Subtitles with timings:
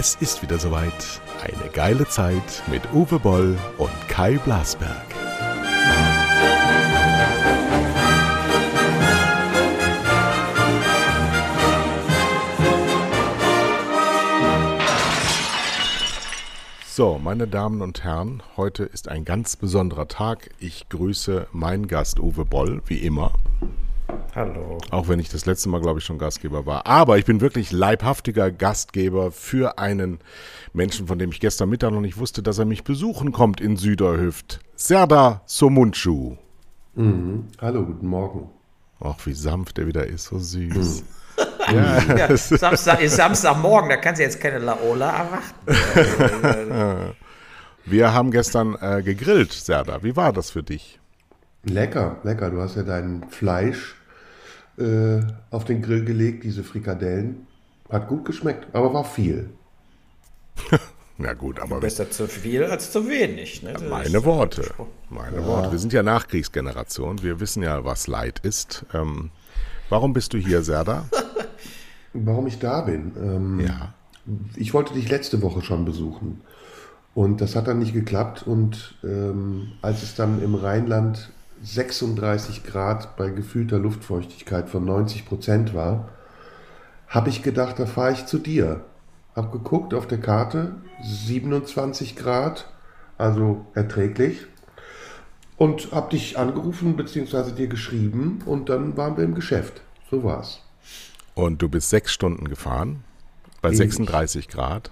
[0.00, 1.20] Es ist wieder soweit.
[1.42, 4.94] Eine geile Zeit mit Uwe Boll und Kai Blasberg.
[16.86, 20.50] So, meine Damen und Herren, heute ist ein ganz besonderer Tag.
[20.60, 23.32] Ich grüße meinen Gast Uwe Boll, wie immer.
[24.34, 24.78] Hallo.
[24.90, 26.86] Auch wenn ich das letzte Mal, glaube ich, schon Gastgeber war.
[26.86, 30.20] Aber ich bin wirklich leibhaftiger Gastgeber für einen
[30.72, 33.76] Menschen, von dem ich gestern Mittag noch nicht wusste, dass er mich besuchen kommt in
[33.76, 34.60] Süderhüft.
[34.76, 36.36] Serda Somunchu.
[36.94, 37.48] Mhm.
[37.60, 38.50] Hallo, guten Morgen.
[39.00, 41.02] Ach, wie sanft er wieder ist, so süß.
[41.02, 41.06] Mhm.
[41.72, 45.28] Ja, ja Samstag ist Samstagmorgen, da kannst du jetzt keine Laola
[45.66, 47.14] erwarten.
[47.84, 50.02] Wir haben gestern äh, gegrillt, Serda.
[50.02, 50.98] Wie war das für dich?
[51.64, 52.50] Lecker, lecker.
[52.50, 53.97] Du hast ja dein Fleisch
[54.78, 57.46] äh, auf den Grill gelegt, diese Frikadellen.
[57.88, 59.50] Hat gut geschmeckt, aber war viel.
[61.18, 61.80] Na gut, aber.
[61.80, 63.62] Besser zu viel als zu wenig.
[63.62, 63.74] Ne?
[63.88, 64.70] Meine Worte.
[65.10, 65.46] Meine ja.
[65.46, 65.72] Worte.
[65.72, 67.22] Wir sind ja Nachkriegsgeneration.
[67.22, 68.86] Wir wissen ja, was Leid ist.
[68.94, 69.30] Ähm,
[69.88, 71.04] warum bist du hier, Serda?
[72.14, 73.12] Warum ich da bin?
[73.20, 73.92] Ähm, ja.
[74.56, 76.40] Ich wollte dich letzte Woche schon besuchen.
[77.14, 78.44] Und das hat dann nicht geklappt.
[78.46, 81.30] Und ähm, als es dann im Rheinland
[81.62, 86.08] 36 Grad bei gefühlter Luftfeuchtigkeit von 90 Prozent war,
[87.08, 88.84] habe ich gedacht, da fahre ich zu dir.
[89.34, 92.70] Habe geguckt auf der Karte, 27 Grad,
[93.16, 94.46] also erträglich.
[95.56, 97.52] Und habe dich angerufen bzw.
[97.52, 99.80] dir geschrieben und dann waren wir im Geschäft.
[100.10, 100.60] So war's.
[101.34, 103.02] Und du bist sechs Stunden gefahren
[103.60, 103.78] bei Ewig.
[103.78, 104.90] 36 Grad?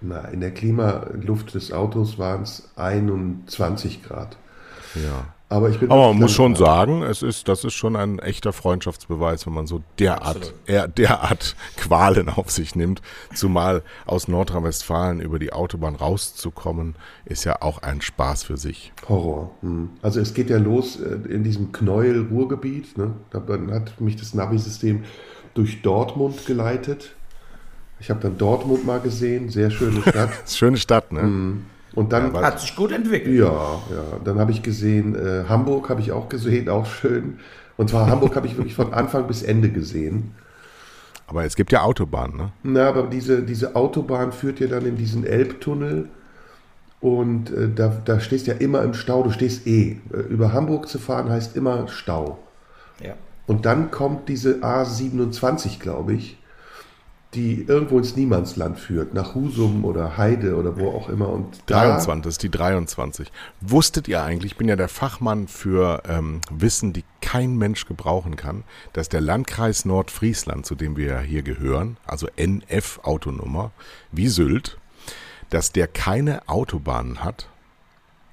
[0.00, 4.36] Na, in der Klimaluft des Autos waren es 21 Grad.
[4.94, 5.33] Ja.
[5.54, 8.52] Aber, ich bin Aber man muss schon sagen, es ist, das ist schon ein echter
[8.52, 13.02] Freundschaftsbeweis, wenn man so derart, er, derart Qualen auf sich nimmt.
[13.36, 18.92] Zumal aus Nordrhein-Westfalen über die Autobahn rauszukommen, ist ja auch ein Spaß für sich.
[19.08, 19.52] Horror.
[19.60, 19.90] Hm.
[20.02, 22.98] Also es geht ja los äh, in diesem Knäuel-Ruhrgebiet.
[22.98, 23.12] Ne?
[23.30, 23.40] Da
[23.70, 25.04] hat mich das Navi-System
[25.54, 27.14] durch Dortmund geleitet.
[28.00, 30.30] Ich habe dann Dortmund mal gesehen, sehr schöne Stadt.
[30.50, 31.22] schöne Stadt, ne?
[31.22, 31.66] Hm.
[31.94, 33.38] Und dann ja, hat sich gut entwickelt.
[33.38, 34.18] Ja, ja.
[34.24, 37.38] Dann habe ich gesehen, äh, Hamburg habe ich auch gesehen, auch schön.
[37.76, 40.34] Und zwar Hamburg habe ich wirklich von Anfang bis Ende gesehen.
[41.26, 42.52] Aber es gibt ja Autobahnen, ne?
[42.62, 46.08] Na, aber diese, diese Autobahn führt ja dann in diesen Elbtunnel.
[47.00, 49.98] Und äh, da, da stehst du ja immer im Stau, du stehst eh.
[50.12, 52.38] Äh, über Hamburg zu fahren heißt immer Stau.
[53.02, 53.14] Ja.
[53.46, 56.38] Und dann kommt diese A27, glaube ich
[57.34, 61.28] die irgendwo ins Niemandsland führt, nach Husum oder Heide oder wo auch immer.
[61.28, 63.30] Und 23, das ist die 23.
[63.60, 68.36] Wusstet ihr eigentlich, ich bin ja der Fachmann für ähm, Wissen, die kein Mensch gebrauchen
[68.36, 73.72] kann, dass der Landkreis Nordfriesland, zu dem wir ja hier gehören, also NF-Autonummer,
[74.12, 74.78] wie Sylt,
[75.50, 77.48] dass der keine Autobahnen hat.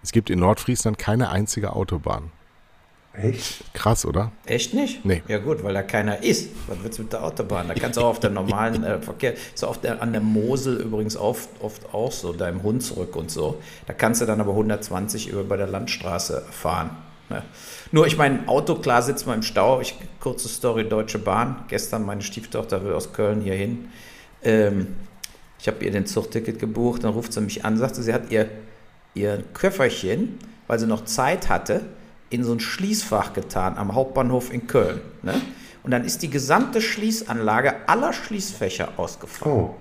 [0.03, 2.31] Es gibt in Nordfriesland keine einzige Autobahn.
[3.13, 3.63] Echt?
[3.73, 4.31] Krass, oder?
[4.45, 5.03] Echt nicht?
[5.03, 5.21] Nee.
[5.27, 6.49] Ja gut, weil da keiner ist.
[6.67, 7.67] Was wird's mit der Autobahn?
[7.67, 10.77] Da kannst du auch auf der normalen äh, Verkehr, ist auch der, an der Mosel
[10.77, 13.61] übrigens oft, oft auch so, da im Hunsrück und so.
[13.85, 16.91] Da kannst du dann aber 120 über bei der Landstraße fahren.
[17.29, 17.43] Ne?
[17.91, 19.81] Nur, ich meine, Auto, klar sitzt man im Stau.
[19.81, 21.65] Ich, kurze Story, Deutsche Bahn.
[21.67, 23.89] Gestern meine Stieftochter will aus Köln hier hin.
[24.41, 24.87] Ähm,
[25.59, 28.49] ich habe ihr den Zugticket gebucht, dann ruft sie mich an, sagte, sie hat ihr,
[29.13, 31.81] ihr Köfferchen, weil sie noch Zeit hatte,
[32.31, 35.01] in so ein Schließfach getan am Hauptbahnhof in Köln.
[35.21, 35.39] Ne?
[35.83, 39.55] Und dann ist die gesamte Schließanlage aller Schließfächer ausgefallen.
[39.55, 39.75] Oh.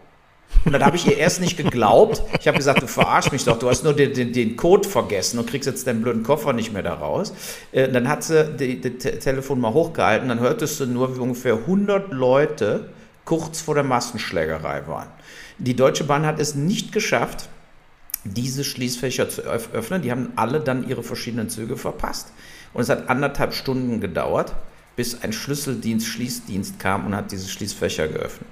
[0.65, 2.22] Und dann habe ich ihr erst nicht geglaubt.
[2.41, 5.39] Ich habe gesagt, du verarsch mich doch, du hast nur den, den, den, Code vergessen
[5.39, 7.33] und kriegst jetzt deinen blöden Koffer nicht mehr da raus.
[7.72, 12.12] Äh, dann hat sie das Telefon mal hochgehalten, dann hörtest du nur, wie ungefähr 100
[12.12, 12.91] Leute
[13.25, 15.09] kurz vor der Massenschlägerei waren.
[15.59, 17.49] Die Deutsche Bahn hat es nicht geschafft,
[18.25, 20.03] diese Schließfächer zu öffnen.
[20.03, 22.33] Die haben alle dann ihre verschiedenen Züge verpasst.
[22.73, 24.55] Und es hat anderthalb Stunden gedauert,
[24.97, 28.49] bis ein Schlüsseldienst, kam und hat diese Schließfächer geöffnet.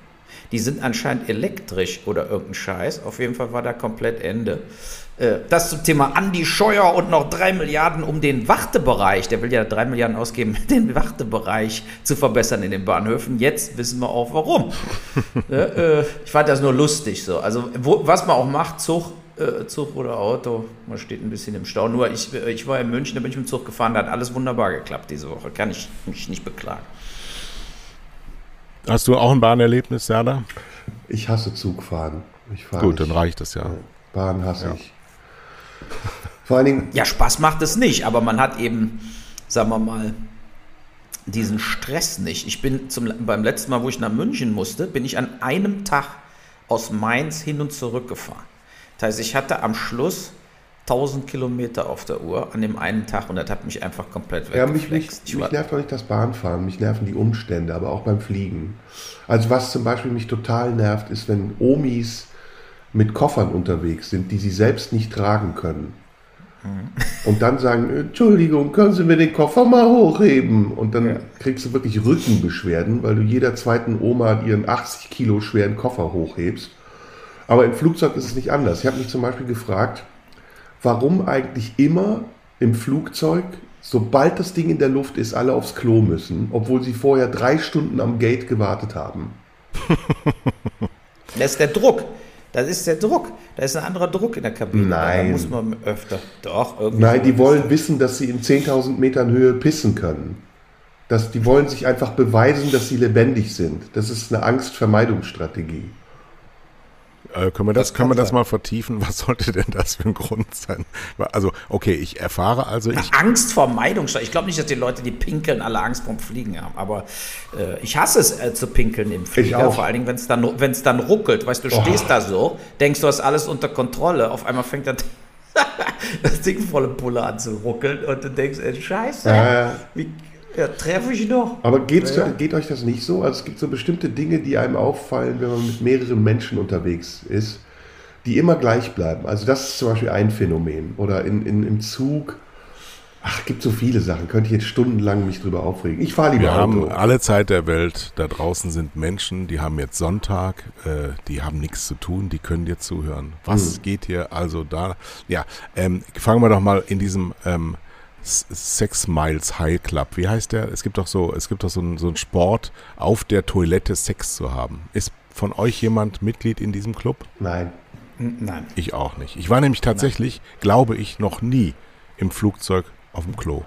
[0.50, 3.03] Die sind anscheinend elektrisch oder irgendein Scheiß.
[3.05, 4.61] Auf jeden Fall war da komplett Ende.
[5.19, 9.53] Äh, das zum Thema Andi Scheuer und noch drei Milliarden, um den Wartebereich, der will
[9.53, 13.38] ja drei Milliarden ausgeben, den Wartebereich zu verbessern in den Bahnhöfen.
[13.38, 14.73] Jetzt wissen wir auch warum.
[15.50, 17.38] Äh, ich fand das nur lustig so.
[17.38, 20.64] Also, was man auch macht, Zug äh, Zug oder Auto.
[20.87, 21.88] Man steht ein bisschen im Stau.
[21.88, 24.08] Nur ich, ich war in München, da bin ich mit dem Zug gefahren, da hat
[24.08, 25.50] alles wunderbar geklappt diese Woche.
[25.50, 26.82] Kann ich mich nicht beklagen.
[28.88, 30.44] Hast du auch ein Bahnerlebnis, Serda?
[31.08, 32.23] Ich hasse Zugfahren.
[32.81, 33.70] Gut, dann reicht das ja.
[34.14, 34.75] Bahn hasse Ja.
[34.75, 34.93] ich.
[36.44, 39.00] Vor allen Dingen, Ja, Spaß macht es nicht, aber man hat eben,
[39.49, 40.14] sagen wir mal,
[41.26, 42.46] diesen Stress nicht.
[42.46, 45.85] Ich bin zum, beim letzten Mal, wo ich nach München musste, bin ich an einem
[45.85, 46.06] Tag
[46.69, 48.43] aus Mainz hin und zurück gefahren.
[48.99, 50.33] Das heißt, ich hatte am Schluss
[50.83, 54.53] 1000 Kilometer auf der Uhr an dem einen Tag und das hat mich einfach komplett
[54.55, 58.03] Ja, mich, mich, mich nervt auch nicht das Bahnfahren, mich nerven die Umstände, aber auch
[58.03, 58.75] beim Fliegen.
[59.27, 62.27] Also was zum Beispiel mich total nervt, ist, wenn Omis
[62.93, 65.93] mit Koffern unterwegs sind, die sie selbst nicht tragen können.
[67.25, 70.73] Und dann sagen, Entschuldigung, können Sie mir den Koffer mal hochheben?
[70.73, 71.17] Und dann Ja.
[71.39, 76.71] kriegst du wirklich Rückenbeschwerden, weil du jeder zweiten Oma ihren 80 Kilo schweren Koffer hochhebst.
[77.49, 78.81] Aber im Flugzeug ist es nicht anders.
[78.81, 80.05] Ich habe mich zum Beispiel gefragt,
[80.83, 82.21] warum eigentlich immer
[82.61, 83.45] im Flugzeug,
[83.81, 87.59] sobald das Ding in der Luft ist, alle aufs Klo müssen, obwohl sie vorher drei
[87.59, 89.33] Stunden am Gate gewartet haben.
[91.39, 92.05] Das ist der Druck.
[92.53, 93.31] Das ist der Druck.
[93.55, 94.87] Da ist ein anderer Druck in der Kabine.
[94.87, 95.27] Nein.
[95.27, 96.19] Da muss man öfter.
[96.43, 97.03] Doch, irgendwie.
[97.03, 97.71] Nein, die wollen das.
[97.71, 100.43] wissen, dass sie in 10.000 Metern Höhe pissen können.
[101.09, 103.83] Das, die wollen sich einfach beweisen, dass sie lebendig sind.
[103.95, 105.91] Das ist eine Angstvermeidungsstrategie.
[107.34, 108.36] Äh, können wir das, Das können wir das sein.
[108.36, 109.00] mal vertiefen?
[109.06, 110.84] Was sollte denn das für ein Grund sein?
[111.32, 114.06] Also, okay, ich erfahre also, ich, Angstvermeidung.
[114.20, 116.72] Ich glaube nicht, dass die Leute, die pinkeln, alle Angst vorm Fliegen haben.
[116.76, 117.04] Aber
[117.58, 119.70] äh, ich hasse es äh, zu pinkeln im Flieger.
[119.72, 121.46] Vor allen Dingen, wenn es dann, wenn's dann ruckelt.
[121.46, 124.30] Weißt du, du stehst da so, denkst, du hast alles unter Kontrolle.
[124.30, 124.96] Auf einmal fängt dann
[126.22, 128.04] das Ding volle Pulle an zu ruckeln.
[128.04, 129.76] Und du denkst, ey, scheiße, Ja.
[129.94, 130.10] wie
[130.56, 131.59] ja, treffe ich noch?
[131.62, 132.33] Aber geht's, Ja, ja.
[132.33, 133.23] geht euch das nicht so?
[133.23, 137.23] Also es gibt so bestimmte Dinge, die einem auffallen, wenn man mit mehreren Menschen unterwegs
[137.29, 137.61] ist,
[138.27, 139.27] die immer gleich bleiben.
[139.27, 140.95] Also das ist zum Beispiel ein Phänomen.
[140.97, 142.37] Oder in, in, im Zug.
[143.21, 144.29] Ach, gibt so viele Sachen.
[144.29, 146.00] Könnte ich jetzt stundenlang mich drüber aufregen.
[146.00, 146.93] Ich fahre lieber wir haben Auto.
[146.95, 148.12] alle Zeit der Welt.
[148.15, 152.39] Da draußen sind Menschen, die haben jetzt Sonntag, äh, die haben nichts zu tun, die
[152.39, 153.33] können dir zuhören.
[153.45, 153.83] Was Hm.
[153.83, 154.97] geht hier also da?
[155.27, 157.77] Ja, ähm, fangen wir doch mal in diesem ähm,
[158.28, 160.08] Sex Miles High Club.
[160.16, 160.70] Wie heißt der?
[160.72, 163.96] Es gibt doch so, es gibt doch so einen so einen Sport, auf der Toilette
[163.96, 164.88] Sex zu haben.
[164.92, 167.16] Ist von euch jemand Mitglied in diesem Club?
[167.38, 167.72] Nein.
[168.19, 168.66] Nein.
[168.75, 169.36] Ich auch nicht.
[169.36, 171.75] Ich war nämlich tatsächlich, glaube ich, noch nie
[172.16, 173.62] im Flugzeug auf dem Klo.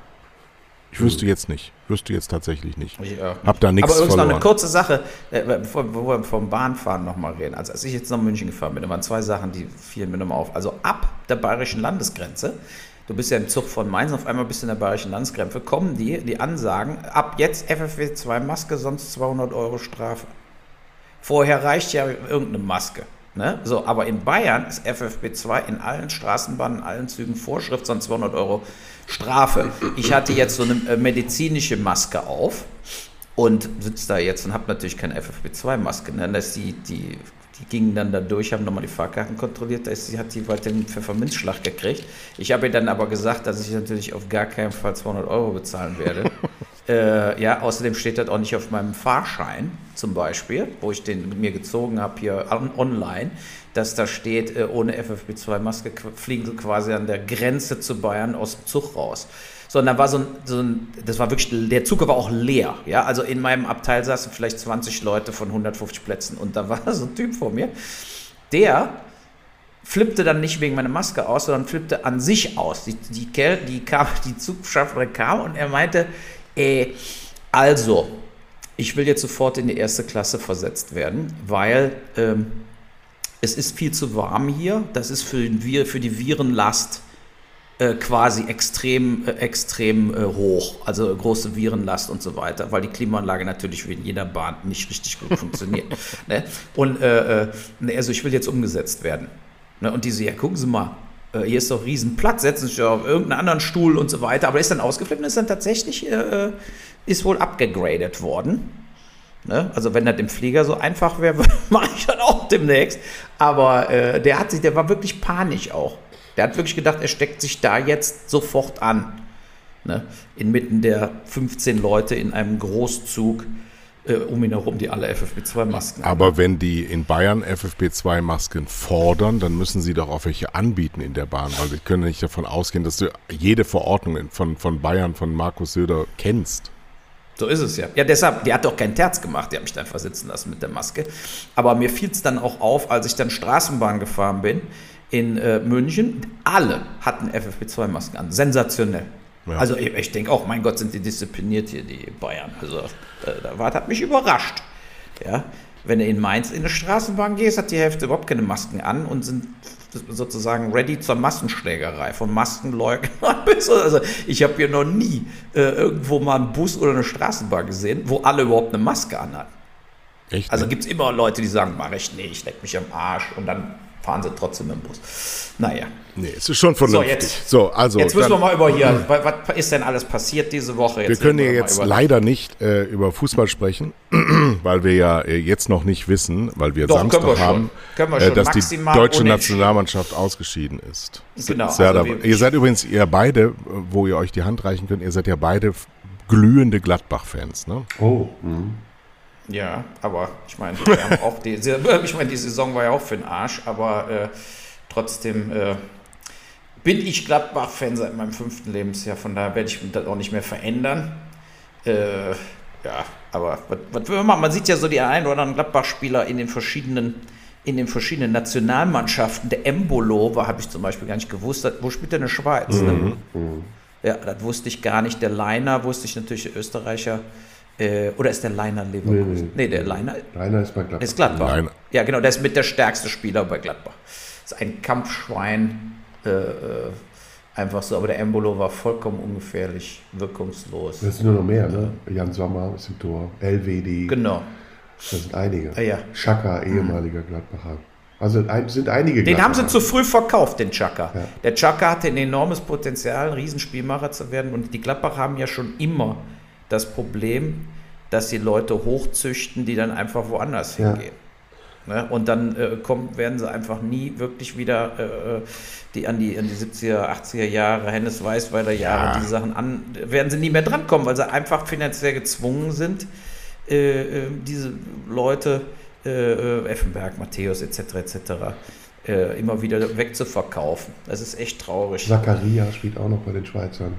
[0.91, 1.71] Ich wüsste jetzt nicht.
[1.87, 2.99] Wüsste jetzt tatsächlich nicht.
[3.01, 4.29] Ich, äh, Hab da nichts Aber übrigens noch verloren.
[4.31, 7.55] eine kurze Sache, äh, bevor wo wir vom Bahnfahren nochmal reden.
[7.55, 10.17] Also als ich jetzt nach München gefahren bin, da waren zwei Sachen, die fielen mir
[10.17, 10.53] nochmal auf.
[10.53, 12.59] Also ab der bayerischen Landesgrenze,
[13.07, 15.59] du bist ja im Zug von Mainz, auf einmal bist du in der bayerischen Landesgrenze,
[15.59, 20.27] kommen die, die Ansagen, ab jetzt FFP2 Maske, sonst 200 Euro Strafe.
[21.21, 23.03] Vorher reicht ja irgendeine Maske.
[23.33, 23.59] Ne?
[23.63, 28.33] So, aber in Bayern ist FFP2 in allen Straßenbahnen, in allen Zügen Vorschrift, sonst 200
[28.33, 28.61] Euro
[29.07, 29.71] Strafe.
[29.95, 32.65] Ich hatte jetzt so eine äh, medizinische Maske auf
[33.35, 36.11] und sitze da jetzt und habe natürlich keine FFP2-Maske.
[36.11, 36.27] Ne?
[36.29, 37.17] Das ist die, die,
[37.61, 39.87] die gingen dann da durch, haben nochmal die Fahrkarten kontrolliert.
[39.87, 42.03] Da ist, sie hat die bald den Pfefferminzschlag gekriegt.
[42.37, 45.51] Ich habe ihr dann aber gesagt, dass ich natürlich auf gar keinen Fall 200 Euro
[45.51, 46.29] bezahlen werde.
[46.89, 51.39] Äh, ja, außerdem steht das auch nicht auf meinem Fahrschein zum Beispiel, wo ich den
[51.39, 53.29] mir gezogen habe hier on, online,
[53.75, 58.33] dass da steht, äh, ohne FFP2-Maske qu- fliegen sie quasi an der Grenze zu Bayern
[58.33, 59.27] aus dem Zug raus.
[59.71, 62.29] So, und da war so ein, so ein, das war wirklich, der Zug war auch
[62.29, 66.67] leer, ja, also in meinem Abteil saßen vielleicht 20 Leute von 150 Plätzen und da
[66.85, 67.69] war so ein Typ vor mir,
[68.51, 68.89] der
[69.81, 72.83] flippte dann nicht wegen meiner Maske aus, sondern flippte an sich aus.
[72.83, 76.05] Die, die, Kerl- die, kam, die Zugschaffnerin kam und er meinte,
[76.57, 76.87] äh,
[77.49, 78.09] also,
[78.75, 82.51] ich will jetzt sofort in die erste Klasse versetzt werden, weil ähm,
[83.39, 84.83] es ist viel zu warm hier.
[84.91, 85.49] Das ist für,
[85.85, 87.03] für die Virenlast
[87.95, 90.75] quasi extrem, äh, extrem äh, hoch.
[90.85, 94.89] Also große Virenlast und so weiter, weil die Klimaanlage natürlich wie in jeder Bahn nicht
[94.89, 95.85] richtig gut funktioniert.
[96.27, 96.43] Ne?
[96.75, 97.47] Und äh, äh,
[97.79, 99.27] ne, also ich will jetzt umgesetzt werden.
[99.79, 99.91] Ne?
[99.91, 100.95] Und die so, ja, gucken Sie mal,
[101.33, 104.47] äh, hier ist doch Riesenplatz, setzen Sie sich auf irgendeinen anderen Stuhl und so weiter.
[104.47, 106.51] Aber ist dann ausgeflippt und ist dann tatsächlich, äh, äh,
[107.05, 108.69] ist wohl abgegradet worden.
[109.45, 109.71] Ne?
[109.73, 112.99] Also wenn das im Flieger so einfach wäre, mache ich das auch demnächst.
[113.37, 115.97] Aber äh, der hat sich, der war wirklich panisch auch.
[116.37, 119.21] Der hat wirklich gedacht, er steckt sich da jetzt sofort an.
[119.83, 120.05] Ne?
[120.35, 123.45] Inmitten der 15 Leute in einem Großzug
[124.03, 126.11] äh, um ihn herum, die alle FFP2-Masken haben.
[126.11, 131.13] Aber wenn die in Bayern FFP2-Masken fordern, dann müssen sie doch auch welche anbieten in
[131.13, 135.13] der Bahn, weil sie können nicht davon ausgehen, dass du jede Verordnung von, von Bayern,
[135.13, 136.71] von Markus Söder kennst.
[137.35, 137.87] So ist es ja.
[137.95, 140.61] Ja, deshalb, die hat doch keinen Terz gemacht, die hat mich dann versitzen lassen mit
[140.61, 141.05] der Maske.
[141.55, 144.61] Aber mir fiel es dann auch auf, als ich dann Straßenbahn gefahren bin
[145.11, 148.31] in äh, München, alle hatten FFP2-Masken an.
[148.31, 149.05] Sensationell.
[149.45, 149.57] Ja.
[149.57, 152.51] Also ich, ich denke auch, mein Gott, sind die diszipliniert hier, die Bayern.
[152.61, 154.63] Also äh, da war, hat mich überrascht.
[155.23, 155.43] Ja,
[155.83, 159.05] wenn du in Mainz in eine Straßenbahn gehst, hat die Hälfte überhaupt keine Masken an
[159.05, 159.47] und sind
[160.09, 162.13] sozusagen ready zur Massenschlägerei.
[162.13, 163.09] Von Maskenleugner
[163.45, 167.65] bis, also ich habe hier noch nie äh, irgendwo mal einen Bus oder eine Straßenbahn
[167.65, 169.51] gesehen, wo alle überhaupt eine Maske anhatten.
[170.29, 170.69] Echt, also ne?
[170.69, 173.45] gibt es immer Leute, die sagen, mach ich nicht, ich leck mich am Arsch und
[173.45, 174.99] dann fahren sie trotzdem im Bus.
[175.57, 175.87] Naja.
[176.15, 177.09] Nee, es ist schon vernünftig.
[177.13, 180.03] jetzt- so, also Jetzt müssen wir dann- mal über hier, was, was ist denn alles
[180.03, 181.01] passiert diese Woche?
[181.01, 183.93] Wir Jetzt können ja jetzt über- leider nicht äh, über Fußball sprechen,
[184.63, 187.45] weil wir ja äh, jetzt noch nicht wissen, weil wir Doch, Samstag können wir schon.
[187.45, 188.35] haben, Können wir äh, schon.
[188.35, 189.23] dass die deutsche.
[189.23, 191.23] Nationalmannschaft ausgeschieden ist.
[191.47, 193.51] Genau, Sehr also wir- ihr seid übrigens, ihr beide, äh,
[193.91, 195.73] wo ihr euch die Hand reichen könnt, ihr seid ja beide
[196.27, 197.85] glühende Gladbach-Fans, ne?
[197.99, 198.73] Oh, hm.
[199.51, 201.53] Ja, aber ich meine, wir haben auch die,
[202.03, 204.27] ich meine, die Saison war ja auch für den Arsch, aber äh,
[204.89, 205.75] trotzdem äh,
[206.83, 210.43] bin ich Gladbach-Fan seit meinem fünften Lebensjahr, von daher werde ich das auch nicht mehr
[210.43, 211.11] verändern.
[211.85, 213.59] Äh, ja, aber
[213.91, 214.41] was, will man machen?
[214.41, 217.15] Man sieht ja so die einen oder anderen Gladbach-Spieler in den verschiedenen
[217.63, 219.49] in den verschiedenen Nationalmannschaften.
[219.49, 222.29] Der Embolo war, habe ich zum Beispiel gar nicht gewusst, wo spielt der in der
[222.29, 222.81] Schweiz?
[222.81, 223.13] Ne?
[224.03, 225.21] Ja, das wusste ich gar nicht.
[225.21, 227.19] Der Leiner wusste ich natürlich, der Österreicher.
[227.81, 229.33] Äh, oder ist der Leiner Leverkusen?
[229.33, 229.67] Nee, Nee, nee.
[229.69, 231.01] der Leiner Rainer ist bei Gladbach.
[231.03, 231.49] ist Gladbach.
[231.49, 231.71] Leiner.
[231.91, 233.93] Ja, genau, der ist mit der stärkste Spieler bei Gladbach.
[234.45, 235.93] Ist ein Kampfschwein.
[236.25, 236.53] Äh, äh,
[237.55, 240.99] einfach so, aber der Embolo war vollkommen ungefährlich, wirkungslos.
[241.01, 241.91] Das sind nur noch mehr, ne?
[242.09, 244.41] Jan Sommer ist im Tor, LWD, Genau.
[244.97, 245.71] das sind einige.
[245.75, 245.97] Ah, ja.
[246.13, 247.77] Schaka, ehemaliger Gladbacher.
[248.19, 249.67] Also sind einige Den haben sie Gladbacher.
[249.67, 251.11] zu früh verkauft, den Chaka.
[251.13, 251.21] Ja.
[251.43, 254.53] Der Chaka hatte ein enormes Potenzial, ein Riesenspielmacher zu werden.
[254.53, 256.17] Und die Gladbach haben ja schon immer
[256.71, 257.67] das Problem,
[258.09, 260.93] dass sie Leute hochzüchten, die dann einfach woanders Ja.
[260.93, 261.13] hingehen.
[261.87, 262.05] Ne?
[262.09, 265.41] Und dann äh, kommen, werden sie einfach nie wirklich wieder äh,
[265.95, 269.17] die, an, die, an die 70er, 80er Jahre, Hennes Weißweiler Jahre, Ja.
[269.17, 273.07] diese Sachen an, werden sie nie mehr drankommen, weil sie einfach finanziell gezwungen sind,
[273.69, 274.73] äh, äh, diese
[275.09, 275.61] Leute,
[276.05, 277.95] äh, äh, Effenberg, Matthäus etc.
[277.95, 278.17] etc.
[279.07, 280.93] Äh, immer wieder wegzuverkaufen.
[281.07, 282.07] Das ist echt traurig.
[282.07, 283.93] Zakaria spielt auch noch bei den Schweizern.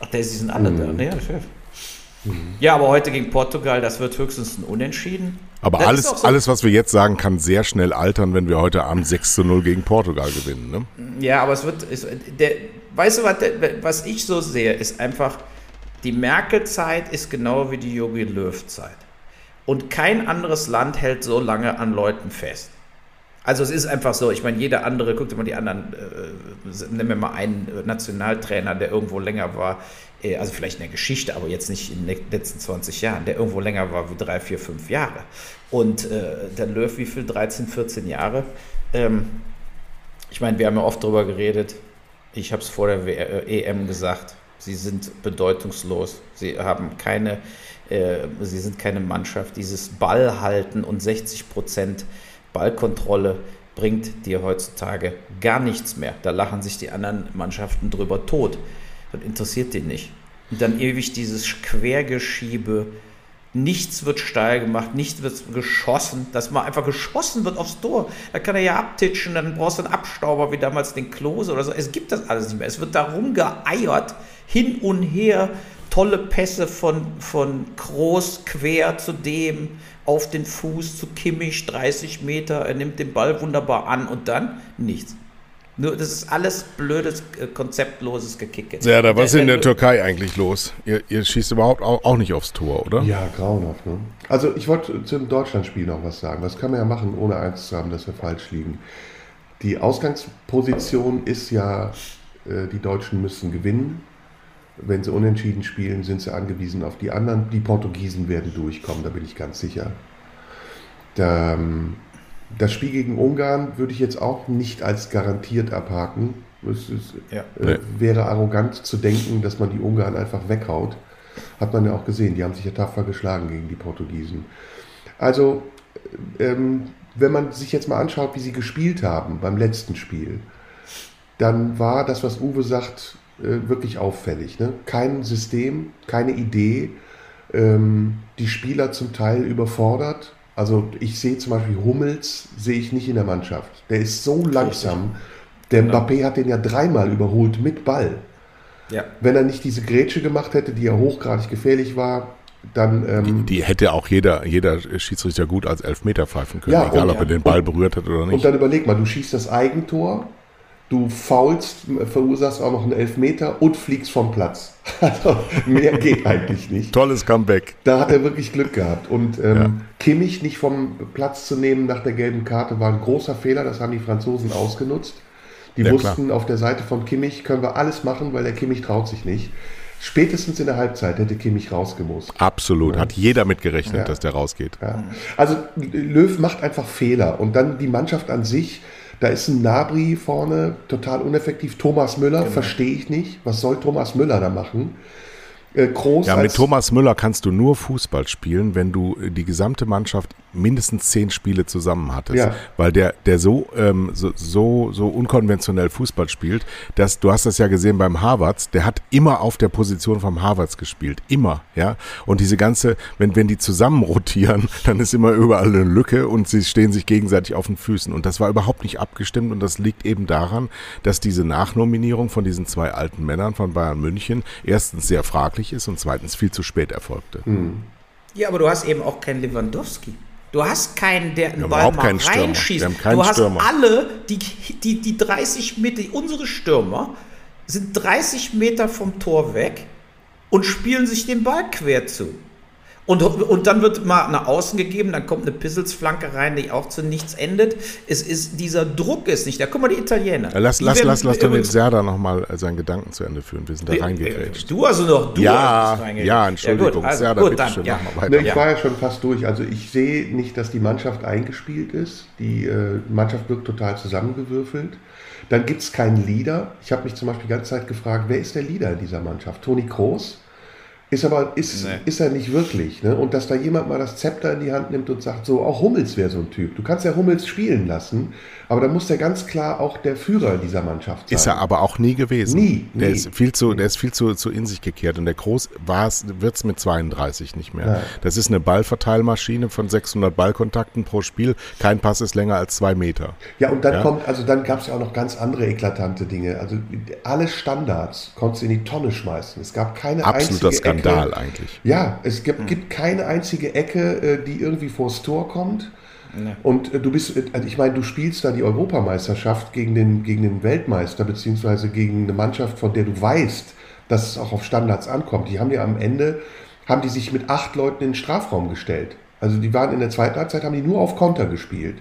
[0.00, 0.96] Ach, der, die sind alle Mhm.
[0.98, 1.02] da.
[1.04, 1.48] Ja, das hilft.
[2.60, 5.38] ja, aber heute gegen Portugal, das wird höchstens ein Unentschieden.
[5.60, 8.48] Aber Das ist alles, so- alles, was wir jetzt sagen, kann sehr schnell altern, wenn
[8.48, 10.70] wir heute Abend 6 zu 0 gegen Portugal gewinnen.
[10.70, 10.84] Ne?
[11.20, 11.84] Ja, aber es wird.
[11.90, 12.06] Es,
[12.38, 12.52] der,
[12.94, 15.38] weißt du, was, der, was ich so sehe, ist einfach,
[16.04, 18.96] die Merkel-Zeit ist genau wie die Jogi Löw-Zeit.
[19.66, 22.70] Und kein anderes Land hält so lange an Leuten fest.
[23.48, 27.08] Also es ist einfach so, ich meine, jeder andere, guckt mal die anderen, äh, nehmen
[27.08, 29.82] wir mal einen Nationaltrainer, der irgendwo länger war,
[30.22, 33.36] äh, also vielleicht in der Geschichte, aber jetzt nicht in den letzten 20 Jahren, der
[33.36, 35.20] irgendwo länger war wie drei, vier, fünf Jahre.
[35.70, 37.24] Und äh, der Löw, wie viel?
[37.24, 38.44] 13, 14 Jahre.
[38.92, 39.30] Ähm,
[40.30, 41.74] ich meine, wir haben ja oft darüber geredet.
[42.34, 44.34] Ich habe es vor der W- äh, EM gesagt.
[44.58, 46.20] Sie sind bedeutungslos.
[46.34, 47.38] Sie haben keine,
[47.88, 49.56] äh, sie sind keine Mannschaft.
[49.56, 52.04] Dieses Ballhalten und 60 Prozent
[52.52, 53.36] Ballkontrolle
[53.74, 56.14] bringt dir heutzutage gar nichts mehr.
[56.22, 58.58] Da lachen sich die anderen Mannschaften drüber tot.
[59.12, 60.10] Das interessiert die nicht.
[60.50, 62.86] Und dann ewig dieses Quergeschiebe.
[63.54, 68.10] Nichts wird steil gemacht, nichts wird geschossen, dass mal einfach geschossen wird aufs Tor.
[68.32, 71.64] Da kann er ja abtitschen, dann brauchst du einen Abstauber wie damals den Klose oder
[71.64, 71.72] so.
[71.72, 72.68] Es gibt das alles nicht mehr.
[72.68, 74.14] Es wird da rumgeeiert,
[74.46, 75.48] hin und her,
[75.88, 79.78] tolle Pässe von, von Groß quer zu dem,
[80.08, 84.60] auf den Fuß zu Kimmich, 30 Meter, er nimmt den Ball wunderbar an und dann
[84.78, 85.14] nichts.
[85.76, 88.78] Nur, das ist alles blödes, äh, konzeptloses Gekicke.
[88.80, 90.72] Ja, da was ist in der Lö- Türkei eigentlich los?
[90.86, 93.02] Ihr, ihr schießt überhaupt auch, auch nicht aufs Tor, oder?
[93.02, 93.86] Ja, grauenhaft.
[93.86, 93.98] Ne?
[94.28, 96.42] Also ich wollte zum Deutschlandspiel noch was sagen.
[96.42, 98.78] Das kann man ja machen, ohne Angst zu haben, dass wir falsch liegen.
[99.62, 101.92] Die Ausgangsposition ist ja,
[102.46, 104.00] äh, die Deutschen müssen gewinnen.
[104.80, 107.50] Wenn sie unentschieden spielen, sind sie angewiesen auf die anderen.
[107.50, 109.92] Die Portugiesen werden durchkommen, da bin ich ganz sicher.
[111.14, 111.96] Da, ähm,
[112.58, 116.34] das Spiel gegen Ungarn würde ich jetzt auch nicht als garantiert abhaken.
[116.68, 117.44] Es ist, Ja.
[117.60, 120.96] äh, wäre arrogant zu denken, dass man die Ungarn einfach weghaut.
[121.60, 124.44] Hat man ja auch gesehen, die haben sich ja tapfer geschlagen gegen die Portugiesen.
[125.18, 125.62] Also,
[126.38, 130.40] ähm, wenn man sich jetzt mal anschaut, wie sie gespielt haben beim letzten Spiel,
[131.38, 134.58] dann war das, was Uwe sagt, äh, wirklich auffällig.
[134.58, 134.72] Ne?
[134.86, 136.90] Kein System, keine Idee,
[137.52, 140.34] ähm, die Spieler zum Teil überfordert.
[140.56, 143.70] Also ich sehe zum Beispiel Hummels, sehe ich nicht in der Mannschaft.
[143.90, 145.14] Der ist so langsam.
[145.70, 145.98] Der Genau.
[145.98, 148.16] Mbappé hat den ja dreimal überholt mit Ball.
[148.90, 149.04] Ja.
[149.20, 152.28] Wenn er nicht diese Grätsche gemacht hätte, die ja hochgradig gefährlich war,
[152.74, 157.04] dann ähm, Die hätte auch jeder, jeder Schiedsrichter gut als Elfmeter pfeifen können, Ja, egal
[157.04, 158.44] und- ob er den Ball berührt hat oder Und nicht.
[158.44, 160.26] dann überleg mal, du schießt das Eigentor,
[160.88, 161.78] du faulst,
[162.10, 164.74] verursachst auch noch einen Elfmeter und fliegst vom Platz.
[165.00, 166.92] Also mehr geht eigentlich nicht.
[166.92, 167.74] Tolles Comeback.
[167.84, 169.10] Da hat er wirklich Glück gehabt.
[169.10, 169.70] Und ähm, Ja.
[170.00, 173.64] Kimmich nicht vom Platz zu nehmen nach der gelben Karte war ein großer Fehler.
[173.64, 175.14] Das haben die Franzosen ausgenutzt.
[175.76, 178.80] Die Ja, wussten, auf der Seite von Kimmich können wir alles machen, weil der Kimmich
[178.80, 179.50] traut sich nicht.
[180.00, 182.32] Spätestens in der Halbzeit hätte Kimmich rausgemusst.
[182.38, 182.96] Absolut.
[182.96, 184.04] Hat jeder mitgerechnet, Ja.
[184.04, 184.78] dass der rausgeht.
[184.80, 185.04] Ja.
[185.36, 188.80] Also Löw macht einfach Fehler und dann die Mannschaft an sich.
[189.20, 191.76] Da ist ein Nabri vorne, total uneffektiv.
[191.76, 193.40] Thomas Müller, verstehe ich nicht.
[193.44, 194.94] Was soll Thomas Müller da machen?
[195.74, 199.86] Äh, Groß Ja, mit Thomas Müller kannst du nur Fußball spielen, wenn du die gesamte
[199.86, 202.38] Mannschaft mindestens zehn Spiele zusammen hattest.
[202.38, 202.54] Ja.
[202.76, 206.64] Weil der, der so, ähm, so, so, so unkonventionell Fußball spielt,
[206.94, 210.42] dass du hast das ja gesehen beim Harvards, der hat immer auf der Position vom
[210.42, 211.22] Harvards gespielt.
[211.28, 211.96] Immer, ja.
[212.26, 216.48] Und diese ganze, wenn, wenn die zusammen rotieren, dann ist immer überall eine Lücke und
[216.48, 218.12] sie stehen sich gegenseitig auf den Füßen.
[218.12, 220.68] Und das war überhaupt nicht abgestimmt und das liegt eben daran,
[221.02, 225.88] dass diese Nachnominierung von diesen zwei alten Männern von Bayern München erstens sehr fraglich ist
[225.88, 227.42] und zweitens viel zu spät erfolgte.
[228.34, 230.14] Ja, aber du hast eben auch keinen Lewandowski.
[230.50, 232.86] Du hast keinen, der einen Ball mal reinschießt.
[233.04, 233.60] Du hast Stürmer.
[233.66, 237.14] alle, die, die, die 30 Meter, unsere Stürmer
[237.66, 239.86] sind 30 Meter vom Tor weg
[240.48, 242.34] und spielen sich den Ball quer zu.
[243.08, 246.90] Und, und dann wird mal nach außen gegeben, dann kommt eine Pisselsflanke rein, die auch
[246.90, 247.74] zu nichts endet.
[248.06, 249.64] Es ist, dieser Druck ist nicht da.
[249.64, 250.54] Guck mal, die Italiener.
[250.54, 253.66] Äh, Lass, Die lass, lass, lass doch den Serda nochmal seinen Gedanken zu Ende führen.
[253.66, 254.70] Wir sind da reingegrätscht.
[254.70, 257.02] Du also noch, du Ja, hast ja, Entschuldigung.
[257.02, 257.98] also Serda, gut, bitte dann, schön, ja.
[258.04, 258.46] mach mal Ne, weiter.
[258.50, 259.46] ich war ja schon fast durch.
[259.46, 262.26] Also ich sehe nicht, dass die Mannschaft eingespielt ist.
[262.38, 264.98] Die äh, Mannschaft wirkt total zusammengewürfelt.
[265.48, 266.72] Dann gibt es keinen Leader.
[266.82, 269.20] Ich habe mich zum Beispiel die ganze Zeit gefragt, wer ist der Leader in dieser
[269.20, 269.62] Mannschaft?
[269.62, 270.36] Toni Kroos?
[271.10, 271.90] Ist aber ist, Nee.
[272.04, 273.02] ist er nicht wirklich.
[273.02, 273.16] Ne?
[273.16, 275.80] Und dass da jemand mal das Zepter in die Hand nimmt und sagt, so, auch
[275.80, 276.76] Hummels wäre so ein Typ.
[276.76, 278.34] Du kannst ja Hummels spielen lassen,
[278.68, 281.36] aber dann muss der ganz klar auch der Führer dieser Mannschaft sein.
[281.36, 282.58] Ist er aber auch nie gewesen.
[282.60, 283.14] Nie, Der nie.
[283.14, 286.54] ist viel zu, der ist viel zu, zu in sich gekehrt und der Groß wird
[286.54, 287.86] es mit 32 nicht mehr.
[287.86, 288.00] Ja.
[288.22, 291.54] Das ist eine Ballverteilmaschine von 600 Ballkontakten pro Spiel.
[291.78, 293.34] Kein Pass ist länger als zwei Meter.
[293.58, 294.02] Ja, und dann Ja.
[294.02, 296.58] kommt, also dann gab es ja auch noch ganz andere eklatante Dinge.
[296.60, 296.76] Also
[297.24, 299.60] alle Standards konntest du in die Tonne schmeißen.
[299.62, 301.36] Es gab keine Absoluter einzige Skandal Ecke.
[301.36, 301.80] eigentlich.
[301.84, 305.90] Ja, es gibt, gibt keine einzige Ecke, äh, die irgendwie vors Tor kommt.
[306.62, 310.22] Und äh, du bist, äh, also ich meine, du spielst da die Europameisterschaft gegen den,
[310.22, 313.74] gegen den Weltmeister, beziehungsweise gegen eine Mannschaft, von der du weißt,
[314.08, 315.48] dass es auch auf Standards ankommt.
[315.48, 316.40] Die haben ja am Ende,
[316.86, 319.16] haben die sich mit acht Leuten in den Strafraum gestellt.
[319.40, 321.98] Also die waren in der zweiten Halbzeit, haben die nur auf Konter gespielt.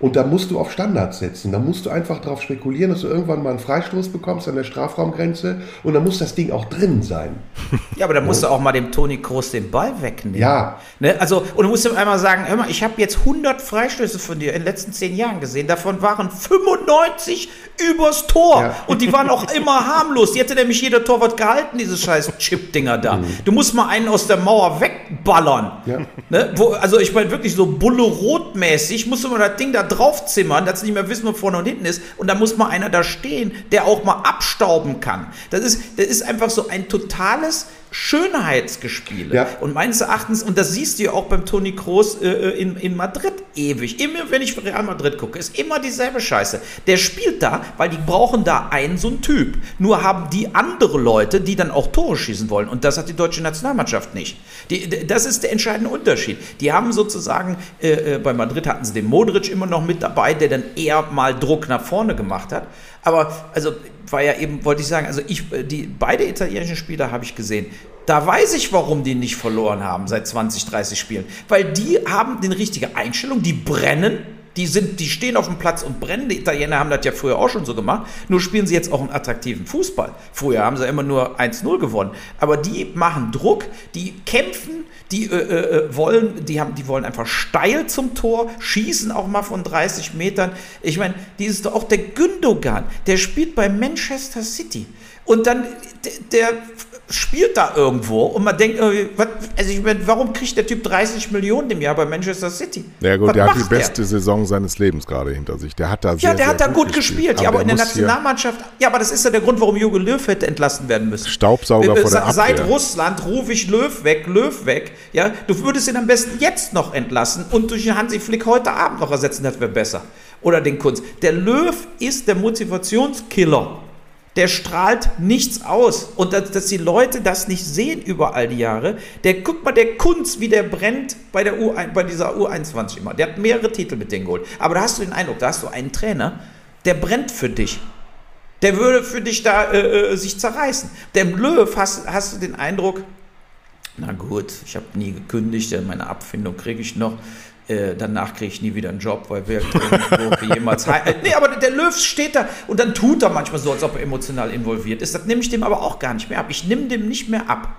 [0.00, 1.50] Und da musst du auf Standards setzen.
[1.50, 4.64] Da musst du einfach darauf spekulieren, dass du irgendwann mal einen Freistoß bekommst an der
[4.64, 7.36] Strafraumgrenze und dann muss das Ding auch drin sein.
[7.96, 10.38] Ja, aber da musst du auch mal dem Toni Kroos den Ball wegnehmen.
[10.38, 10.78] Ja.
[11.00, 11.16] Ne?
[11.18, 14.38] Also, und du musst ihm einmal sagen, hör mal, ich habe jetzt 100 Freistöße von
[14.38, 15.66] dir in den letzten 10 Jahren gesehen.
[15.66, 17.48] Davon waren 95
[17.90, 18.62] übers Tor.
[18.62, 18.76] Ja.
[18.86, 20.32] Und die waren auch immer harmlos.
[20.32, 23.18] Die hätte nämlich jeder Torwart gehalten, diese scheiß Chip-Dinger da.
[23.44, 25.82] Du musst mal einen aus der Mauer wegballern.
[25.86, 25.98] Ja.
[26.30, 26.52] Ne?
[26.54, 30.80] Wo, also ich meine wirklich so Bulle-Rot-mäßig, musst du mal das Ding da draufzimmern, dass
[30.80, 32.02] sie nicht mehr wissen, wo vorne und hinten ist.
[32.16, 35.32] Und da muss mal einer da stehen, der auch mal abstauben kann.
[35.50, 39.34] Das ist, das ist einfach so ein totales Schönheitsgespiele.
[39.34, 39.46] Ja.
[39.60, 42.96] Und meines Erachtens, und das siehst du ja auch beim Toni Kroos äh, in, in
[42.96, 46.60] Madrid ewig, immer wenn ich für Real Madrid gucke, ist immer dieselbe Scheiße.
[46.86, 49.58] Der spielt da, weil die brauchen da einen so einen Typ.
[49.78, 52.68] Nur haben die andere Leute, die dann auch Tore schießen wollen.
[52.68, 54.38] Und das hat die deutsche Nationalmannschaft nicht.
[54.70, 56.38] Die, das ist der entscheidende Unterschied.
[56.60, 60.34] Die haben sozusagen, äh, äh, bei Madrid hatten sie den Modric immer noch mit dabei,
[60.34, 62.66] der dann eher mal Druck nach vorne gemacht hat.
[63.02, 63.72] Aber, also,
[64.12, 67.34] war ja eben, wollte ich sagen, also ich, äh, die beide italienischen Spieler habe ich
[67.34, 67.66] gesehen.
[68.06, 71.24] Da weiß ich, warum die nicht verloren haben seit 20, 30 Spielen.
[71.48, 74.20] Weil die haben die richtige Einstellung, die brennen,
[74.58, 76.28] die, sind, die stehen auf dem Platz und brennen.
[76.28, 78.08] Die Italiener haben das ja früher auch schon so gemacht.
[78.28, 80.12] Nur spielen sie jetzt auch einen attraktiven Fußball.
[80.32, 82.10] Früher haben sie immer nur 1-0 gewonnen.
[82.40, 87.26] Aber die machen Druck, die kämpfen, die äh, äh, wollen, die haben, die wollen einfach
[87.26, 90.50] steil zum Tor, schießen auch mal von 30 Metern.
[90.82, 94.86] Ich meine, die ist doch auch der Gündogan, der spielt bei Manchester City.
[95.24, 95.66] Und dann,
[96.04, 96.52] der, der
[97.10, 98.80] spielt da irgendwo und man denkt,
[99.16, 102.84] was, also ich meine, warum kriegt der Typ 30 Millionen im Jahr bei Manchester City?
[103.00, 105.74] Ja gut, Was der hat die beste Saison seines Lebens gerade hinter sich.
[105.74, 107.76] Der hat da sehr, Ja, der sehr hat da gut gespielt, ja, aber in der
[107.78, 111.28] Nationalmannschaft, ja, aber das ist ja der Grund, warum Jogi Löw hätte entlassen werden müssen.
[111.28, 112.66] Staubsauger Äh, vor der se- Seit Abwehr.
[112.74, 114.92] Russland rufe ich Löw weg, Löw weg.
[115.12, 118.70] Ja, du würdest ihn am besten jetzt noch entlassen und durch den Hansi Flick heute
[118.72, 120.02] Abend noch ersetzen, das wäre besser.
[120.42, 121.02] Oder den Kunst.
[121.22, 123.78] Der Löw ist der Motivationskiller.
[124.38, 126.04] Der strahlt nichts aus.
[126.16, 128.96] Und dass, dass die Leute das nicht sehen über all die Jahre.
[129.24, 133.14] Der, guck mal, der Kunz, wie der brennt bei, der U, bei dieser U21 immer.
[133.14, 134.46] Der hat mehrere Titel mit denen geholt.
[134.60, 136.38] Aber da hast du den Eindruck, da hast du einen Trainer,
[136.84, 137.80] der brennt für dich.
[138.62, 140.88] Der würde für dich da äh, äh, sich zerreißen.
[141.14, 143.02] Dem Löw hast, hast du den Eindruck,
[144.00, 147.18] na gut, ich habe nie gekündigt, meine Abfindung kriege ich noch.
[147.68, 149.60] Äh, danach kriege ich nie wieder einen Job, weil wir
[150.54, 150.86] jemals.
[151.22, 154.02] Nee, aber der Löw steht da und dann tut er manchmal so, als ob er
[154.02, 155.14] emotional involviert ist.
[155.14, 156.46] Das nehme ich dem aber auch gar nicht mehr ab.
[156.48, 157.76] Ich nehme dem nicht mehr ab,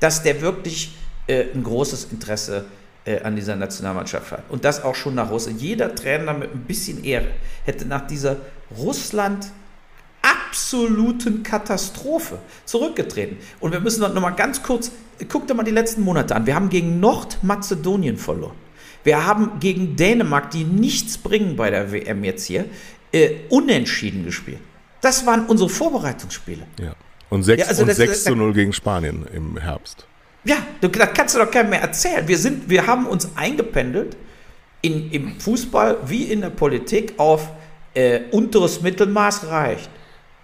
[0.00, 0.94] dass der wirklich
[1.26, 2.66] äh, ein großes Interesse
[3.04, 4.44] äh, an dieser Nationalmannschaft hat.
[4.48, 5.60] Und das auch schon nach Russland.
[5.60, 7.28] Jeder Trainer mit ein bisschen Ehre
[7.64, 8.36] hätte nach dieser
[8.78, 9.46] Russland
[10.22, 13.38] absoluten Katastrophe zurückgetreten.
[13.58, 14.92] Und wir müssen noch mal ganz kurz,
[15.28, 16.46] guck dir mal die letzten Monate an.
[16.46, 18.54] Wir haben gegen Nordmazedonien verloren.
[19.04, 22.66] Wir haben gegen Dänemark, die nichts bringen bei der WM jetzt hier,
[23.12, 24.60] äh, unentschieden gespielt.
[25.00, 26.62] Das waren unsere Vorbereitungsspiele.
[26.80, 26.94] Ja.
[27.28, 30.06] Und 6, ja, also und 6 zu 0 gegen Spanien im Herbst.
[30.44, 32.26] Ja, da kannst du doch keinem mehr erzählen.
[32.26, 34.16] Wir, sind, wir haben uns eingependelt
[34.80, 37.48] in, im Fußball wie in der Politik auf
[37.94, 39.90] äh, unteres Mittelmaß reicht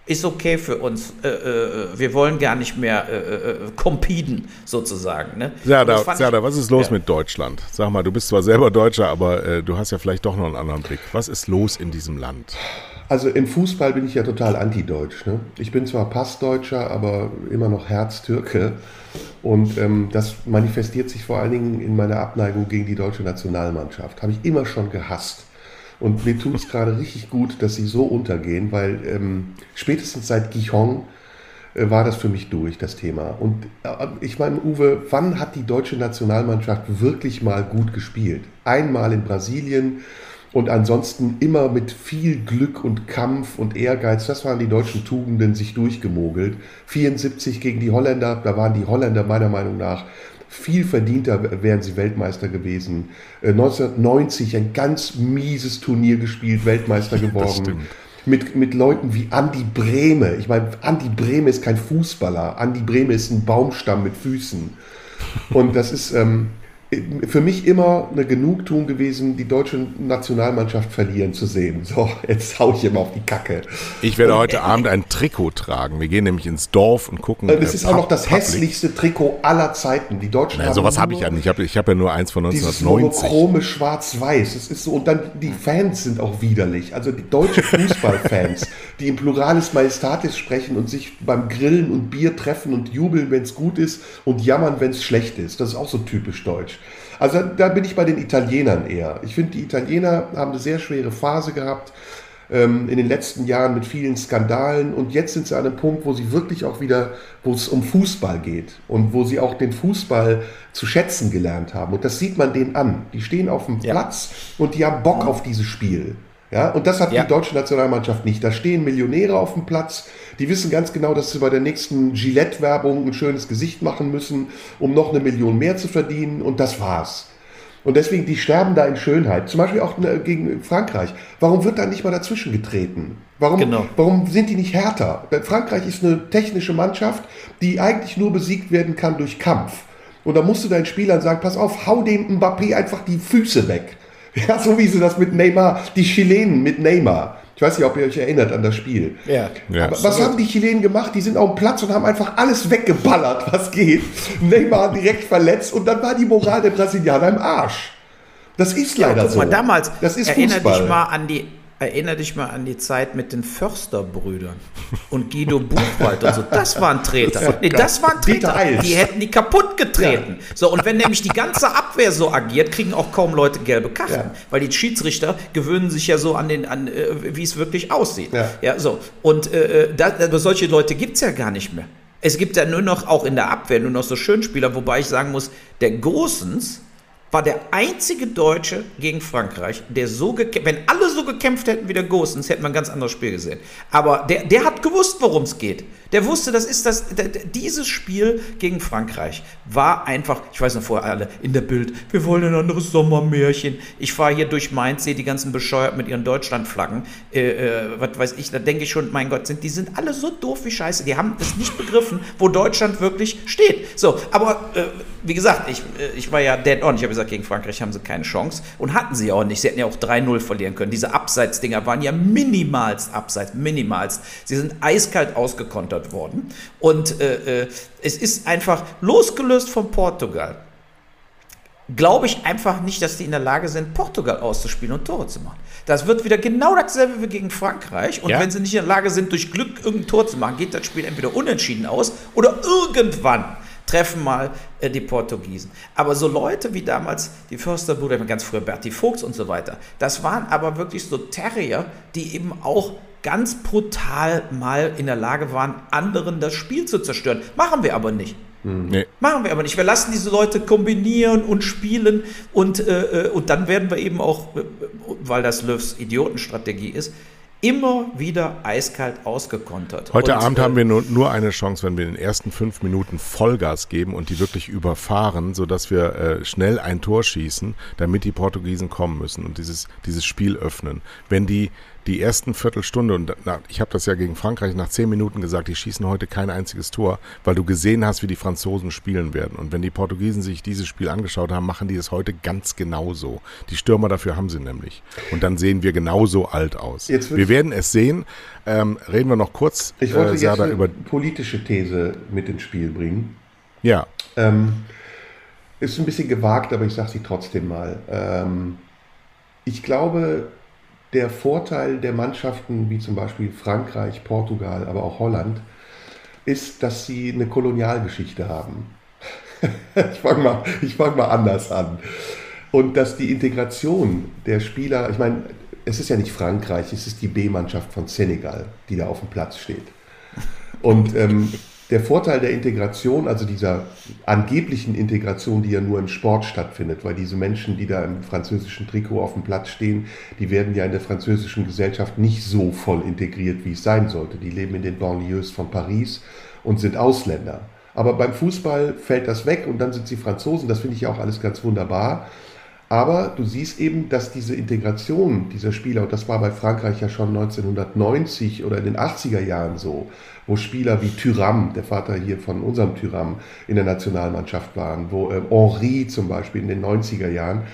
[0.09, 1.13] ist okay für uns.
[1.23, 5.39] Äh, äh, wir wollen gar nicht mehr äh, äh, competen, sozusagen.
[5.39, 5.53] Ne?
[5.65, 6.95] Serda, Serda, was ist los ja.
[6.95, 7.63] mit Deutschland?
[7.71, 10.47] Sag mal, du bist zwar selber Deutscher, aber äh, du hast ja vielleicht doch noch
[10.47, 11.01] einen anderen Blick.
[11.13, 12.57] Was ist los in diesem Land?
[13.09, 15.25] Also im Fußball bin ich ja total anti-deutsch.
[15.27, 15.41] Ne?
[15.59, 18.73] Ich bin zwar Passdeutscher, aber immer noch Herztürke.
[19.43, 24.21] Und ähm, das manifestiert sich vor allen Dingen in meiner Abneigung gegen die deutsche Nationalmannschaft.
[24.23, 25.45] Habe ich immer schon gehasst.
[26.01, 30.53] Und mir tut es gerade richtig gut, dass sie so untergehen, weil ähm, spätestens seit
[30.53, 31.03] Gijon
[31.75, 33.37] äh, war das für mich durch, das Thema.
[33.41, 38.43] Und äh, ich meine, Uwe, wann hat die deutsche Nationalmannschaft wirklich mal gut gespielt?
[38.65, 40.03] Einmal in Brasilien
[40.53, 44.27] und ansonsten immer mit viel Glück und Kampf und Ehrgeiz.
[44.27, 46.57] Das waren die deutschen Tugenden, sich durchgemogelt.
[46.87, 50.05] 74 gegen die Holländer, da waren die Holländer meiner Meinung nach
[50.49, 53.11] viel verdienter wären sie Weltmeister gewesen.
[53.43, 57.87] 1990 äh, ein ganz mieses Turnier gespielt, Weltmeister geworden.
[58.27, 60.37] Mit, mit Leuten wie Andi Brehme.
[60.37, 62.59] Ich meine, Andi Brehme ist kein Fußballer.
[62.59, 64.71] Andi Brehme ist ein Baumstamm mit Füßen.
[65.51, 66.49] Und das ist, ähm,
[67.27, 71.85] für mich immer eine Genugtuung gewesen, die deutsche Nationalmannschaft verlieren zu sehen.
[71.85, 73.61] So, jetzt hau ich immer auf die Kacke.
[74.01, 76.01] Ich werde und, heute Abend ein Trikot tragen.
[76.01, 77.49] Wir gehen nämlich ins Dorf und gucken.
[77.49, 78.43] Das ist auch noch das Public.
[78.43, 80.19] hässlichste Trikot aller Zeiten.
[80.19, 81.41] Die Deutschen Nein, haben sowas habe ich ja nicht.
[81.41, 82.79] Ich habe hab ja nur eins von 1990.
[82.79, 84.55] Dieses monochrome Schwarz-Weiß.
[84.55, 84.93] Das ist so.
[84.93, 86.95] Und dann die Fans sind auch widerlich.
[86.95, 88.67] Also die deutschen Fußballfans,
[88.99, 93.43] die im Pluralis Majestatis sprechen und sich beim Grillen und Bier treffen und jubeln, wenn
[93.43, 95.61] es gut ist und jammern, wenn es schlecht ist.
[95.61, 96.78] Das ist auch so typisch deutsch.
[97.19, 99.21] Also da bin ich bei den Italienern eher.
[99.23, 101.93] Ich finde, die Italiener haben eine sehr schwere Phase gehabt
[102.51, 106.05] ähm, in den letzten Jahren mit vielen Skandalen und jetzt sind sie an einem Punkt,
[106.05, 107.11] wo sie wirklich auch wieder,
[107.43, 111.93] wo es um Fußball geht und wo sie auch den Fußball zu schätzen gelernt haben.
[111.93, 113.07] Und das sieht man denen an.
[113.13, 113.93] Die stehen auf dem ja.
[113.93, 116.17] Platz und die haben Bock auf dieses Spiel.
[116.51, 117.23] Ja, und das hat ja.
[117.23, 118.43] die deutsche Nationalmannschaft nicht.
[118.43, 120.09] Da stehen Millionäre auf dem Platz,
[120.39, 124.49] die wissen ganz genau, dass sie bei der nächsten Gillette-Werbung ein schönes Gesicht machen müssen,
[124.79, 127.27] um noch eine Million mehr zu verdienen und das war's.
[127.85, 129.49] Und deswegen, die sterben da in Schönheit.
[129.49, 131.15] Zum Beispiel auch äh, gegen Frankreich.
[131.39, 133.19] Warum wird da nicht mal dazwischen getreten?
[133.39, 133.87] Warum, genau.
[133.97, 135.29] warum sind die nicht härter?
[135.43, 137.23] Frankreich ist eine technische Mannschaft,
[137.63, 139.85] die eigentlich nur besiegt werden kann durch Kampf.
[140.25, 143.69] Und da musst du deinen Spielern sagen, pass auf, hau dem Mbappé einfach die Füße
[143.69, 143.97] weg.
[144.49, 147.39] Ja, so wie sie das mit Neymar, die Chilenen mit Neymar.
[147.57, 149.17] Ich weiß nicht, ob ihr euch erinnert an das Spiel.
[149.27, 149.51] Ja.
[149.69, 149.87] ja.
[149.87, 151.13] Aber was haben die Chilenen gemacht?
[151.15, 154.03] Die sind auf dem Platz und haben einfach alles weggeballert, was geht.
[154.41, 157.93] Neymar direkt verletzt und dann war die Moral der Brasilianer im Arsch.
[158.57, 159.39] Das ist leider ja, guck so.
[159.39, 160.81] Mal, damals, das ist erinnere Fußball.
[160.81, 161.49] dich mal an die
[161.81, 164.57] Erinner dich mal an die Zeit mit den Försterbrüdern
[165.11, 166.43] und Guido Buchwald und so.
[166.51, 167.41] Das waren Treter.
[167.41, 168.53] Das nee, das waren Treter.
[168.83, 170.39] Die hätten die kaputt getreten.
[170.41, 170.57] Ja.
[170.57, 174.13] So, und wenn nämlich die ganze Abwehr so agiert, kriegen auch kaum Leute gelbe Karten.
[174.13, 174.35] Ja.
[174.51, 178.33] Weil die Schiedsrichter gewöhnen sich ja so an den, an, äh, wie es wirklich aussieht.
[178.33, 178.99] Ja, ja so.
[179.23, 181.87] Und äh, äh da, solche Leute gibt es ja gar nicht mehr.
[182.21, 185.07] Es gibt ja nur noch, auch in der Abwehr, nur noch so Schönspieler, wobei ich
[185.07, 186.81] sagen muss, der Großens,
[187.31, 191.93] war der einzige Deutsche gegen Frankreich, der so gekämpft, wenn alle so gekämpft hätten wie
[191.93, 193.59] der Gosens, hätte man ein ganz anderes Spiel gesehen.
[193.91, 195.85] Aber der, der hat gewusst, worum es geht.
[196.13, 197.05] Der wusste, das ist das,
[197.55, 202.25] dieses Spiel gegen Frankreich war einfach, ich weiß noch vorher alle in der Bild, wir
[202.25, 203.79] wollen ein anderes Sommermärchen.
[203.99, 207.03] Ich fahre hier durch Mainz, sehe die ganzen Bescheuert mit ihren Deutschlandflaggen.
[207.33, 210.15] Äh, äh, was weiß ich, da denke ich schon, mein Gott, sind, die sind alle
[210.15, 211.05] so doof wie Scheiße.
[211.05, 213.99] Die haben es nicht begriffen, wo Deutschland wirklich steht.
[213.99, 214.85] So, aber äh,
[215.25, 216.97] wie gesagt, ich, äh, ich war ja dead on.
[216.97, 219.61] Ich habe gesagt, gegen Frankreich haben sie keine Chance und hatten sie auch nicht.
[219.61, 220.91] Sie hätten ja auch 3-0 verlieren können.
[220.91, 224.23] Diese Abseitsdinger waren ja minimalst abseits, minimalst.
[224.45, 226.49] Sie sind eiskalt ausgekontert worden.
[226.81, 227.69] Und äh, äh,
[228.03, 230.57] es ist einfach losgelöst von Portugal.
[231.97, 235.41] Glaube ich einfach nicht, dass die in der Lage sind, Portugal auszuspielen und Tore zu
[235.41, 235.57] machen.
[235.87, 238.23] Das wird wieder genau dasselbe wie gegen Frankreich.
[238.23, 238.41] Und ja.
[238.41, 240.85] wenn sie nicht in der Lage sind, durch Glück irgendein Tor zu machen, geht das
[240.85, 243.57] Spiel entweder unentschieden aus oder irgendwann
[243.89, 245.71] treffen mal äh, die Portugiesen.
[245.95, 250.23] Aber so Leute wie damals die Försterbrüder, ganz früher Berti Vogts und so weiter, das
[250.23, 255.75] waren aber wirklich so Terrier, die eben auch ganz brutal mal in der Lage waren,
[255.91, 257.43] anderen das Spiel zu zerstören.
[257.57, 258.37] Machen wir aber nicht.
[258.65, 259.07] Nee.
[259.21, 259.77] Machen wir aber nicht.
[259.77, 264.21] Wir lassen diese Leute kombinieren und spielen und, äh, äh und dann werden wir eben
[264.21, 264.65] auch, äh,
[265.23, 267.13] weil das Löws Idiotenstrategie ist,
[267.61, 270.13] immer wieder eiskalt ausgekontert.
[270.15, 272.53] Heute und, Abend äh, haben wir nur, nur, eine Chance, wenn wir in den ersten
[272.53, 277.75] fünf Minuten Vollgas geben und die wirklich überfahren, sodass wir äh, schnell ein Tor schießen,
[277.97, 281.03] damit die Portugiesen kommen müssen und dieses, dieses Spiel öffnen.
[281.29, 281.71] Wenn die
[282.09, 285.69] die ersten Viertelstunde, und na, ich habe das ja gegen Frankreich nach zehn Minuten gesagt,
[285.69, 289.57] die schießen heute kein einziges Tor, weil du gesehen hast, wie die Franzosen spielen werden.
[289.57, 293.43] Und wenn die Portugiesen sich dieses Spiel angeschaut haben, machen die es heute ganz genauso.
[293.69, 295.03] Die Stürmer dafür haben sie nämlich.
[295.33, 297.11] Und dann sehen wir genauso alt aus.
[297.11, 298.25] wir werden es sehen.
[298.65, 302.63] Ähm, reden wir noch kurz, ich wollte äh, jetzt eine über politische These mit ins
[302.63, 303.37] Spiel bringen.
[303.83, 304.07] Ja.
[304.37, 304.73] Ähm,
[305.81, 307.99] ist ein bisschen gewagt, aber ich sage sie trotzdem mal.
[308.11, 308.79] Ähm,
[309.65, 310.49] ich glaube,
[311.13, 315.61] der Vorteil der Mannschaften wie zum Beispiel Frankreich, Portugal, aber auch Holland
[316.45, 318.87] ist, dass sie eine Kolonialgeschichte haben.
[319.95, 320.65] ich fange mal,
[320.97, 321.99] fang mal anders an.
[322.71, 325.45] Und dass die Integration der Spieler, ich meine,
[325.85, 329.29] es ist ja nicht Frankreich, es ist die B-Mannschaft von Senegal, die da auf dem
[329.29, 329.87] Platz steht.
[330.83, 331.53] Und ähm,
[331.91, 333.87] der Vorteil der Integration, also dieser
[334.27, 338.87] angeblichen Integration, die ja nur im Sport stattfindet, weil diese Menschen, die da im französischen
[338.87, 340.07] Trikot auf dem Platz stehen,
[340.39, 344.37] die werden ja in der französischen Gesellschaft nicht so voll integriert, wie es sein sollte.
[344.37, 346.23] Die leben in den Banlieues von Paris
[346.63, 347.63] und sind Ausländer.
[347.95, 350.69] Aber beim Fußball fällt das weg und dann sind sie Franzosen.
[350.69, 352.29] Das finde ich ja auch alles ganz wunderbar.
[352.91, 357.11] Aber du siehst eben, dass diese Integration dieser Spieler, und das war bei Frankreich ja
[357.11, 360.07] schon 1990 oder in den 80er Jahren so,
[360.47, 365.31] wo Spieler wie Thuram, der Vater hier von unserem Thuram, in der Nationalmannschaft waren, wo
[365.31, 367.65] äh, Henri zum Beispiel in den 90er Jahren,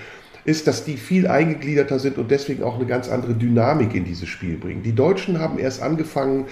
[0.43, 4.29] ist, dass die viel eingegliederter sind und deswegen auch eine ganz andere Dynamik in dieses
[4.29, 4.83] Spiel bringen.
[4.83, 6.45] Die Deutschen haben erst angefangen,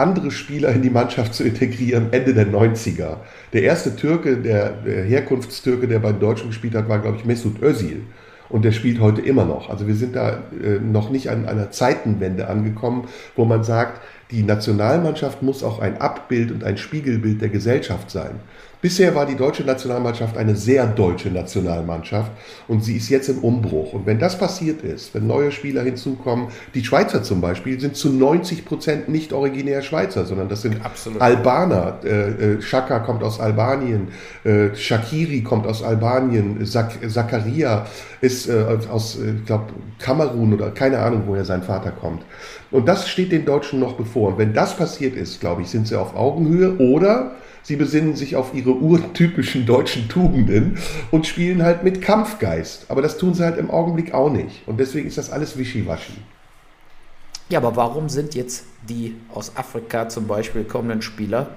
[0.00, 3.18] andere Spieler in die Mannschaft zu integrieren, Ende der 90er.
[3.52, 7.24] Der erste Türke, der, der Herkunftstürke, der bei den Deutschen gespielt hat, war, glaube ich,
[7.24, 8.02] Mesut Özil.
[8.48, 9.70] Und der spielt heute immer noch.
[9.70, 14.00] Also wir sind da äh, noch nicht an einer Zeitenwende angekommen, wo man sagt,
[14.32, 18.40] die Nationalmannschaft muss auch ein Abbild und ein Spiegelbild der Gesellschaft sein.
[18.82, 22.32] Bisher war die deutsche Nationalmannschaft eine sehr deutsche Nationalmannschaft
[22.66, 23.92] und sie ist jetzt im Umbruch.
[23.92, 28.10] Und wenn das passiert ist, wenn neue Spieler hinzukommen, die Schweizer zum Beispiel sind zu
[28.10, 31.20] 90 Prozent nicht originär Schweizer, sondern das sind Absolut.
[31.20, 31.98] Albaner.
[32.04, 34.08] Äh, äh, Shaka kommt aus Albanien,
[34.44, 37.86] äh, Shakiri kommt aus Albanien, Zak Zakaria
[38.22, 39.66] ist äh, aus, äh, ich glaube,
[39.98, 42.22] Kamerun oder keine Ahnung, woher sein Vater kommt.
[42.70, 44.28] Und das steht den Deutschen noch bevor.
[44.28, 48.36] Und wenn das passiert ist, glaube ich, sind sie auf Augenhöhe oder Sie besinnen sich
[48.36, 50.78] auf ihre urtypischen deutschen Tugenden
[51.10, 52.86] und spielen halt mit Kampfgeist.
[52.88, 54.66] Aber das tun sie halt im Augenblick auch nicht.
[54.66, 56.14] Und deswegen ist das alles wischiwaschi.
[57.48, 61.50] Ja, aber warum sind jetzt die aus Afrika zum Beispiel kommenden Spieler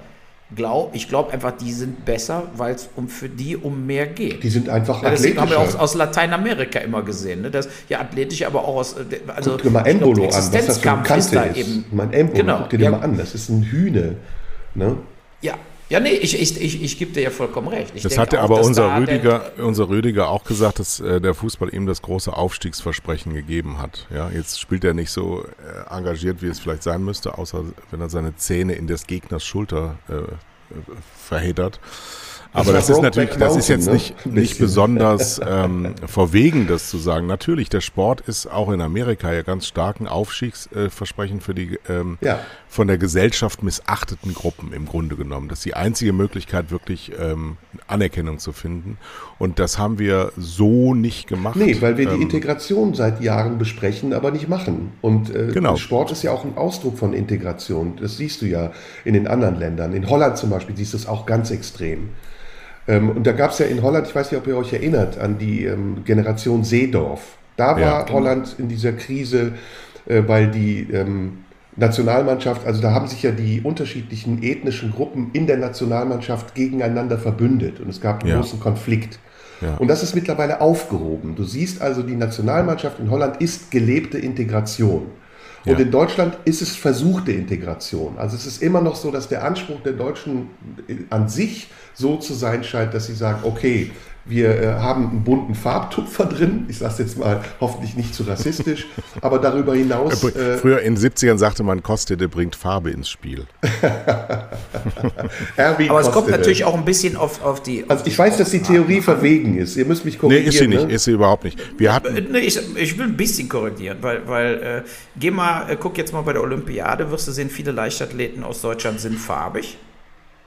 [0.54, 4.42] glaub, ich glaube einfach, die sind besser, weil es um, für die um mehr geht.
[4.42, 7.42] Die sind einfach ja, Das haben wir auch aus Lateinamerika immer gesehen.
[7.42, 7.50] Ne?
[7.50, 8.94] Das, ja, athletisch, aber auch aus.
[8.94, 11.56] Äh, also, guck dir mal Embolo an, was das für ein Kante ist.
[11.56, 12.90] Eben, mein Embolo, genau, guck dir ja.
[12.90, 14.16] den mal an, das ist ein Hühne.
[14.74, 14.96] Ne?
[15.40, 15.54] Ja,
[15.90, 17.92] ja, nee, ich, ich, ich, ich gebe dir ja vollkommen recht.
[17.94, 21.34] Ich das hatte auch, aber unser, da Rüdiger, unser Rüdiger auch gesagt, dass äh, der
[21.34, 24.06] Fußball ihm das große Aufstiegsversprechen gegeben hat.
[24.12, 28.00] Ja, jetzt spielt er nicht so äh, engagiert, wie es vielleicht sein müsste, außer wenn
[28.00, 30.14] er seine Zähne in des Gegners Schulter äh,
[31.16, 31.80] verheddert.
[32.54, 36.98] Aber das, das ist natürlich, das ist jetzt nicht, nicht besonders ähm, verwegen, das zu
[36.98, 37.26] sagen.
[37.26, 42.16] Natürlich, der Sport ist auch in Amerika ja ganz stark ein Aufstiegsversprechen für die ähm,
[42.20, 42.38] ja.
[42.68, 45.48] von der Gesellschaft missachteten Gruppen im Grunde genommen.
[45.48, 47.56] Das ist die einzige Möglichkeit, wirklich ähm,
[47.88, 48.98] Anerkennung zu finden.
[49.40, 51.56] Und das haben wir so nicht gemacht.
[51.56, 54.92] Nee, weil wir die ähm, Integration seit Jahren besprechen, aber nicht machen.
[55.00, 55.74] Und äh, genau.
[55.74, 57.96] Sport ist ja auch ein Ausdruck von Integration.
[58.00, 58.70] Das siehst du ja
[59.04, 59.92] in den anderen Ländern.
[59.92, 62.10] In Holland zum Beispiel siehst du es auch ganz extrem.
[62.86, 65.18] Ähm, und da gab es ja in Holland, ich weiß nicht, ob ihr euch erinnert,
[65.18, 67.38] an die ähm, Generation Seedorf.
[67.56, 68.18] Da war ja, genau.
[68.18, 69.52] Holland in dieser Krise,
[70.06, 71.44] äh, weil die ähm,
[71.76, 77.80] Nationalmannschaft, also da haben sich ja die unterschiedlichen ethnischen Gruppen in der Nationalmannschaft gegeneinander verbündet
[77.80, 78.36] und es gab einen ja.
[78.36, 79.18] großen Konflikt.
[79.60, 79.76] Ja.
[79.76, 81.36] Und das ist mittlerweile aufgehoben.
[81.36, 85.06] Du siehst also, die Nationalmannschaft in Holland ist gelebte Integration.
[85.66, 85.78] Und ja.
[85.78, 88.18] in Deutschland ist es versuchte Integration.
[88.18, 90.50] Also es ist immer noch so, dass der Anspruch der Deutschen
[91.10, 93.90] an sich so zu sein scheint, dass sie sagen, okay,
[94.26, 96.64] Wir äh, haben einen bunten Farbtupfer drin.
[96.68, 98.86] Ich sage jetzt mal hoffentlich nicht zu rassistisch.
[99.20, 100.24] aber darüber hinaus.
[100.24, 103.46] Äh, Früher in den 70ern sagte man, Kostede bringt Farbe ins Spiel.
[105.56, 107.84] aber es kommt natürlich auch ein bisschen auf, auf die.
[107.84, 109.76] Auf also ich weiß, dass die Theorie verwegen ist.
[109.76, 110.44] Ihr müsst mich korrigieren.
[110.44, 110.86] Nee, ist sie nicht.
[110.86, 110.94] Ne?
[110.94, 111.58] Ist sie überhaupt nicht.
[111.78, 114.82] Wir hatten nee, ich, ich will ein bisschen korrigieren, weil, weil äh,
[115.18, 118.62] geh mal, äh, guck jetzt mal bei der Olympiade, wirst du sehen, viele Leichtathleten aus
[118.62, 119.76] Deutschland sind farbig.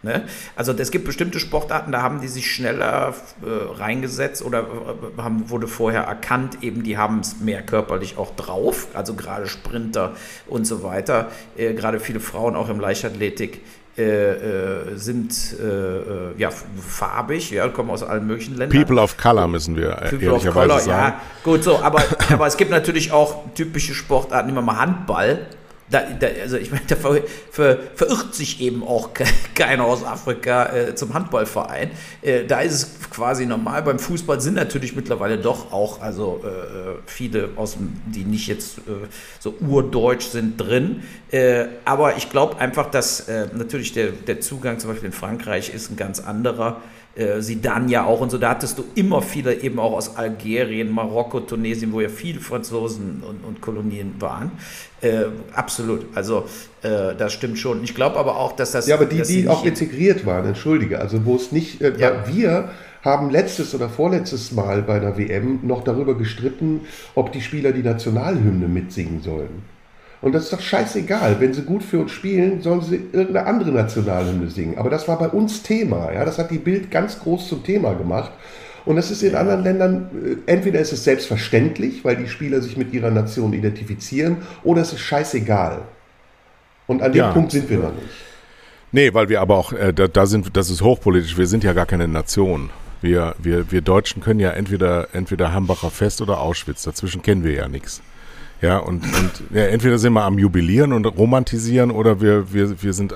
[0.08, 0.24] Ne?
[0.56, 5.50] Also es gibt bestimmte Sportarten, da haben die sich schneller äh, reingesetzt oder äh, haben,
[5.50, 10.16] wurde vorher erkannt, eben die haben es mehr körperlich auch drauf, also gerade Sprinter
[10.48, 11.30] und so weiter.
[11.58, 13.62] Äh, gerade viele Frauen auch im Leichtathletik
[13.98, 18.80] äh, äh, sind äh, ja, farbig, ja, kommen aus allen möglichen Ländern.
[18.80, 21.14] People of Color müssen wir People ehrlicherweise color, sagen.
[21.18, 25.48] Ja, gut so, aber, aber es gibt natürlich auch typische Sportarten, nehmen wir mal Handball
[25.90, 27.22] da, da, also ich meine, da ver,
[27.52, 29.12] ver, verirrt sich eben auch
[29.56, 31.92] keiner aus Afrika äh, zum Handballverein.
[32.22, 33.84] Äh, da ist es quasi normal.
[33.84, 38.48] Beim Fußball sind natürlich mittlerweile doch auch, also äh, äh viele aus dem, die nicht
[38.48, 39.08] jetzt äh,
[39.40, 41.04] so urdeutsch sind drin.
[41.32, 45.92] Äh, aber ich glaube einfach, dass natürlich der, der Zugang zum Beispiel in Frankreich ist
[45.92, 46.82] ein ganz anderer
[47.18, 50.92] äh, Sidan ja auch und so, da hattest du immer viele eben auch aus Algerien,
[50.92, 54.52] Marokko, Tunesien, wo ja viele Franzosen und, und Kolonien waren.
[55.02, 56.46] Äh, absolut, also
[56.82, 57.84] äh, das stimmt schon.
[57.84, 58.88] Ich glaube aber auch, dass das...
[58.88, 61.82] Ja, aber die, die auch integriert waren, entschuldige, also wo es nicht...
[61.82, 62.28] Äh, ja.
[62.28, 62.70] Wir
[63.04, 66.82] haben letztes oder vorletztes Mal bei der WM noch darüber gestritten,
[67.16, 69.64] ob die Spieler die Nationalhymne mitsingen sollen.
[70.22, 71.40] Und das ist doch scheißegal.
[71.40, 74.78] Wenn sie gut für uns spielen, sollen sie irgendeine andere Nationalhymne singen.
[74.78, 76.12] Aber das war bei uns Thema.
[76.12, 76.26] Ja?
[76.26, 78.32] Das hat die Bild ganz groß zum Thema gemacht.
[78.86, 80.10] Und das ist in anderen Ländern,
[80.48, 84.94] äh, entweder ist es selbstverständlich, weil die Spieler sich mit ihrer Nation identifizieren, oder es
[84.94, 85.82] ist scheißegal.
[86.88, 88.08] Und an dem ja, Punkt sind wir noch nicht.
[88.94, 91.74] Nee, weil wir aber auch, äh, da, da, sind, das ist hochpolitisch, wir sind ja
[91.74, 92.70] gar keine Nation.
[93.02, 97.52] Wir, wir, wir Deutschen können ja entweder, entweder Hambacher Fest oder Auschwitz, dazwischen kennen wir
[97.52, 98.02] ja nichts.
[98.62, 102.94] Ja, und, und ja, entweder sind wir am Jubilieren und romantisieren oder wir, wir, wir
[102.94, 103.16] sind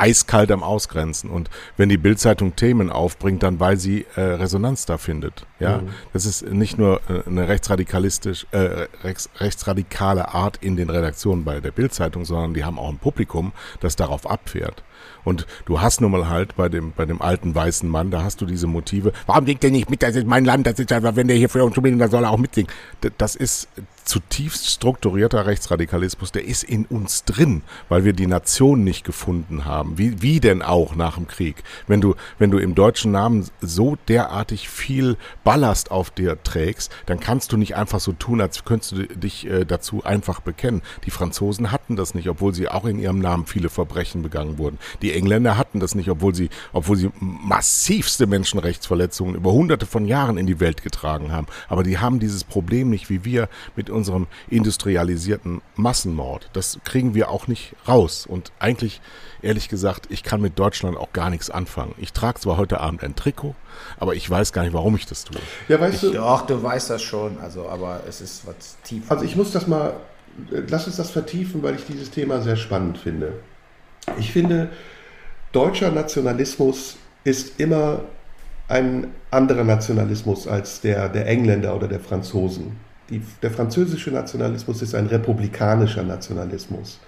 [0.00, 1.30] eiskalt am Ausgrenzen.
[1.30, 5.46] Und wenn die Bildzeitung Themen aufbringt, dann weil sie äh, Resonanz da findet.
[5.58, 5.88] Ja, mhm.
[6.12, 11.60] das ist nicht nur äh, eine rechtsradikalistisch, äh, rechts, rechtsradikale Art in den Redaktionen bei
[11.60, 14.82] der Bildzeitung, sondern die haben auch ein Publikum, das darauf abfährt.
[15.22, 18.40] Und du hast nun mal halt bei dem, bei dem alten weißen Mann, da hast
[18.40, 19.12] du diese Motive.
[19.26, 20.02] Warum singt der nicht mit?
[20.02, 22.24] Das ist mein Land, das ist einfach, wenn der hier für uns spielt, dann soll
[22.24, 22.70] er auch mitsingen.
[23.18, 23.68] Das ist
[24.10, 29.98] zutiefst strukturierter Rechtsradikalismus, der ist in uns drin, weil wir die Nation nicht gefunden haben.
[29.98, 31.62] Wie, wie denn auch nach dem Krieg?
[31.86, 37.20] Wenn du, wenn du im deutschen Namen so derartig viel Ballast auf dir trägst, dann
[37.20, 40.82] kannst du nicht einfach so tun, als könntest du dich äh, dazu einfach bekennen.
[41.06, 44.80] Die Franzosen hatten das nicht, obwohl sie auch in ihrem Namen viele Verbrechen begangen wurden.
[45.02, 50.36] Die Engländer hatten das nicht, obwohl sie, obwohl sie massivste Menschenrechtsverletzungen über hunderte von Jahren
[50.36, 51.46] in die Welt getragen haben.
[51.68, 56.48] Aber die haben dieses Problem nicht wie wir mit unserem industrialisierten Massenmord.
[56.52, 58.26] Das kriegen wir auch nicht raus.
[58.26, 59.00] Und eigentlich,
[59.42, 61.94] ehrlich gesagt, ich kann mit Deutschland auch gar nichts anfangen.
[61.98, 63.54] Ich trage zwar heute Abend ein Trikot,
[63.98, 65.40] aber ich weiß gar nicht, warum ich das tue.
[65.68, 66.16] Ja, weißt ich, du.
[66.16, 67.38] Doch, du weißt das schon.
[67.40, 69.10] Also, aber es ist was tief.
[69.10, 69.94] Also ich muss das mal,
[70.50, 73.34] lass uns das vertiefen, weil ich dieses Thema sehr spannend finde.
[74.18, 74.70] Ich finde,
[75.52, 78.00] deutscher Nationalismus ist immer
[78.68, 82.76] ein anderer Nationalismus als der der Engländer oder der Franzosen.
[83.10, 87.00] Die, der französische Nationalismus ist ein republikanischer Nationalismus.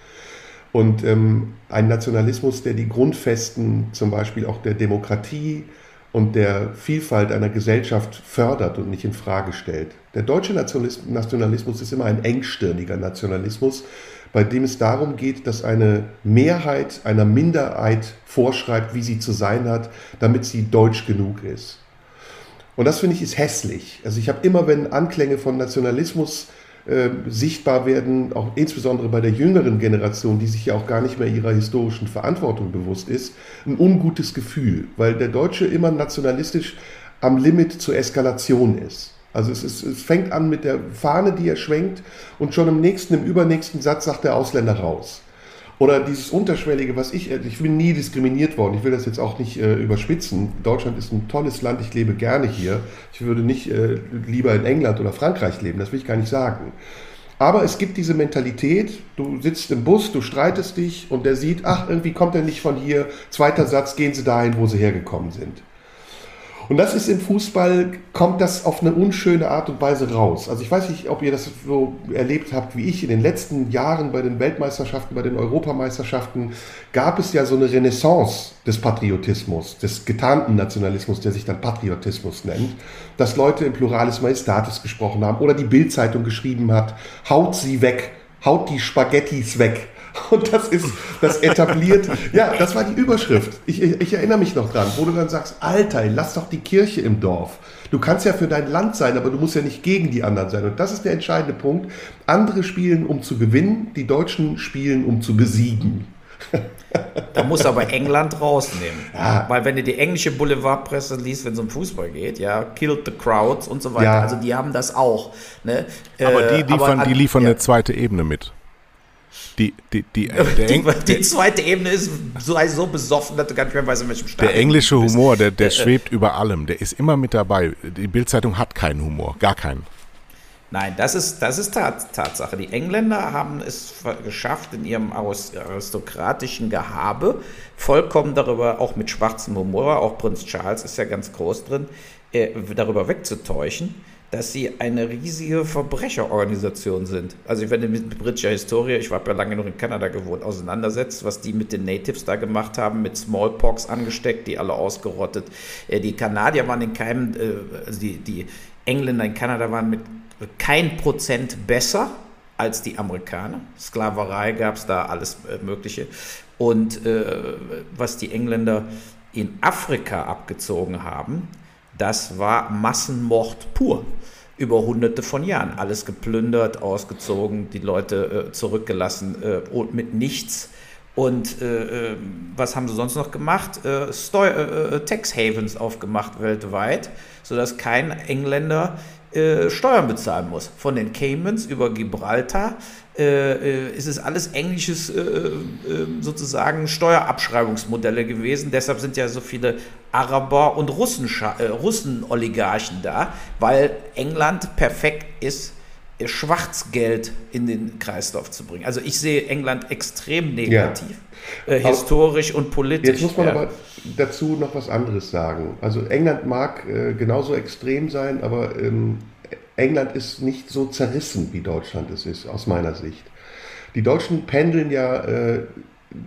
[0.71, 5.65] Und ähm, ein Nationalismus, der die Grundfesten zum Beispiel auch der Demokratie
[6.11, 9.91] und der Vielfalt einer Gesellschaft fördert und nicht in Frage stellt.
[10.13, 13.83] Der deutsche Nationalismus ist immer ein engstirniger Nationalismus,
[14.31, 19.67] bei dem es darum geht, dass eine Mehrheit einer Minderheit vorschreibt, wie sie zu sein
[19.67, 19.89] hat,
[20.19, 21.82] damit sie deutsch genug ist.
[22.75, 24.01] Und das finde ich ist hässlich.
[24.03, 26.47] Also ich habe immer, wenn Anklänge von Nationalismus
[26.85, 31.17] äh, sichtbar werden, auch insbesondere bei der jüngeren Generation, die sich ja auch gar nicht
[31.17, 33.33] mehr ihrer historischen Verantwortung bewusst ist,
[33.65, 36.75] ein ungutes Gefühl, weil der Deutsche immer nationalistisch
[37.21, 39.13] am Limit zur Eskalation ist.
[39.33, 42.03] Also es, ist, es fängt an mit der Fahne, die er schwenkt
[42.37, 45.22] und schon im nächsten, im übernächsten Satz sagt der Ausländer raus.
[45.83, 49.37] Oder dieses Unterschwellige, was ich, ich bin nie diskriminiert worden, ich will das jetzt auch
[49.37, 50.53] nicht äh, überspitzen.
[50.63, 52.79] Deutschland ist ein tolles Land, ich lebe gerne hier.
[53.11, 56.29] Ich würde nicht äh, lieber in England oder Frankreich leben, das will ich gar nicht
[56.29, 56.71] sagen.
[57.37, 61.65] Aber es gibt diese Mentalität, du sitzt im Bus, du streitest dich und der sieht,
[61.65, 63.07] ach, irgendwie kommt er nicht von hier.
[63.29, 65.63] Zweiter Satz, gehen Sie dahin, wo Sie hergekommen sind.
[66.69, 70.47] Und das ist im Fußball, kommt das auf eine unschöne Art und Weise raus.
[70.49, 73.03] Also ich weiß nicht, ob ihr das so erlebt habt wie ich.
[73.03, 76.53] In den letzten Jahren bei den Weltmeisterschaften, bei den Europameisterschaften
[76.93, 82.45] gab es ja so eine Renaissance des Patriotismus, des getarnten Nationalismus, der sich dann Patriotismus
[82.45, 82.75] nennt,
[83.17, 86.95] dass Leute im Pluralis Majestatis gesprochen haben oder die Bildzeitung geschrieben hat,
[87.29, 88.11] haut sie weg,
[88.45, 89.87] haut die Spaghettis weg.
[90.29, 90.85] Und das ist,
[91.21, 93.59] das etabliert, ja, das war die Überschrift.
[93.65, 96.59] Ich, ich, ich, erinnere mich noch dran, wo du dann sagst, Alter, lass doch die
[96.59, 97.57] Kirche im Dorf.
[97.91, 100.49] Du kannst ja für dein Land sein, aber du musst ja nicht gegen die anderen
[100.49, 100.63] sein.
[100.65, 101.91] Und das ist der entscheidende Punkt.
[102.25, 106.07] Andere spielen, um zu gewinnen, die Deutschen spielen, um zu besiegen.
[107.33, 108.99] Da muss aber England rausnehmen.
[109.13, 109.45] Ja.
[109.47, 113.11] Weil wenn du die englische Boulevardpresse liest, wenn es um Fußball geht, ja, killed the
[113.11, 114.21] crowds und so weiter, ja.
[114.21, 115.33] also die haben das auch.
[115.63, 115.85] Ne?
[116.19, 117.49] Aber die äh, liefern, aber, die liefern ja.
[117.49, 118.51] eine zweite Ebene mit.
[119.57, 122.09] Die, die, die, äh, die, die, zweite Ebene ist
[122.39, 125.37] so, so besoffen, dass du gar nicht mehr weißt, in welchem Stadion Der englische Humor,
[125.37, 126.65] der, der äh, schwebt über allem.
[126.65, 127.73] Der ist immer mit dabei.
[127.83, 129.83] Die Bildzeitung hat keinen Humor, gar keinen.
[130.71, 132.57] Nein, das ist, das ist Tat, Tatsache.
[132.57, 137.43] Die Engländer haben es geschafft, in ihrem aristokratischen Gehabe
[137.77, 141.87] vollkommen darüber, auch mit schwarzem Humor, auch Prinz Charles ist ja ganz groß drin,
[142.31, 143.93] äh, darüber wegzutäuschen
[144.33, 147.35] dass sie eine riesige Verbrecherorganisation sind.
[147.47, 151.23] Also wenn du mit britischer Historie, ich habe ja lange noch in Kanada gewohnt, auseinandersetzt,
[151.23, 155.45] was die mit den Natives da gemacht haben, mit Smallpox angesteckt, die alle ausgerottet.
[155.87, 158.47] Äh, die Kanadier waren in keinem, äh, also die, die
[158.85, 159.99] Engländer in Kanada waren mit
[160.57, 162.09] kein Prozent besser
[162.57, 163.61] als die Amerikaner.
[163.77, 166.07] Sklaverei gab es da, alles äh, Mögliche.
[166.57, 167.53] Und äh,
[167.95, 168.85] was die Engländer
[169.31, 171.49] in Afrika abgezogen haben,
[171.97, 174.05] das war Massenmord pur.
[174.55, 175.77] Über hunderte von Jahren.
[175.77, 180.69] Alles geplündert, ausgezogen, die Leute äh, zurückgelassen äh, und mit nichts.
[181.15, 182.17] Und äh, äh
[182.55, 183.83] was haben sie sonst noch gemacht?
[183.83, 187.09] Äh, äh, Tax Havens aufgemacht weltweit,
[187.41, 188.97] sodass kein Engländer
[189.69, 190.69] Steuern bezahlen muss.
[190.77, 192.77] Von den Caymans über Gibraltar
[193.17, 195.51] äh, ist es alles englisches äh, äh,
[196.21, 198.71] sozusagen Steuerabschreibungsmodelle gewesen.
[198.71, 199.77] Deshalb sind ja so viele
[200.11, 205.73] Araber und Russen, äh, Russen-Oligarchen da, weil England perfekt ist,
[206.25, 208.85] Schwarzgeld in den Kreislauf zu bringen.
[208.85, 211.17] Also ich sehe England extrem negativ,
[211.67, 211.73] ja.
[211.73, 213.09] äh, historisch und politisch.
[213.09, 213.53] Jetzt muss man ja.
[213.53, 213.71] aber
[214.17, 215.77] dazu noch was anderes sagen.
[215.81, 219.17] Also England mag äh, genauso extrem sein, aber ähm,
[219.75, 223.23] England ist nicht so zerrissen, wie Deutschland es ist, aus meiner Sicht.
[223.95, 225.63] Die Deutschen pendeln ja äh,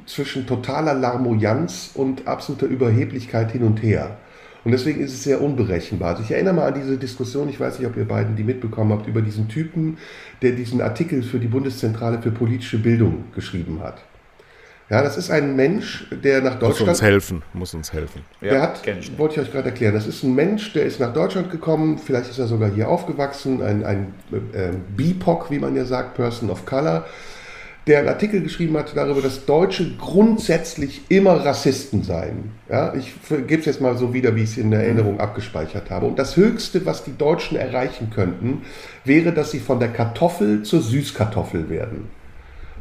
[0.07, 4.17] zwischen totaler Larmoyanz und absoluter Überheblichkeit hin und her.
[4.65, 6.11] Und deswegen ist es sehr unberechenbar.
[6.11, 8.93] Also ich erinnere mal an diese Diskussion, ich weiß nicht, ob ihr beiden die mitbekommen
[8.93, 9.99] habt, über diesen Typen,
[10.43, 14.03] der diesen Artikel für die Bundeszentrale für politische Bildung geschrieben hat.
[14.89, 16.81] Ja, das ist ein Mensch, der nach Deutschland.
[16.81, 18.23] Muss uns helfen, muss uns helfen.
[18.41, 21.01] Der ja, hat, ich wollte ich euch gerade erklären, das ist ein Mensch, der ist
[21.01, 25.75] nach Deutschland gekommen, vielleicht ist er sogar hier aufgewachsen, ein, ein äh, BIPOC, wie man
[25.75, 27.05] ja sagt, Person of Color,
[27.89, 32.53] der einen Artikel geschrieben hat darüber, dass Deutsche grundsätzlich immer Rassisten seien.
[32.69, 35.91] Ja, ich gebe es jetzt mal so wieder, wie ich es in der Erinnerung abgespeichert
[35.91, 36.07] habe.
[36.07, 38.63] Und das Höchste, was die Deutschen erreichen könnten,
[39.05, 42.09] wäre, dass sie von der Kartoffel zur Süßkartoffel werden.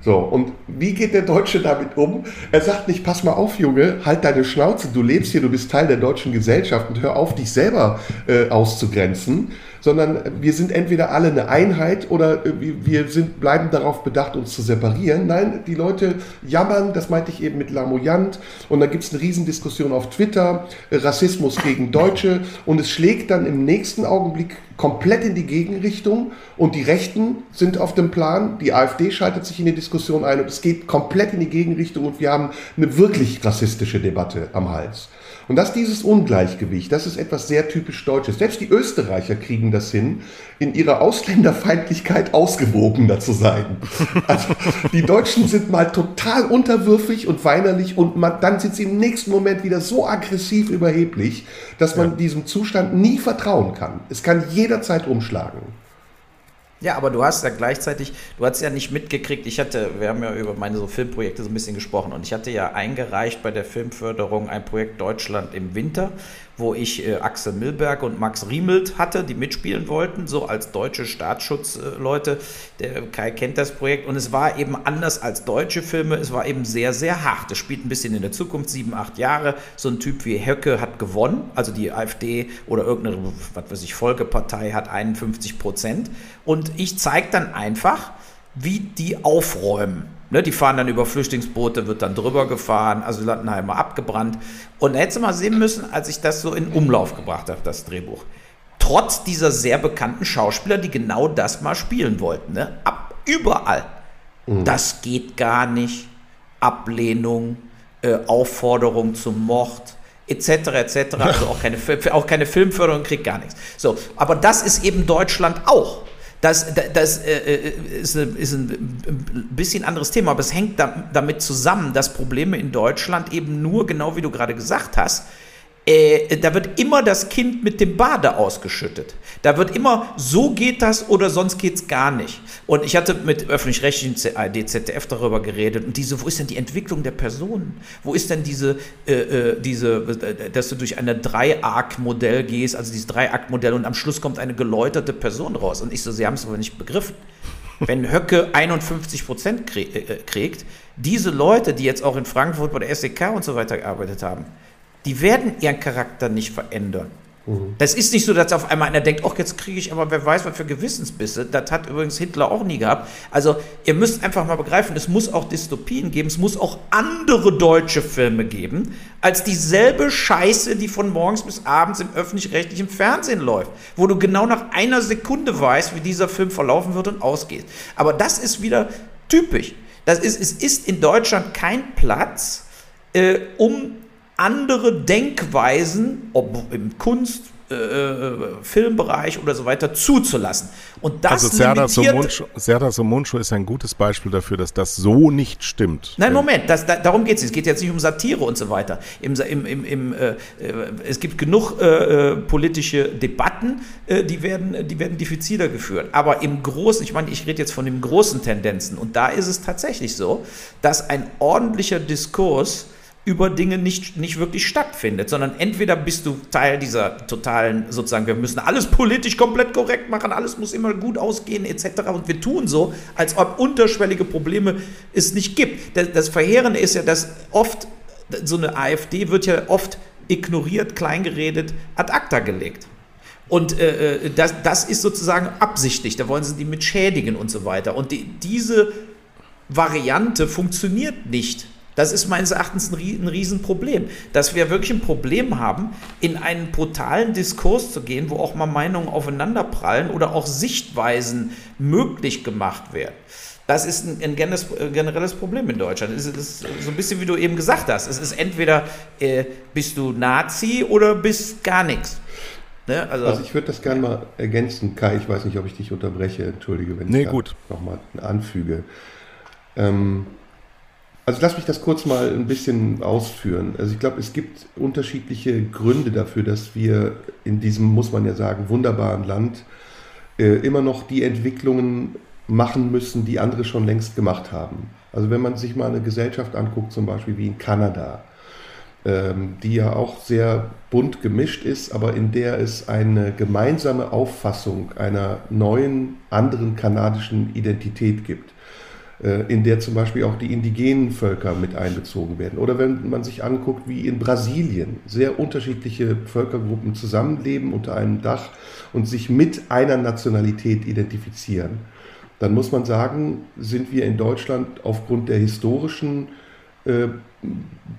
[0.06, 2.26] So, und wie geht der Deutsche damit um?
[2.52, 5.72] Er sagt nicht, pass mal auf, Junge, halt deine Schnauze, du lebst hier, du bist
[5.72, 9.54] Teil der deutschen Gesellschaft und hör auf, dich selber äh, auszugrenzen,
[9.86, 14.64] sondern wir sind entweder alle eine Einheit oder wir sind, bleiben darauf bedacht, uns zu
[14.64, 15.28] separieren.
[15.28, 19.22] Nein, die Leute jammern, das meinte ich eben mit Lamoyant, und dann gibt es eine
[19.22, 25.36] Riesendiskussion auf Twitter, Rassismus gegen Deutsche, und es schlägt dann im nächsten Augenblick komplett in
[25.36, 29.76] die Gegenrichtung und die Rechten sind auf dem Plan, die AfD schaltet sich in die
[29.76, 34.00] Diskussion ein und es geht komplett in die Gegenrichtung und wir haben eine wirklich rassistische
[34.00, 35.10] Debatte am Hals.
[35.48, 38.40] Und dass dieses Ungleichgewicht, das ist etwas sehr typisch Deutsches.
[38.40, 40.22] Selbst die Österreicher kriegen das hin,
[40.58, 43.66] in ihrer Ausländerfeindlichkeit ausgewogener zu sein.
[44.28, 44.48] Also
[44.92, 49.32] die Deutschen sind mal total unterwürfig und weinerlich und man, dann sind sie im nächsten
[49.32, 51.46] Moment wieder so aggressiv überheblich,
[51.78, 52.16] dass man ja.
[52.16, 54.00] diesem Zustand nie vertrauen kann.
[54.10, 55.60] Es kann jederzeit umschlagen.
[56.86, 60.22] Ja, aber du hast ja gleichzeitig, du hast ja nicht mitgekriegt, ich hatte, wir haben
[60.22, 63.50] ja über meine so Filmprojekte so ein bisschen gesprochen und ich hatte ja eingereicht bei
[63.50, 66.12] der Filmförderung ein Projekt Deutschland im Winter,
[66.58, 71.06] wo ich äh, Axel Milberg und Max Riemelt hatte, die mitspielen wollten, so als deutsche
[71.06, 72.40] Staatsschutzleute.
[72.80, 76.46] Der Kai kennt das Projekt und es war eben anders als deutsche Filme, es war
[76.46, 77.52] eben sehr, sehr hart.
[77.52, 79.56] Es spielt ein bisschen in der Zukunft, sieben, acht Jahre.
[79.76, 83.18] So ein Typ wie Höcke hat gewonnen, also die AfD oder irgendeine,
[83.54, 86.10] was weiß ich, Volkepartei hat 51 Prozent.
[86.46, 88.12] Und ich zeige dann einfach,
[88.56, 90.15] wie die aufräumen.
[90.32, 94.40] Ne, die fahren dann über Flüchtlingsboote, wird dann drüber gefahren, Asylantenheime abgebrannt.
[94.80, 97.60] Und da hättest du mal sehen müssen, als ich das so in Umlauf gebracht habe,
[97.64, 98.24] das Drehbuch.
[98.80, 102.54] Trotz dieser sehr bekannten Schauspieler, die genau das mal spielen wollten.
[102.54, 102.80] Ne?
[102.84, 103.86] Ab, überall.
[104.48, 104.64] Mhm.
[104.66, 106.08] Das geht gar nicht.
[106.60, 107.58] Ablehnung,
[108.02, 109.96] äh, Aufforderung zum Mord,
[110.28, 110.50] etc.
[110.50, 111.16] etc.
[111.20, 111.78] Also auch keine,
[112.12, 113.56] auch keine Filmförderung, kriegt gar nichts.
[113.78, 116.02] So, aber das ist eben Deutschland auch.
[116.42, 121.94] Das, das äh, äh, ist, ist, ein bisschen anderes Thema, aber es hängt damit zusammen,
[121.94, 125.26] dass Probleme in Deutschland eben nur, genau wie du gerade gesagt hast,
[125.86, 129.14] äh, da wird immer das Kind mit dem Bade ausgeschüttet.
[129.44, 132.42] Da wird immer, so geht das oder sonst geht es gar nicht.
[132.66, 136.58] Und ich hatte mit öffentlich-rechtlichen ARD, ZDF darüber geredet und diese, wo ist denn die
[136.58, 137.80] Entwicklung der Personen?
[138.04, 142.92] Wo ist denn diese, äh, äh diese äh, dass du durch ein Drei-Akt-Modell gehst, also
[142.92, 145.82] dieses Drei-Akt-Modell und am Schluss kommt eine geläuterte Person raus.
[145.82, 147.16] Und ich so, sie haben es aber nicht begriffen.
[147.80, 150.66] Wenn Höcke 51 Prozent kriegt,
[150.96, 154.46] diese Leute, die jetzt auch in Frankfurt bei der SEK und so weiter gearbeitet haben,
[155.06, 157.12] die werden ihren Charakter nicht verändern.
[157.46, 157.76] Mhm.
[157.78, 160.26] Das ist nicht so, dass auf einmal einer denkt, ach, jetzt kriege ich aber, wer
[160.26, 161.46] weiß, was für Gewissensbisse.
[161.46, 163.08] Das hat übrigens Hitler auch nie gehabt.
[163.30, 167.56] Also, ihr müsst einfach mal begreifen, es muss auch Dystopien geben, es muss auch andere
[167.56, 173.72] deutsche Filme geben, als dieselbe Scheiße, die von morgens bis abends im öffentlich-rechtlichen Fernsehen läuft,
[173.96, 177.66] wo du genau nach einer Sekunde weißt, wie dieser Film verlaufen wird und ausgeht.
[177.96, 178.90] Aber das ist wieder
[179.30, 179.74] typisch.
[180.06, 182.66] Das ist, es ist in Deutschland kein Platz,
[183.14, 183.92] äh, um
[184.38, 190.70] andere Denkweisen, ob im Kunst, äh, äh, Filmbereich oder so weiter zuzulassen.
[191.02, 195.64] Und das also Serdar Somuncu, Somuncu ist ein gutes Beispiel dafür, dass das so nicht
[195.64, 196.14] stimmt.
[196.18, 197.46] Nein, Moment, das, da, darum geht es.
[197.46, 199.00] Es geht jetzt nicht um Satire und so weiter.
[199.20, 200.36] Im, im, im, äh, äh
[201.10, 206.10] es gibt genug äh, äh, politische Debatten, die, werden, die werden diffiziler geführt.
[206.12, 209.00] Aber im Großen, ich meine, ich rede jetzt von den großen Tendenzen.
[209.00, 210.46] Und da ist es tatsächlich so,
[210.84, 212.86] dass ein ordentlicher Diskurs
[213.26, 218.36] über Dinge nicht, nicht wirklich stattfindet, sondern entweder bist du Teil dieser totalen, sozusagen, wir
[218.36, 222.02] müssen alles politisch komplett korrekt machen, alles muss immer gut ausgehen, etc.
[222.14, 224.76] Und wir tun so, als ob unterschwellige Probleme
[225.12, 225.98] es nicht gibt.
[225.98, 227.88] Das, Verheerende ist ja, dass oft,
[228.44, 229.98] so eine AfD wird ja oft
[230.28, 232.86] ignoriert, kleingeredet, ad acta gelegt.
[233.48, 237.50] Und äh, äh, das, das ist sozusagen absichtlich, da wollen sie die mit schädigen und
[237.50, 237.96] so weiter.
[237.96, 238.92] Und die, diese
[239.70, 241.66] Variante funktioniert nicht
[241.96, 247.34] das ist meines Erachtens ein, Riesenproblem, dass wir wirklich ein Problem haben, in einen brutalen
[247.34, 253.16] Diskurs zu gehen, wo auch mal Meinungen aufeinanderprallen oder auch Sichtweisen möglich gemacht werden.
[253.68, 256.14] Das ist ein, ein generelles Problem in Deutschland.
[256.16, 258.08] Es ist so ein bisschen, wie du eben gesagt hast.
[258.08, 258.84] Es ist entweder
[259.20, 262.20] äh, bist du Nazi oder bist gar nichts.
[262.88, 263.10] Ne?
[263.10, 265.18] Also, also, ich würde das gerne mal ergänzen, Kai.
[265.18, 266.44] Ich weiß nicht, ob ich dich unterbreche.
[266.44, 268.84] Entschuldige, wenn nee, ich nochmal anfüge.
[269.76, 270.28] Ähm,
[271.26, 273.76] also lass mich das kurz mal ein bisschen ausführen.
[273.80, 277.14] Also ich glaube, es gibt unterschiedliche Gründe dafür, dass wir
[277.44, 279.64] in diesem, muss man ja sagen, wunderbaren Land
[280.38, 282.16] äh, immer noch die Entwicklungen
[282.48, 284.90] machen müssen, die andere schon längst gemacht haben.
[285.14, 288.24] Also wenn man sich mal eine Gesellschaft anguckt, zum Beispiel wie in Kanada,
[289.04, 294.92] ähm, die ja auch sehr bunt gemischt ist, aber in der es eine gemeinsame Auffassung
[294.96, 298.55] einer neuen, anderen kanadischen Identität gibt
[299.20, 302.60] in der zum Beispiel auch die indigenen Völker mit einbezogen werden.
[302.60, 308.50] Oder wenn man sich anguckt, wie in Brasilien sehr unterschiedliche Völkergruppen zusammenleben unter einem Dach
[308.92, 311.80] und sich mit einer Nationalität identifizieren,
[312.40, 316.28] dann muss man sagen, sind wir in Deutschland aufgrund der historischen
[316.84, 317.08] äh,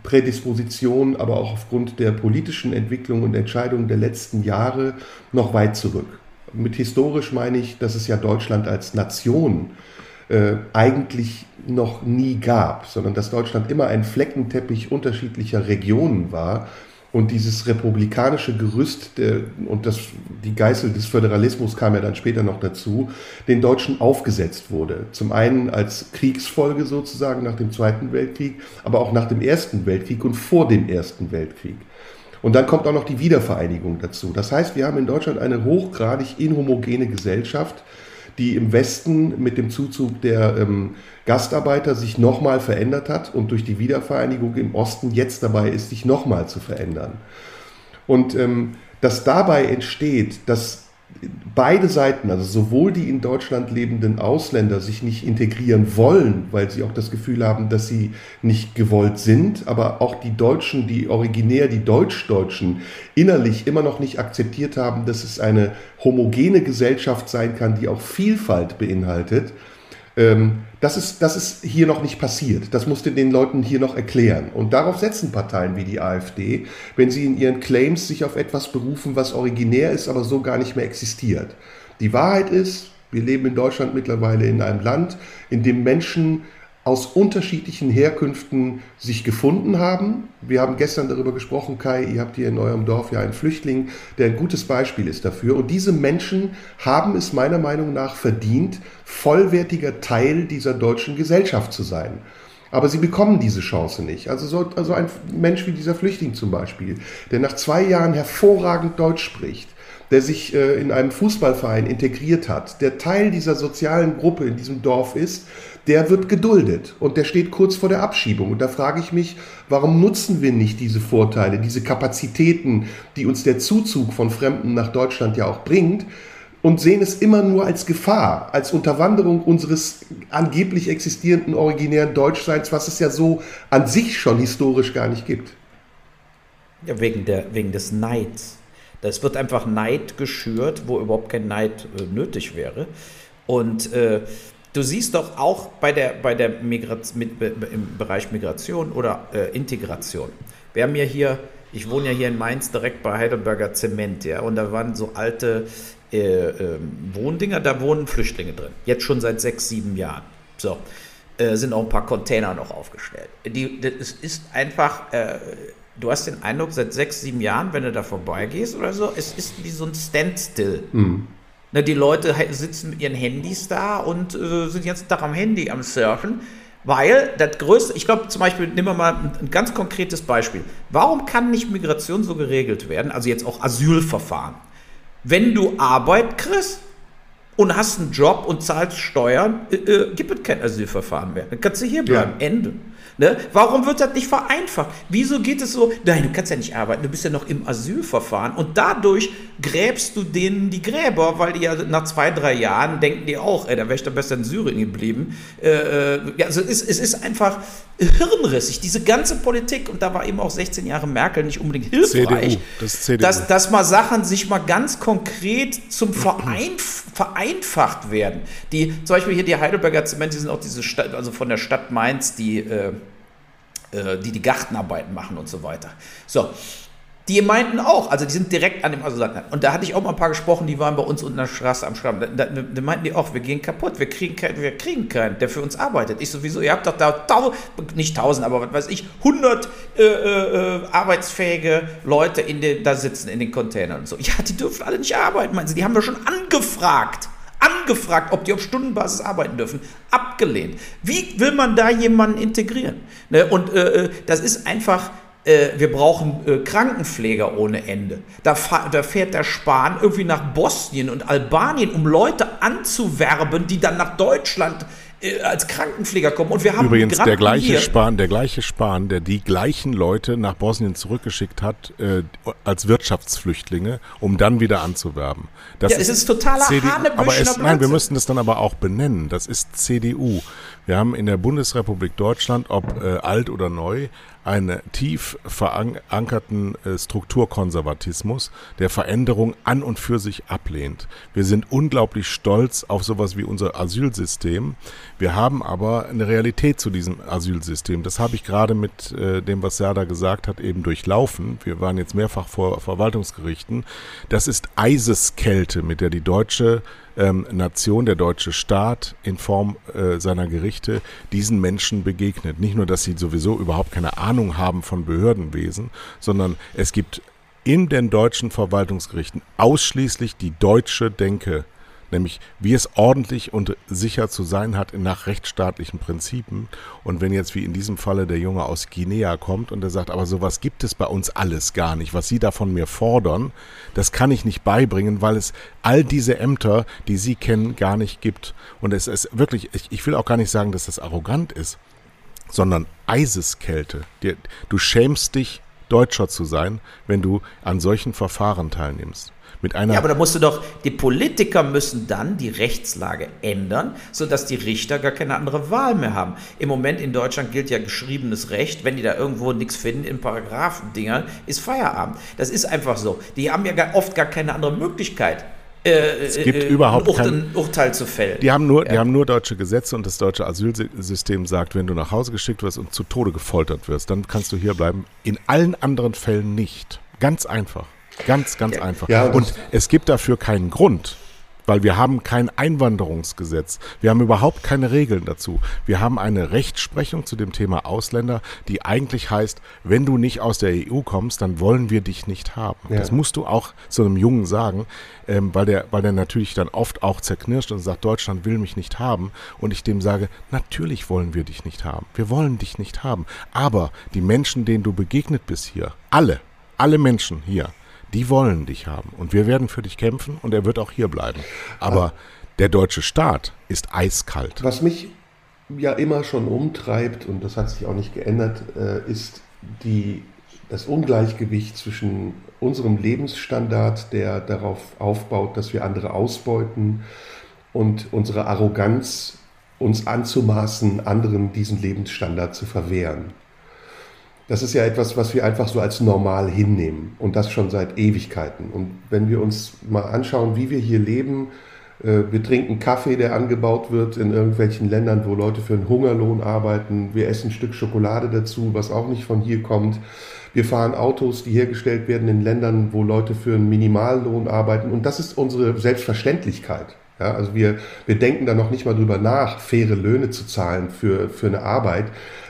[0.03, 4.95] Prädisposition, aber auch aufgrund der politischen Entwicklung und Entscheidungen der letzten Jahre
[5.33, 6.21] noch weit zurück.
[6.53, 9.71] Mit historisch meine ich, dass es ja Deutschland als Nation
[10.29, 16.69] äh, eigentlich noch nie gab, sondern dass Deutschland immer ein Fleckenteppich unterschiedlicher Regionen war
[17.13, 20.01] und dieses republikanische Gerüst der, und das,
[20.45, 23.09] die Geißel des Föderalismus kam ja dann später noch dazu,
[23.49, 25.07] den Deutschen aufgesetzt wurde.
[25.13, 30.25] Zum einen als Kriegsfolge sozusagen nach dem Zweiten Weltkrieg, aber auch nach dem Ersten Weltkrieg
[30.25, 31.77] und vor dem Ersten Weltkrieg.
[32.43, 34.33] Und dann kommt auch noch die Wiedervereinigung dazu.
[34.35, 37.83] Das heißt, wir haben in Deutschland eine hochgradig inhomogene Gesellschaft,
[38.39, 43.65] die im Westen mit dem Zuzug der ähm, Gastarbeiter sich nochmal verändert hat und durch
[43.65, 47.15] die Wiedervereinigung im Osten jetzt dabei ist, sich nochmal zu verändern.
[48.07, 50.86] Und ähm, dass dabei entsteht, dass
[51.55, 56.83] beide Seiten, also sowohl die in Deutschland lebenden Ausländer sich nicht integrieren wollen, weil sie
[56.83, 58.13] auch das Gefühl haben, dass sie
[58.43, 62.83] nicht gewollt sind, aber auch die Deutschen, die originär die Deutschdeutschen
[63.15, 65.73] innerlich immer noch nicht akzeptiert haben, dass es eine
[66.05, 69.53] homogene Gesellschaft sein kann, die auch Vielfalt beinhaltet,
[70.19, 72.73] Ähm, das, ist, das ist hier noch nicht passiert.
[72.73, 74.51] Das musste den Leuten hier noch erklären.
[74.55, 78.71] Und darauf setzen Parteien wie die AfD, wenn sie in ihren Claims sich auf etwas
[78.71, 81.57] berufen, was originär ist, aber so gar nicht mehr existiert.
[81.99, 85.17] Die Wahrheit ist, wir leben in Deutschland mittlerweile in einem Land,
[85.51, 86.43] in dem Menschen
[86.87, 90.29] aus unterschiedlichen Herkünften sich gefunden haben.
[90.41, 93.89] Wir haben gestern darüber gesprochen, Kai, ihr habt hier in eurem Dorf ja einen Flüchtling,
[94.19, 95.57] der ein gutes Beispiel ist dafür.
[95.57, 101.83] Und diese Menschen haben es meiner Meinung nach verdient, vollwertiger Teil dieser deutschen Gesellschaft zu
[101.83, 102.19] sein.
[102.71, 104.31] Aber sie bekommen diese Chance nicht.
[104.31, 105.07] Also, so, also ein
[105.37, 106.99] Mensch wie dieser Flüchtling zum Beispiel,
[107.33, 109.69] der nach zwei Jahren hervorragend Deutsch spricht,
[110.13, 114.83] der sich äh, in einem Fußballverein integriert hat, der Teil dieser sozialen Gruppe in diesem
[114.83, 115.49] Dorf ist,
[115.87, 118.53] der wird geduldet und der steht kurz vor der Abschiebung.
[118.53, 119.37] Und da frage ich mich,
[119.69, 124.89] warum nutzen wir nicht diese Vorteile, diese Kapazitäten, die uns der Zuzug von Fremden nach
[124.89, 126.07] Deutschland ja auch bringt,
[126.63, 132.89] und sehen es immer nur als Gefahr, als Unterwanderung unseres angeblich existierenden originären Deutschseins, was
[132.89, 135.53] es ja so an sich schon historisch gar nicht gibt.
[136.85, 138.57] Ja, wegen, der, wegen des Neids.
[139.01, 142.89] Das wird einfach Neid geschürt, wo überhaupt kein Neid äh, nötig wäre.
[143.47, 144.23] Und äh,
[144.77, 149.57] Du siehst doch auch bei der, bei der Migration, mit, im Bereich Migration oder äh,
[149.57, 150.29] Integration.
[150.75, 151.39] Wir haben ja hier,
[151.73, 155.13] ich wohne ja hier in Mainz direkt bei Heidelberger Zement, ja, und da waren so
[155.15, 155.67] alte
[156.13, 156.79] äh, äh,
[157.15, 158.73] Wohndinger, da wohnen Flüchtlinge drin.
[158.85, 160.25] Jetzt schon seit sechs, sieben Jahren.
[160.59, 160.77] So.
[161.39, 163.31] Äh, sind auch ein paar Container noch aufgestellt.
[163.47, 165.39] Die, es ist einfach, äh,
[165.99, 169.33] du hast den Eindruck, seit sechs, sieben Jahren, wenn du da vorbeigehst oder so, es
[169.39, 170.83] ist wie so ein Standstill.
[170.93, 171.29] Mhm.
[171.77, 175.35] Na, die Leute sitzen mit ihren Handys da und äh, sind den ganzen Tag am
[175.35, 176.41] Handy am Surfen.
[176.85, 180.65] Weil das größte, ich glaube zum Beispiel, nehmen wir mal ein, ein, ganz konkretes Beispiel.
[180.89, 184.55] Warum kann nicht Migration so geregelt werden, also jetzt auch Asylverfahren?
[185.23, 186.81] Wenn du Arbeit kriegst
[187.57, 191.45] und hast einen Job und zahlst Steuern, äh, äh, gibt es kein Asylverfahren mehr.
[191.51, 192.41] Dann kannst du hier bleiben.
[192.41, 192.47] Ja.
[192.47, 192.73] Ende.
[193.19, 193.37] Ne?
[193.53, 194.91] Warum wird das nicht vereinfacht?
[195.09, 195.91] Wieso geht es so?
[196.05, 200.17] Nein, du kannst ja nicht arbeiten, du bist ja noch im Asylverfahren und dadurch gräbst
[200.17, 203.77] du denen die Gräber, weil die ja nach zwei, drei Jahren denken die auch, ey,
[203.77, 205.35] da wäre ich doch besser in Syrien geblieben.
[205.63, 207.59] Äh, äh, ja, also es, es ist einfach
[207.99, 212.51] hirnrissig, diese ganze Politik und da war eben auch 16 Jahre Merkel nicht unbedingt hilfreich,
[212.51, 213.23] CDU, das CDU.
[213.23, 218.43] Dass, dass mal Sachen sich mal ganz konkret zum Vereinf vereinfacht werden.
[218.73, 221.57] Die, zum Beispiel hier die Heidelberger Zement, die sind auch diese Stadt, also von der
[221.57, 222.93] Stadt Mainz, die äh,
[223.93, 225.91] äh, die die Gartenarbeiten machen und so weiter.
[226.27, 226.51] So,
[227.29, 229.43] die meinten auch, also die sind direkt an dem Asylanten.
[229.51, 231.45] Und da hatte ich auch mal ein paar gesprochen, die waren bei uns unten in
[231.45, 232.21] der Straße am Schramm.
[232.21, 235.37] Da, da, da, meinten die auch, wir gehen kaputt, wir kriegen, keinen, wir kriegen keinen,
[235.41, 236.21] der für uns arbeitet.
[236.21, 237.53] Ich sowieso, ihr habt doch da, tau,
[237.97, 239.69] nicht tausend, aber was weiß ich, 100
[239.99, 244.17] äh, äh, arbeitsfähige Leute in den, da sitzen in den Containern und so.
[244.19, 245.75] Ja, die dürfen alle nicht arbeiten, meinen sie.
[245.75, 250.79] Die haben wir schon angefragt angefragt, ob die auf Stundenbasis arbeiten dürfen, abgelehnt.
[251.03, 253.01] Wie will man da jemanden integrieren?
[253.31, 253.47] Ne?
[253.47, 255.11] Und äh, äh das ist einfach,
[255.47, 258.19] äh, wir brauchen äh, Krankenpfleger ohne Ende.
[258.43, 258.57] Da,
[258.91, 264.17] da, fährt der Spahn irgendwie nach Bosnien und Albanien, um Leute anzuwerben, die dann nach
[264.17, 264.85] Deutschland
[265.21, 266.51] äh, als Krankenpfleger kommen.
[266.51, 270.55] Und wir haben übrigens der gleiche Spahn, der gleiche Spahn, der die gleichen Leute nach
[270.55, 272.23] Bosnien zurückgeschickt hat äh,
[272.65, 275.49] als Wirtschaftsflüchtlinge, um dann wieder anzuwerben.
[275.79, 278.59] Das ja, ist es ist totaler CDU, aber es, Nein, wir müssen das dann aber
[278.59, 279.29] auch benennen.
[279.29, 280.43] Das ist CDU.
[280.87, 284.09] Wir haben in der Bundesrepublik Deutschland, ob äh, alt oder neu,
[284.47, 291.09] einen tief verankerten äh, Strukturkonservatismus, der Veränderung an und für sich ablehnt.
[291.35, 294.77] Wir sind unglaublich stolz auf sowas wie unser Asylsystem.
[295.19, 298.05] Wir haben aber eine Realität zu diesem Asylsystem.
[298.05, 301.59] Das habe ich gerade mit äh, dem, was Serda gesagt hat, eben durchlaufen.
[301.65, 303.85] Wir waren jetzt mehrfach vor Verwaltungsgerichten.
[304.29, 306.83] Das ist Eiseskälte, mit der die deutsche
[307.17, 311.01] ähm, Nation, der deutsche Staat in Form äh, seiner Gerichte
[311.33, 312.61] diesen Menschen begegnet.
[312.61, 315.91] Nicht nur, dass sie sowieso überhaupt keine Ahnung haben von Behördenwesen,
[316.21, 317.23] sondern es gibt
[317.65, 321.65] in den deutschen Verwaltungsgerichten ausschließlich die deutsche Denke
[322.11, 326.69] nämlich wie es ordentlich und sicher zu sein hat nach rechtsstaatlichen Prinzipien.
[327.05, 330.11] Und wenn jetzt wie in diesem Falle der Junge aus Guinea kommt und er sagt,
[330.11, 333.53] aber sowas gibt es bei uns alles gar nicht, was Sie da von mir fordern,
[333.95, 335.53] das kann ich nicht beibringen, weil es
[335.83, 338.55] all diese Ämter, die Sie kennen, gar nicht gibt.
[338.81, 341.79] Und es ist wirklich, ich, ich will auch gar nicht sagen, dass das arrogant ist,
[342.51, 344.03] sondern Eiseskälte.
[344.69, 349.33] Du schämst dich, Deutscher zu sein, wenn du an solchen Verfahren teilnimmst
[349.63, 349.95] mit einer.
[349.95, 354.57] Ja, aber da musst du doch, die Politiker müssen dann die Rechtslage ändern, sodass die
[354.57, 356.35] Richter gar keine andere Wahl mehr haben.
[356.59, 358.85] Im Moment in Deutschland gilt ja geschriebenes Recht.
[358.85, 362.17] Wenn die da irgendwo nichts finden in Paragraphendingern, ist Feierabend.
[362.37, 363.21] Das ist einfach so.
[363.37, 365.45] Die haben ja oft gar keine andere Möglichkeit.
[365.85, 368.39] äh, es gibt äh, überhaupt ein, Urteil, kein, ein Urteil zu fällen.
[368.41, 371.95] Die haben, nur, die haben nur deutsche Gesetze und das deutsche Asylsystem sagt, wenn du
[371.95, 375.07] nach Hause geschickt wirst und zu Tode gefoltert wirst, dann kannst du hier bleiben.
[375.23, 377.01] In allen anderen Fällen nicht.
[377.21, 377.87] Ganz einfach.
[378.27, 379.09] Ganz, ganz einfach.
[379.09, 381.17] Ja, und es gibt dafür keinen Grund.
[381.67, 383.81] Weil wir haben kein Einwanderungsgesetz.
[384.01, 385.61] Wir haben überhaupt keine Regeln dazu.
[385.85, 390.59] Wir haben eine Rechtsprechung zu dem Thema Ausländer, die eigentlich heißt, wenn du nicht aus
[390.59, 392.79] der EU kommst, dann wollen wir dich nicht haben.
[392.89, 392.99] Ja.
[392.99, 394.87] Das musst du auch so einem Jungen sagen,
[395.27, 398.77] ähm, weil, der, weil der natürlich dann oft auch zerknirscht und sagt, Deutschland will mich
[398.77, 399.33] nicht haben.
[399.59, 402.07] Und ich dem sage, natürlich wollen wir dich nicht haben.
[402.15, 403.27] Wir wollen dich nicht haben.
[403.53, 406.41] Aber die Menschen, denen du begegnet bist hier, alle,
[406.79, 407.71] alle Menschen hier,
[408.15, 409.11] die wollen dich haben.
[409.17, 411.41] Und wir werden für dich kämpfen und er wird auch hier bleiben.
[411.81, 412.13] Aber
[412.59, 414.63] der deutsche Staat ist eiskalt.
[414.63, 415.09] Was mich
[415.77, 419.43] ja immer schon umtreibt, und das hat sich auch nicht geändert, äh, ist
[419.83, 420.23] die,
[420.69, 427.05] das Ungleichgewicht zwischen unserem Lebensstandard, der darauf aufbaut, dass wir andere ausbeuten,
[427.73, 429.37] und unserer Arroganz,
[429.79, 433.35] uns anzumaßen, anderen diesen Lebensstandard zu verwehren.
[434.49, 437.99] Das ist ja etwas, was wir einfach so als normal hinnehmen und das schon seit
[437.99, 438.71] Ewigkeiten.
[438.71, 441.49] Und wenn wir uns mal anschauen, wie wir hier leben,
[442.03, 446.43] äh, wir trinken Kaffee, der angebaut wird in irgendwelchen Ländern, wo Leute für einen Hungerlohn
[446.43, 447.11] arbeiten.
[447.13, 449.99] Wir essen ein Stück Schokolade dazu, was auch nicht von hier kommt.
[450.55, 454.91] Wir fahren Autos, die hergestellt werden in Ländern, wo Leute für einen Minimallohn arbeiten.
[454.91, 456.97] Und das ist unsere Selbstverständlichkeit.
[457.19, 460.91] Ja, also wir, wir denken da noch nicht mal drüber nach, faire Löhne zu zahlen
[460.91, 462.07] für, für eine Arbeit,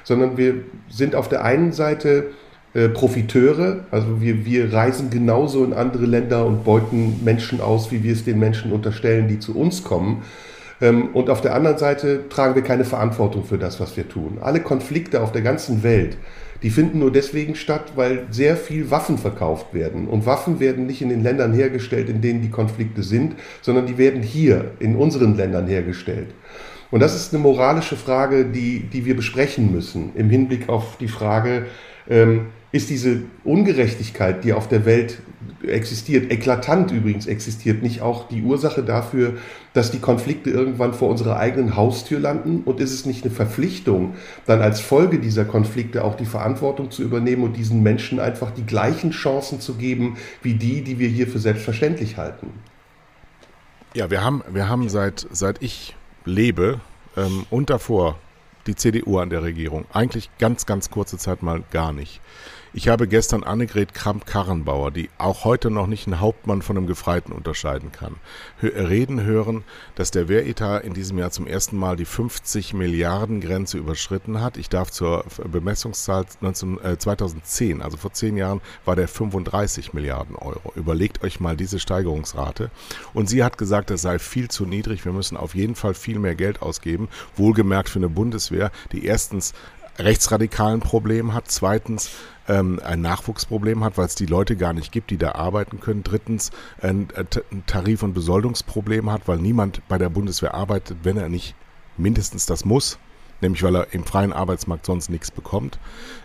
[0.07, 0.55] sondern wir
[0.89, 2.29] sind auf der einen Seite
[2.75, 8.05] äh, Profiteure, also wir, wir reisen genauso in andere Länder und beuten Menschen aus, wie
[8.05, 10.23] wir es den Menschen unterstellen, die zu uns kommen.
[10.81, 14.39] Ähm, und auf der anderen Seite tragen wir keine Verantwortung für das, was wir tun.
[14.41, 16.17] Alle Konflikte auf der ganzen Welt,
[16.63, 20.07] die finden nur deswegen statt, weil sehr viel Waffen verkauft werden.
[20.07, 23.99] Und Waffen werden nicht in den Ländern hergestellt, in denen die Konflikte sind, sondern die
[23.99, 26.29] werden hier in unseren Ländern hergestellt.
[26.97, 31.09] Und das ist eine moralische Frage, die, die wir besprechen müssen im Hinblick auf die
[31.09, 31.67] Frage,
[32.09, 35.19] ähm, ist diese Ungerechtigkeit, die auf der Welt
[35.63, 39.35] existiert, eklatant übrigens existiert, nicht auch die Ursache dafür,
[39.75, 42.63] dass die Konflikte irgendwann vor unserer eigenen Haustür landen?
[42.65, 44.15] Und ist es nicht eine Verpflichtung,
[44.47, 48.65] dann als Folge dieser Konflikte auch die Verantwortung zu übernehmen und diesen Menschen einfach die
[48.65, 52.49] gleichen Chancen zu geben, wie die, die wir hier für selbstverständlich halten?
[53.93, 55.95] Ja, wir haben, wir haben seit, seit ich
[56.27, 56.81] lebe
[57.17, 58.19] ähm, und davor
[58.67, 59.87] die CDU an der Regierung.
[59.93, 62.21] Eigentlich ganz, ganz kurze Zeit mal gar nicht.
[62.77, 67.33] Ich habe gestern Annegret Kramp-Karrenbauer, die auch heute noch nicht einen Hauptmann von einem Gefreiten
[67.33, 68.17] unterscheiden kann,
[68.63, 69.65] reden hören,
[69.95, 74.59] dass der Wehretat in diesem Jahr zum ersten Mal die 50 Milliarden Grenze überschritten hat.
[74.59, 80.37] Ich darf zur Bemessungszahl 19, äh, 2010, also vor zehn Jahren, war der 35 Milliarden
[80.37, 80.71] Euro.
[80.75, 82.71] Überlegt euch mal diese Steigerungsrate.
[83.15, 85.03] Und sie hat gesagt, das sei viel zu niedrig.
[85.07, 87.09] Wir müssen auf jeden Fall viel mehr Geld ausgeben.
[87.37, 89.55] Wohlgemerkt für eine Bundeswehr, die erstens
[89.99, 92.11] rechtsradikalen Problem hat, zweitens
[92.49, 96.03] ähm, ein Nachwuchsproblem hat, weil es die Leute gar nicht gibt, die da arbeiten können,
[96.03, 101.29] drittens ein, ein Tarif- und Besoldungsproblem hat, weil niemand bei der Bundeswehr arbeitet, wenn er
[101.29, 101.55] nicht
[101.97, 102.99] mindestens das muss,
[103.41, 105.79] nämlich weil er im freien Arbeitsmarkt sonst nichts bekommt.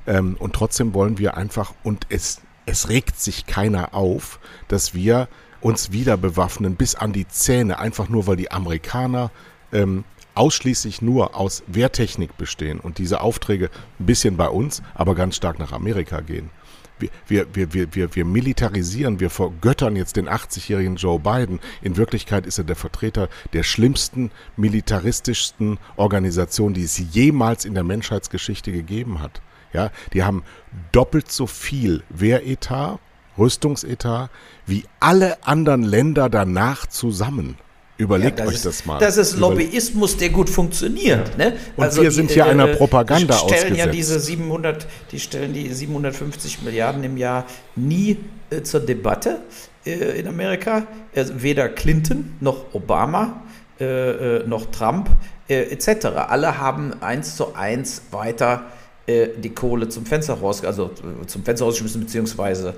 [0.06, 5.28] Ähm, und trotzdem wollen wir einfach, und es, es regt sich keiner auf, dass wir
[5.62, 9.32] uns wieder bewaffnen bis an die Zähne, einfach nur weil die Amerikaner
[9.72, 10.04] ähm,
[10.36, 13.70] ausschließlich nur aus Wehrtechnik bestehen und diese Aufträge
[14.00, 16.50] ein bisschen bei uns, aber ganz stark nach Amerika gehen.
[17.28, 21.60] Wir, wir, wir, wir, wir, militarisieren, wir vergöttern jetzt den 80-jährigen Joe Biden.
[21.82, 27.84] In Wirklichkeit ist er der Vertreter der schlimmsten, militaristischsten Organisation, die es jemals in der
[27.84, 29.42] Menschheitsgeschichte gegeben hat.
[29.74, 30.44] Ja, die haben
[30.92, 33.00] doppelt so viel Wehretat,
[33.38, 34.30] Rüstungsetat,
[34.68, 37.58] wie alle anderen Länder danach zusammen.
[38.02, 38.98] Überlegt Ja, euch ist, das mal.
[38.98, 41.38] Das ist Lobbyismus, der gut funktioniert.
[41.38, 41.54] Ne?
[41.76, 43.94] Und wir sind hier einer Propaganda die stellen ja ausgesetzt.
[43.94, 47.46] diese 700, die stellen die 750 Milliarden im Jahr
[47.76, 48.18] nie
[48.50, 49.42] äh, zur Debatte
[49.86, 50.88] äh, in Amerika.
[51.16, 53.44] Also weder Clinton noch Obama
[53.80, 53.86] äh,
[54.38, 55.12] äh, noch Trump
[55.48, 56.08] äh, etc.
[56.28, 58.64] Alle haben eins zu eins weiter
[59.06, 60.92] äh, die Kohle zum Fenster raus, also
[61.22, 62.74] äh, zum Fenster rausgeschmissen beziehungsweise äh,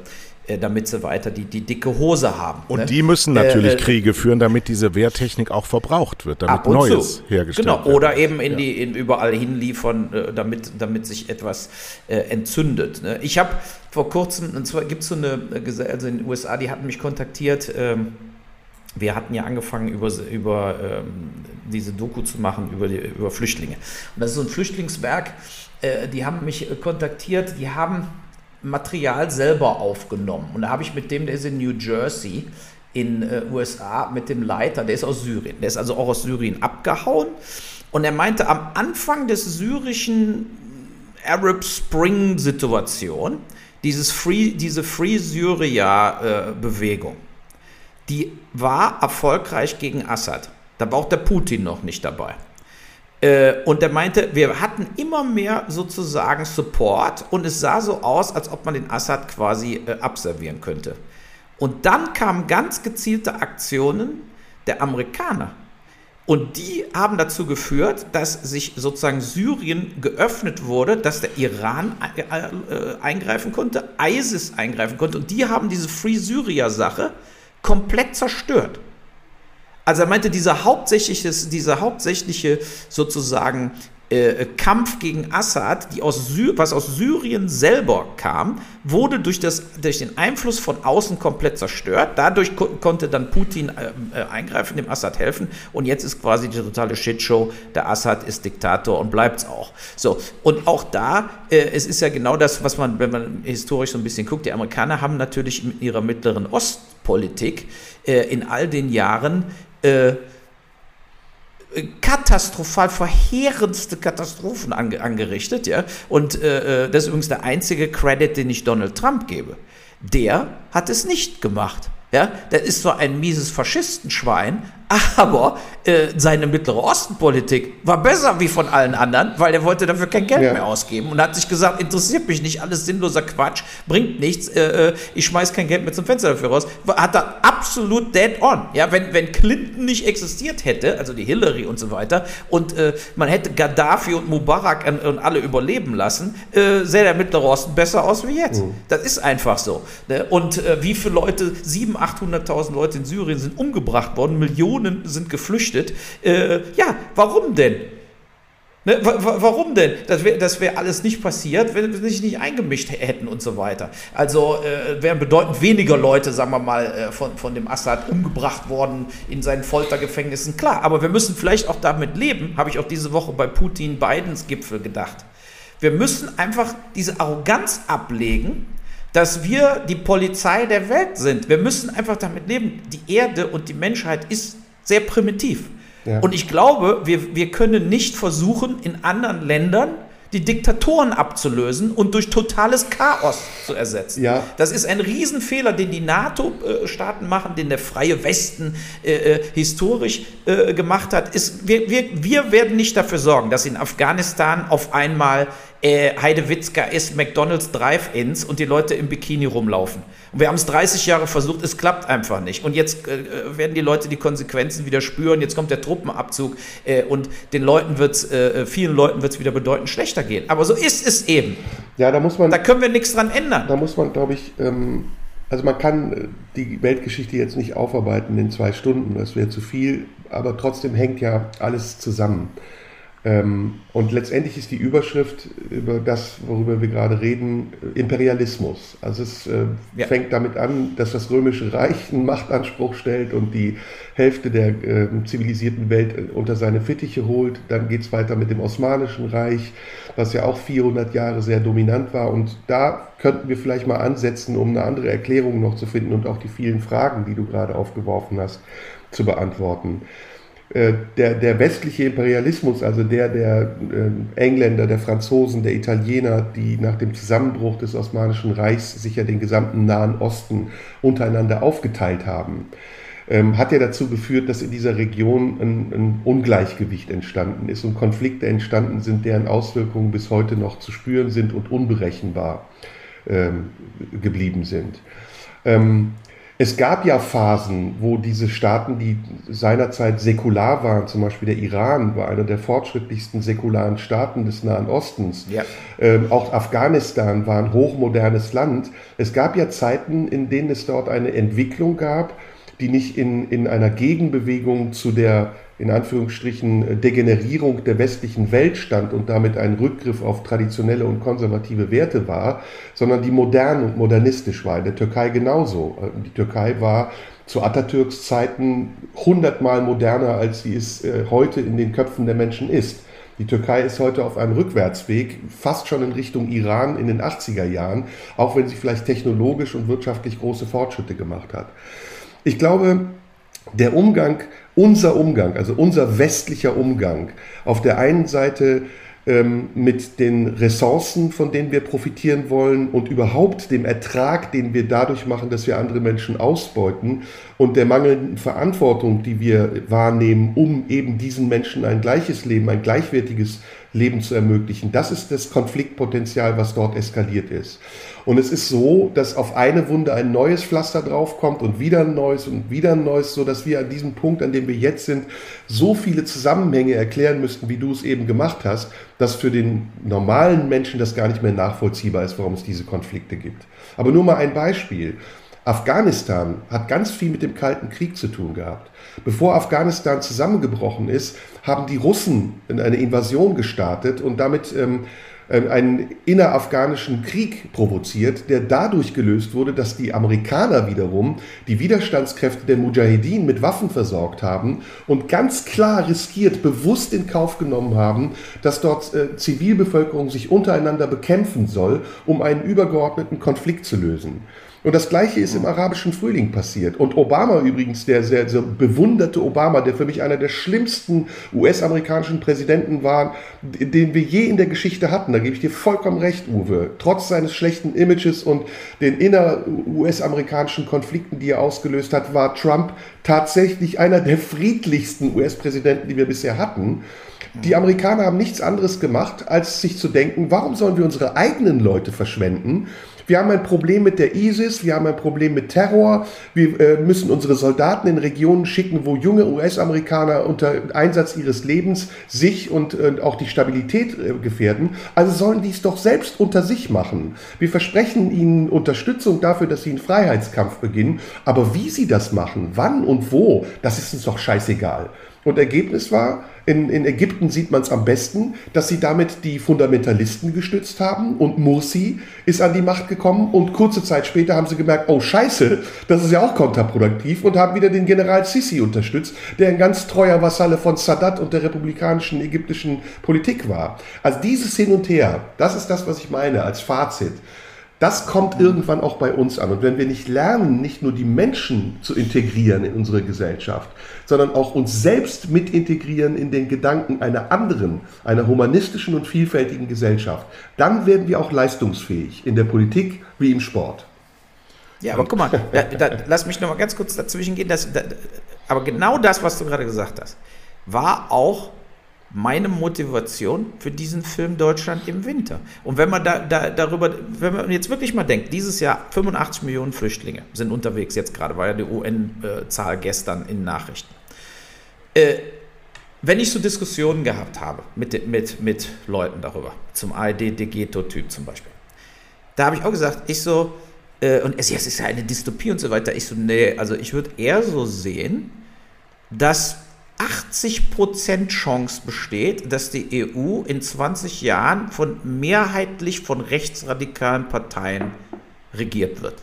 [0.59, 2.63] damit sie weiter die, die dicke Hose haben.
[2.67, 2.85] Und ne?
[2.85, 7.17] die müssen natürlich Äh, äh, Kriege führen, damit diese Wehrtechnik auch verbraucht wird, damit Neues
[7.17, 7.23] zu.
[7.29, 7.85] hergestellt genau.
[7.85, 7.95] wird.
[7.95, 8.57] Oder eben in Ja.
[8.57, 11.69] die in überall hinliefern, äh, damit, damit sich etwas
[12.07, 13.03] äh, entzündet.
[13.03, 13.19] Ne?
[13.21, 13.51] Ich habe
[13.89, 16.85] vor kurzem, und zwar gibt es so eine, äh, also in den USA, die hatten
[16.85, 17.71] mich kontaktiert.
[17.77, 18.13] Ähm,
[18.95, 21.31] wir hatten ja angefangen, über, über ähm,
[21.71, 23.75] diese Doku zu machen, über, die, über Flüchtlinge.
[23.75, 25.31] Und das ist so ein Flüchtlingswerk,
[25.81, 28.07] äh, die haben mich äh, kontaktiert, die haben
[28.64, 30.49] Material selber aufgenommen.
[30.53, 32.47] Und da habe ich mit dem, der ist in New Jersey,
[32.93, 36.24] in äh, USA mit dem Leiter, der ist aus Syrien, der ist also auch aus
[36.24, 37.28] Syrien abgehauen.
[37.91, 40.45] Und er meinte, am Anfang des syrischen
[41.26, 43.39] Arab Spring Situation,
[43.84, 47.18] dieses Free, diese Free Syria äh, Bewegung,
[48.09, 50.49] die war erfolgreich gegen Assad.
[50.78, 52.36] Da war auch der Putin noch nicht dabei.
[53.24, 58.36] Äh, und er meinte, wir hatten immer mehr sozusagen Support und es sah so aus,
[58.36, 60.97] als ob man den Assad quasi äh, abservieren könnte.
[61.57, 64.24] Und dann kamen ganz gezielte Aktionen
[64.67, 65.51] der Amerikaner.
[66.26, 73.01] Und die haben dazu geführt, dass sich sozusagen Syrien geöffnet wurde, dass der Iran äh,
[73.01, 75.19] eingreifen konnte, ISIS eingreifen konnte.
[75.19, 77.13] Und die haben diese Free Syria-Sache
[77.61, 78.82] komplett zerstört.
[79.86, 82.59] Also er meinte, dieser hauptsächliche, dieser hauptsächliche
[82.89, 83.71] sozusagen
[84.13, 89.99] äh, Kampf gegen Assad, die aus was aus Syrien selber kam, wurde durch, das, durch
[89.99, 92.11] den Einfluss von außen komplett zerstört.
[92.15, 95.47] Dadurch ko konnte dann Putin äh, äh, eingreifen, dem Assad helfen.
[95.71, 97.51] Und jetzt ist quasi die totale Shitshow.
[97.73, 99.71] Der Assad ist Diktator und bleibt es auch.
[99.95, 103.91] So, und auch da, äh, es ist ja genau das, was man, wenn man historisch
[103.91, 107.67] so ein bisschen guckt, die Amerikaner haben natürlich mit ihrer Mittleren Ostpolitik
[108.05, 109.45] äh, in all den Jahren
[109.84, 110.15] äh,
[112.01, 115.84] katastrophal verheerendste Katastrophen ange angerichtet, ja.
[116.09, 119.57] Und äh, äh, das ist übrigens der einzige Credit, den ich Donald Trump gebe.
[120.01, 121.89] Der hat es nicht gemacht.
[122.11, 124.61] Ja, der ist zwar ein mieses Faschistenschwein,
[125.17, 130.07] aber äh, seine Mittlere Ostenpolitik war besser wie von allen anderen, weil er wollte dafür
[130.07, 130.53] kein Geld ja.
[130.53, 134.89] mehr ausgeben und hat sich gesagt, interessiert mich nicht, alles sinnloser Quatsch, bringt nichts, äh,
[134.89, 136.67] äh ich schmeiß kein Geld mehr zum Fenster dafür raus.
[136.87, 138.67] Hat er absolut dead on.
[138.73, 142.93] Ja, wenn, wenn Clinton nicht existiert hätte, also die Hillary und so weiter, und äh,
[143.15, 147.75] man hätte Gaddafi und Mubarak und, und alle überleben lassen, äh, sähe der Mittlere Osten
[147.75, 148.61] besser aus wie jetzt.
[148.61, 148.73] Mhm.
[148.87, 149.81] Das ist einfach so.
[150.07, 150.25] Ne?
[150.29, 155.29] Und äh, wie viele Leute, 700.000, 800.000 Leute in Syrien sind umgebracht worden, Millionen sind
[155.29, 155.93] geflüchtet.
[156.21, 157.75] Äh, ja, warum denn?
[158.86, 159.93] Ne, warum denn?
[160.07, 163.55] Das wäre das wär alles nicht passiert, wenn wir sich nicht eingemischt hätten und so
[163.55, 163.89] weiter.
[164.13, 168.67] Also äh, wären bedeutend weniger Leute, sagen wir mal, äh, von, von dem Assad umgebracht
[168.67, 170.57] worden in seinen Foltergefängnissen.
[170.57, 174.47] Klar, aber wir müssen vielleicht auch damit leben, habe ich auch diese Woche bei Putin-Bidens
[174.47, 175.15] Gipfel gedacht.
[175.79, 178.67] Wir müssen einfach diese Arroganz ablegen,
[179.13, 181.47] dass wir die Polizei der Welt sind.
[181.47, 182.81] Wir müssen einfach damit leben.
[182.91, 185.65] Die Erde und die Menschheit ist sehr primitiv.
[186.05, 186.19] Ja.
[186.19, 189.89] Und ich glaube, wir, wir können nicht versuchen, in anderen Ländern
[190.34, 194.23] die Diktatoren abzulösen und durch totales Chaos zu ersetzen.
[194.23, 194.43] Ja.
[194.57, 200.23] Das ist ein Riesenfehler, den die NATO-Staaten machen, den der freie Westen äh, äh, historisch
[200.45, 201.36] äh, gemacht hat.
[201.36, 205.47] Ist, wir, wir, wir werden nicht dafür sorgen, dass in Afghanistan auf einmal
[205.84, 210.01] äh, Heidewitzka ist McDonalds Drive-Ins und die Leute im Bikini rumlaufen.
[210.31, 212.63] Und wir haben es 30 Jahre versucht, es klappt einfach nicht.
[212.63, 215.41] Und jetzt äh, werden die Leute die Konsequenzen wieder spüren.
[215.41, 216.55] Jetzt kommt der Truppenabzug
[216.86, 220.45] äh, und den Leuten wird's, äh, vielen Leuten wird es wieder bedeutend schlechter gehen.
[220.49, 221.57] Aber so ist es eben.
[221.97, 222.49] Ja, da muss man.
[222.49, 223.65] Da können wir nichts dran ändern.
[223.67, 225.09] Da muss man, glaube ich, ähm,
[225.49, 229.19] also man kann äh, die Weltgeschichte jetzt nicht aufarbeiten in zwei Stunden.
[229.19, 230.05] Das wäre zu viel.
[230.29, 232.51] Aber trotzdem hängt ja alles zusammen.
[233.26, 238.97] Ähm, und letztendlich ist die Überschrift über das, worüber wir gerade reden, Imperialismus.
[239.01, 239.65] Also es äh,
[239.95, 240.07] ja.
[240.07, 243.78] fängt damit an, dass das Römische Reich einen Machtanspruch stellt und die
[244.15, 247.61] Hälfte der äh, zivilisierten Welt äh, unter seine Fittiche holt.
[247.69, 249.71] Dann geht es weiter mit dem Osmanischen Reich,
[250.17, 252.30] was ja auch 400 Jahre sehr dominant war.
[252.30, 256.28] Und da könnten wir vielleicht mal ansetzen, um eine andere Erklärung noch zu finden und
[256.28, 258.59] auch die vielen Fragen, die du gerade aufgeworfen hast,
[259.11, 260.01] zu beantworten.
[260.74, 266.78] Äh, der, der westliche Imperialismus, also der der äh, Engländer, der Franzosen, der Italiener, die
[266.78, 270.71] nach dem Zusammenbruch des Osmanischen Reichs sich ja den gesamten Nahen Osten
[271.03, 272.69] untereinander aufgeteilt haben,
[273.30, 277.93] ähm, hat ja dazu geführt, dass in dieser Region ein, ein, Ungleichgewicht entstanden ist und
[277.93, 282.67] Konflikte entstanden sind, deren Auswirkungen bis heute noch zu spüren sind und unberechenbar
[283.28, 283.69] ähm,
[284.24, 284.99] geblieben sind.
[285.65, 286.13] Ähm,
[286.64, 289.18] es gab ja Phasen, wo diese Staaten, die
[289.49, 294.88] seinerzeit säkular waren, zum Beispiel der Iran war einer der fortschrittlichsten säkularen Staaten des Nahen
[294.88, 295.64] Ostens, ja.
[295.99, 298.91] ähm, auch Afghanistan war ein hochmodernes Land.
[299.18, 302.34] Es gab ja Zeiten, in denen es dort eine Entwicklung gab,
[302.80, 305.51] die nicht in, in einer Gegenbewegung zu der
[305.84, 311.19] in Anführungsstrichen äh, Degenerierung der westlichen Welt stand und damit ein Rückgriff auf traditionelle und
[311.19, 312.61] konservative Werte war,
[312.93, 314.77] sondern die modern und modernistisch war.
[314.77, 315.97] In der Türkei genauso.
[316.01, 317.11] Äh, die Türkei war
[317.45, 322.69] zu Atatürks Zeiten hundertmal moderner, als sie es äh, heute in den Köpfen der Menschen
[322.69, 323.01] ist.
[323.38, 327.65] Die Türkei ist heute auf einem Rückwärtsweg, fast schon in Richtung Iran in den 80er
[327.65, 328.05] Jahren,
[328.38, 331.67] auch wenn sie vielleicht technologisch und wirtschaftlich große Fortschritte gemacht hat.
[332.45, 333.07] Ich glaube,
[333.73, 334.43] der Umgang,
[334.76, 337.30] unser Umgang, also unser westlicher Umgang,
[337.65, 338.84] auf der einen Seite
[339.26, 344.88] ähm, mit den Ressourcen, von denen wir profitieren wollen und überhaupt dem Ertrag, den wir
[344.88, 347.21] dadurch machen, dass wir andere Menschen ausbeuten
[347.57, 352.82] und der mangelnden Verantwortung, die wir wahrnehmen, um eben diesen Menschen ein gleiches Leben, ein
[352.82, 353.82] gleichwertiges Leben
[354.21, 354.91] zu ermöglichen.
[354.91, 357.79] Das ist das Konfliktpotenzial, was dort eskaliert ist.
[358.25, 362.15] Und es ist so, dass auf eine Wunde ein neues Pflaster draufkommt und wieder ein
[362.15, 365.05] neues und wieder ein neues, so dass wir an diesem Punkt, an dem wir jetzt
[365.05, 365.25] sind,
[365.67, 370.69] so viele Zusammenhänge erklären müssten, wie du es eben gemacht hast, dass für den normalen
[370.69, 373.63] Menschen das gar nicht mehr nachvollziehbar ist, warum es diese Konflikte gibt.
[373.97, 375.17] Aber nur mal ein Beispiel.
[375.66, 378.91] Afghanistan hat ganz viel mit dem Kalten Krieg zu tun gehabt.
[379.24, 385.05] Bevor Afghanistan zusammengebrochen ist, haben die Russen eine Invasion gestartet und damit ähm,
[385.49, 391.38] ähm, einen innerafghanischen Krieg provoziert, der dadurch gelöst wurde, dass die Amerikaner wiederum
[391.68, 397.57] die Widerstandskräfte der Mujahedin mit Waffen versorgt haben und ganz klar riskiert, bewusst in Kauf
[397.57, 403.95] genommen haben, dass dort äh, Zivilbevölkerung sich untereinander bekämpfen soll, um einen übergeordneten Konflikt zu
[403.97, 404.41] lösen.
[404.84, 406.97] Und das Gleiche ist im arabischen Frühling passiert.
[406.97, 412.41] Und Obama übrigens, der sehr, sehr bewunderte Obama, der für mich einer der schlimmsten US-amerikanischen
[412.41, 415.31] Präsidenten war, den wir je in der Geschichte hatten.
[415.31, 416.91] Da gebe ich dir vollkommen recht, Uwe.
[416.99, 418.63] Trotz seines schlechten Images und
[418.99, 422.91] den inner-US-amerikanischen Konflikten, die er ausgelöst hat, war Trump
[423.23, 427.03] tatsächlich einer der friedlichsten US-Präsidenten, die wir bisher hatten.
[427.63, 431.79] Die Amerikaner haben nichts anderes gemacht, als sich zu denken, warum sollen wir unsere eigenen
[431.79, 432.88] Leute verschwenden?
[433.28, 436.97] Wir haben ein Problem mit der ISIS, wir haben ein Problem mit Terror, wir äh,
[436.97, 442.93] müssen unsere Soldaten in Regionen schicken, wo junge US-Amerikaner unter Einsatz ihres Lebens sich und
[442.93, 444.91] äh, auch die Stabilität äh, gefährden.
[445.15, 447.36] Also sollen die es doch selbst unter sich machen.
[447.59, 452.71] Wir versprechen ihnen Unterstützung dafür, dass sie einen Freiheitskampf beginnen, aber wie sie das machen,
[452.76, 455.09] wann und wo, das ist uns doch scheißegal.
[455.43, 459.59] Und Ergebnis war, in, in Ägypten sieht man es am besten, dass sie damit die
[459.59, 464.67] Fundamentalisten gestützt haben und Mursi ist an die Macht gekommen und kurze Zeit später haben
[464.67, 468.79] sie gemerkt, oh scheiße, das ist ja auch kontraproduktiv und haben wieder den General Sisi
[468.79, 473.99] unterstützt, der ein ganz treuer Vasalle von Sadat und der republikanischen ägyptischen Politik war.
[474.21, 477.33] Also dieses Hin und Her, das ist das, was ich meine als Fazit.
[477.99, 479.71] Das kommt irgendwann auch bei uns an.
[479.71, 483.89] Und wenn wir nicht lernen, nicht nur die Menschen zu integrieren in unsere Gesellschaft,
[484.25, 489.87] sondern auch uns selbst mit integrieren in den Gedanken einer anderen, einer humanistischen und vielfältigen
[489.87, 494.05] Gesellschaft, dann werden wir auch leistungsfähig in der Politik wie im Sport.
[494.99, 497.67] Ja, aber guck mal, da, da, lass mich noch mal ganz kurz dazwischen gehen.
[497.67, 498.01] Dass, da,
[498.67, 500.37] aber genau das, was du gerade gesagt hast,
[500.85, 501.71] war auch
[502.34, 505.59] meine Motivation für diesen Film Deutschland im Winter.
[505.84, 509.63] Und wenn man da, da, darüber, wenn man jetzt wirklich mal denkt, dieses Jahr 85
[509.63, 514.13] Millionen Flüchtlinge sind unterwegs jetzt gerade, war ja die UN-Zahl gestern in Nachrichten.
[515.13, 515.36] Äh,
[516.23, 521.71] wenn ich so Diskussionen gehabt habe mit, mit, mit Leuten darüber, zum ARD-Degeto-Typ zum Beispiel,
[522.55, 523.73] da habe ich auch gesagt, ich so,
[524.21, 526.95] äh, und es, es ist ja eine Dystopie und so weiter, ich so, nee, also
[526.95, 528.51] ich würde eher so sehen,
[529.29, 529.82] dass
[530.18, 538.11] 80% Chance besteht, dass die EU in 20 Jahren von mehrheitlich von rechtsradikalen Parteien
[538.74, 539.36] regiert wird.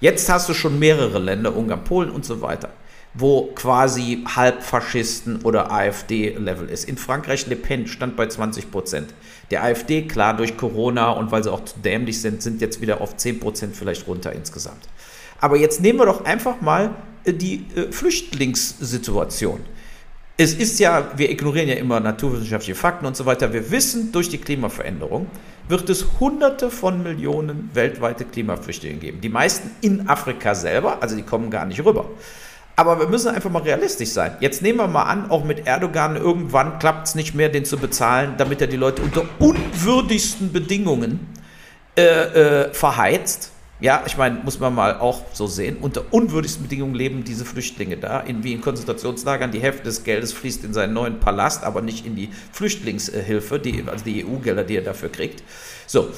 [0.00, 2.70] Jetzt hast du schon mehrere Länder, Ungarn, Polen und so weiter,
[3.14, 6.88] wo quasi Halbfaschisten oder AfD-Level ist.
[6.88, 9.04] In Frankreich Le Pen stand bei 20%
[9.50, 13.00] Der AfD, klar, durch Corona und weil sie auch zu dämlich sind, sind jetzt wieder
[13.00, 14.88] auf 10% vielleicht runter insgesamt.
[15.40, 19.60] Aber jetzt nehmen wir doch einfach mal äh, die äh, Flüchtlingssituation.
[20.36, 23.52] Es ist ja, wir ignorieren ja immer naturwissenschaftliche Fakten und so weiter.
[23.52, 25.28] Wir wissen, durch die Klimaveränderung
[25.68, 29.20] wird es Hunderte von Millionen weltweite Klimaflüchtlinge geben.
[29.20, 32.10] Die meisten in Afrika selber, also die kommen gar nicht rüber.
[32.74, 34.36] Aber wir müssen einfach mal realistisch sein.
[34.40, 37.76] Jetzt nehmen wir mal an, auch mit Erdogan, irgendwann klappt es nicht mehr, den zu
[37.76, 41.28] bezahlen, damit er die Leute unter unwürdigsten Bedingungen
[41.96, 43.52] äh, äh, verheizt
[43.84, 47.98] ja, ich meine, muss man mal auch so sehen, unter unwürdigsten Bedingungen leben diese Flüchtlinge
[47.98, 49.50] da, in, wie in Konzentrationslagern.
[49.50, 53.84] Die Hälfte des Geldes fließt in seinen neuen Palast, aber nicht in die Flüchtlingshilfe, die,
[53.86, 55.42] also die EU-Gelder, die er dafür kriegt.
[55.86, 56.08] So,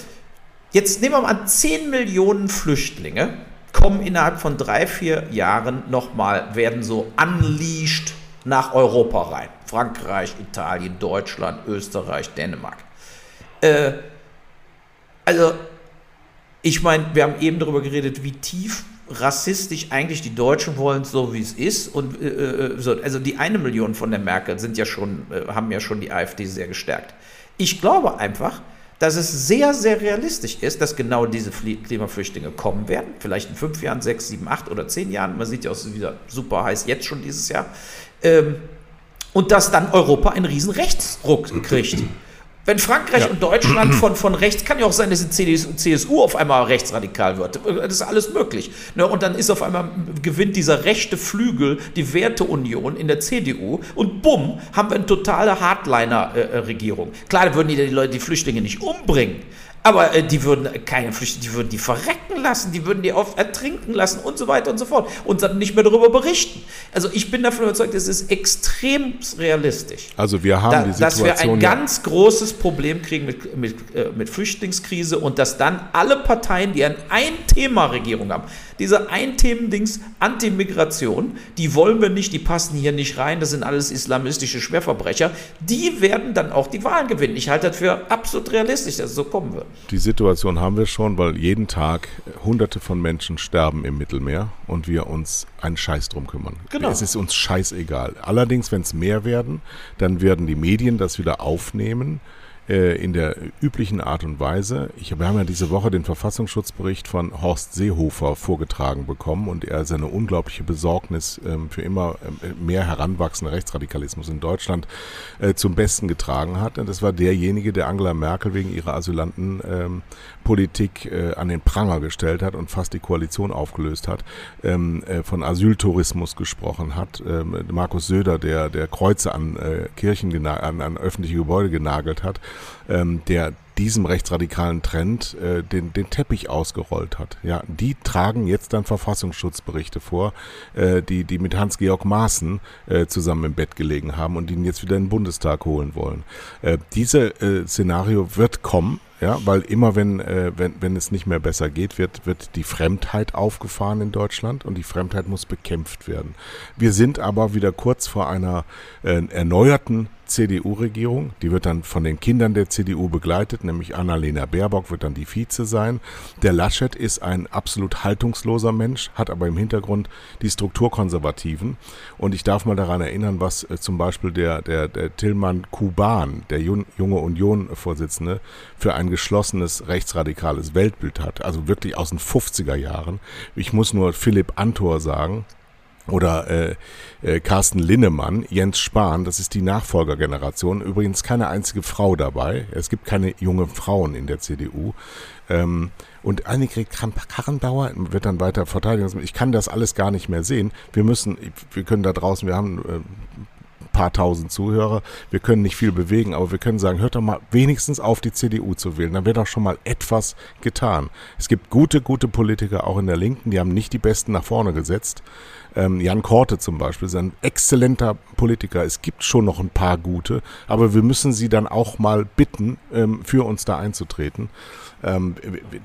[0.71, 3.37] jetzt nehmen wir mal an, 10 Millionen Flüchtlinge
[3.73, 8.13] kommen innerhalb von drei, vier Jahren nochmal, werden so unleashed
[8.45, 9.49] nach Europa rein.
[9.65, 12.77] Frankreich, Italien, Deutschland, Österreich, Dänemark.
[13.61, 13.95] Äh,
[15.25, 15.55] also
[16.67, 21.33] ich meine, wir haben eben darüber geredet, wie tief rassistisch eigentlich die Deutschen wollen, so
[21.33, 21.87] wie es ist.
[21.87, 25.47] Und äh, äh, so, also die eine Million von der Merkel sind ja schon, äh,
[25.47, 27.15] haben ja schon die AfD sehr gestärkt.
[27.57, 28.63] Ich glaube einfach,
[28.99, 33.15] dass es sehr, sehr realistisch ist, dass genau diese Klimaflüchtlinge kommen werden.
[33.21, 35.39] Vielleicht in fünf Jahren, sechs, sieben, acht oder zehn Jahren.
[35.39, 37.67] Man sieht ja auch wieder super heiß jetzt schon dieses Jahr.
[38.25, 38.57] Ähm,
[39.33, 42.03] und dass dann Europa einen riesen Rechtsruck kriegt.
[42.67, 43.29] Wenn Frankreich ja.
[43.29, 46.65] und Deutschland von, von rechts, kann ja auch sein, dass die CDU, CSU auf einmal
[46.65, 47.61] rechtsradikal wird.
[47.65, 48.73] Das ist alles möglich.
[48.97, 49.07] Ne?
[49.07, 49.89] Und dann ist auf einmal,
[50.21, 55.61] gewinnt dieser rechte Flügel die Werteunion in der CDU und bumm, haben wir eine totale
[55.61, 57.13] Hardliner-Regierung.
[57.29, 59.37] Klar, da würden die, die Leute die Flüchtlinge nicht umbringen,
[59.87, 63.39] aber äh, die würden keine Flüchtlinge, die würden die verrecken lassen, die würden die oft
[63.39, 66.61] ertrinken lassen und so weiter und so fort und dann nicht mehr darüber berichten.
[66.93, 70.09] Also ich bin davon überzeugt, es ist extrem realistisch.
[70.17, 73.95] Also wir haben da, die Situation, dass wir ein ganz großes Problem kriegen mit, mit,
[73.95, 78.45] äh, mit Flüchtlingskrise und dass dann alle Parteien, die ein Ein-Thema-Regierung haben,
[78.79, 83.91] diese Ein-Themen-Dings Anti-Migration, die wollen wir nicht, die passen hier nicht rein, das sind alles
[83.91, 87.37] islamistische Schwerverbrecher, die werden dann auch die Wahlen gewinnen.
[87.37, 89.67] Ich halte das für absolut realistisch, dass es so kommen wird.
[89.91, 92.09] Die Situation haben wir schon, weil jeden Tag
[92.45, 96.57] hunderte von Menschen sterben im Mittelmeer und wir uns einen Scheiß drum kümmern.
[96.71, 96.91] Genau.
[96.91, 98.15] Es ist uns scheißegal.
[98.23, 99.63] Allerdings, wenn es mehr werden,
[99.99, 102.21] dann werden die Medien das wieder aufnehmen
[102.69, 104.91] äh, in der üblichen Art und Weise.
[104.97, 109.85] Ich, wir haben ja diese Woche den Verfassungsschutzbericht von Horst Seehofer vorgetragen bekommen und er
[109.85, 114.87] seine unglaubliche Besorgnis ähm, für immer äh, mehr heranwachsender Rechtsradikalismus in Deutschland
[115.39, 116.79] äh, zum Besten getragen hat.
[116.79, 120.03] Und das war derjenige, der Angela Merkel wegen ihrer Asylantenpolitik ähm,
[120.49, 124.25] äh, an den Pranger gestellt hat und fast die Koalition aufgelöst hat,
[124.63, 127.23] ähm, äh, von Asyltourismus gesprochen hat.
[127.27, 132.41] Ähm, Markus Söder, der, der Kreuze an äh, Kirchen, an, an öffentliche Gebäude genagelt hat
[132.89, 137.37] ähm, der diesem rechtsradikalen Trend äh, den, den Teppich ausgerollt hat.
[137.43, 140.33] Ja, die tragen jetzt dann Verfassungsschutzberichte vor,
[140.75, 144.83] äh, die, die mit Hans-Georg Maaßen äh, zusammen im Bett gelegen haben und ihn jetzt
[144.83, 146.25] wieder in den Bundestag holen wollen.
[146.63, 149.01] Äh, diese äh, Szenario wird kommen.
[149.19, 152.65] Ja, weil immer wenn, äh, wenn, wenn es nicht mehr besser geht, wird, wird die
[152.65, 156.35] Fremdheit aufgefahren in Deutschland und die Fremdheit muss bekämpft werden.
[156.77, 158.67] Wir sind aber wieder kurz vor einer
[159.03, 161.33] äh, erneuerten CDU-Regierung.
[161.43, 165.27] Die wird dann von den Kindern der CDU begleitet, nämlich Annalena Baerbock wird dann die
[165.27, 166.01] Vize sein.
[166.43, 170.09] Der Laschet ist ein absolut haltungsloser Mensch, hat aber im Hintergrund
[170.43, 171.77] die Strukturkonservativen.
[172.19, 176.43] Und ich darf mal daran erinnern, was äh, zum Beispiel der, der, der Tillmann Kuban,
[176.51, 178.41] der junge Union-Vorsitzende,
[178.79, 181.45] für ein geschlossenes rechtsradikales Weltbild hat.
[181.45, 183.21] Also wirklich aus den 50er Jahren.
[183.55, 185.45] Ich muss nur Philipp Antor sagen,
[186.09, 186.75] oder äh,
[187.23, 190.81] äh, Carsten Linnemann, Jens Spahn, das ist die Nachfolgergeneration.
[190.81, 192.67] Übrigens keine einzige Frau dabei.
[192.73, 194.93] Es gibt keine junge Frauen in der CDU.
[195.49, 195.91] Ähm,
[196.23, 199.21] und Annegret Kramp-Karrenbauer wird dann weiter verteidigen.
[199.23, 200.73] Ich kann das alles gar nicht mehr sehen.
[200.93, 201.39] Wir müssen,
[201.73, 203.01] wir können da draußen, wir haben äh,
[203.97, 205.01] paar tausend Zuhörer.
[205.31, 208.31] Wir können nicht viel bewegen, aber wir können sagen, hört doch mal wenigstens auf, die
[208.31, 209.15] CDU zu wählen.
[209.15, 211.09] Dann wird doch schon mal etwas getan.
[211.39, 214.45] Es gibt gute, gute Politiker auch in der Linken, die haben nicht die Besten nach
[214.45, 215.23] vorne gesetzt.
[215.75, 218.85] Ähm, Jan Korte zum Beispiel ist ein exzellenter Politiker.
[218.85, 222.77] Es gibt schon noch ein paar gute, aber wir müssen sie dann auch mal bitten,
[222.93, 224.51] ähm, für uns da einzutreten.
[225.03, 225.37] Ähm,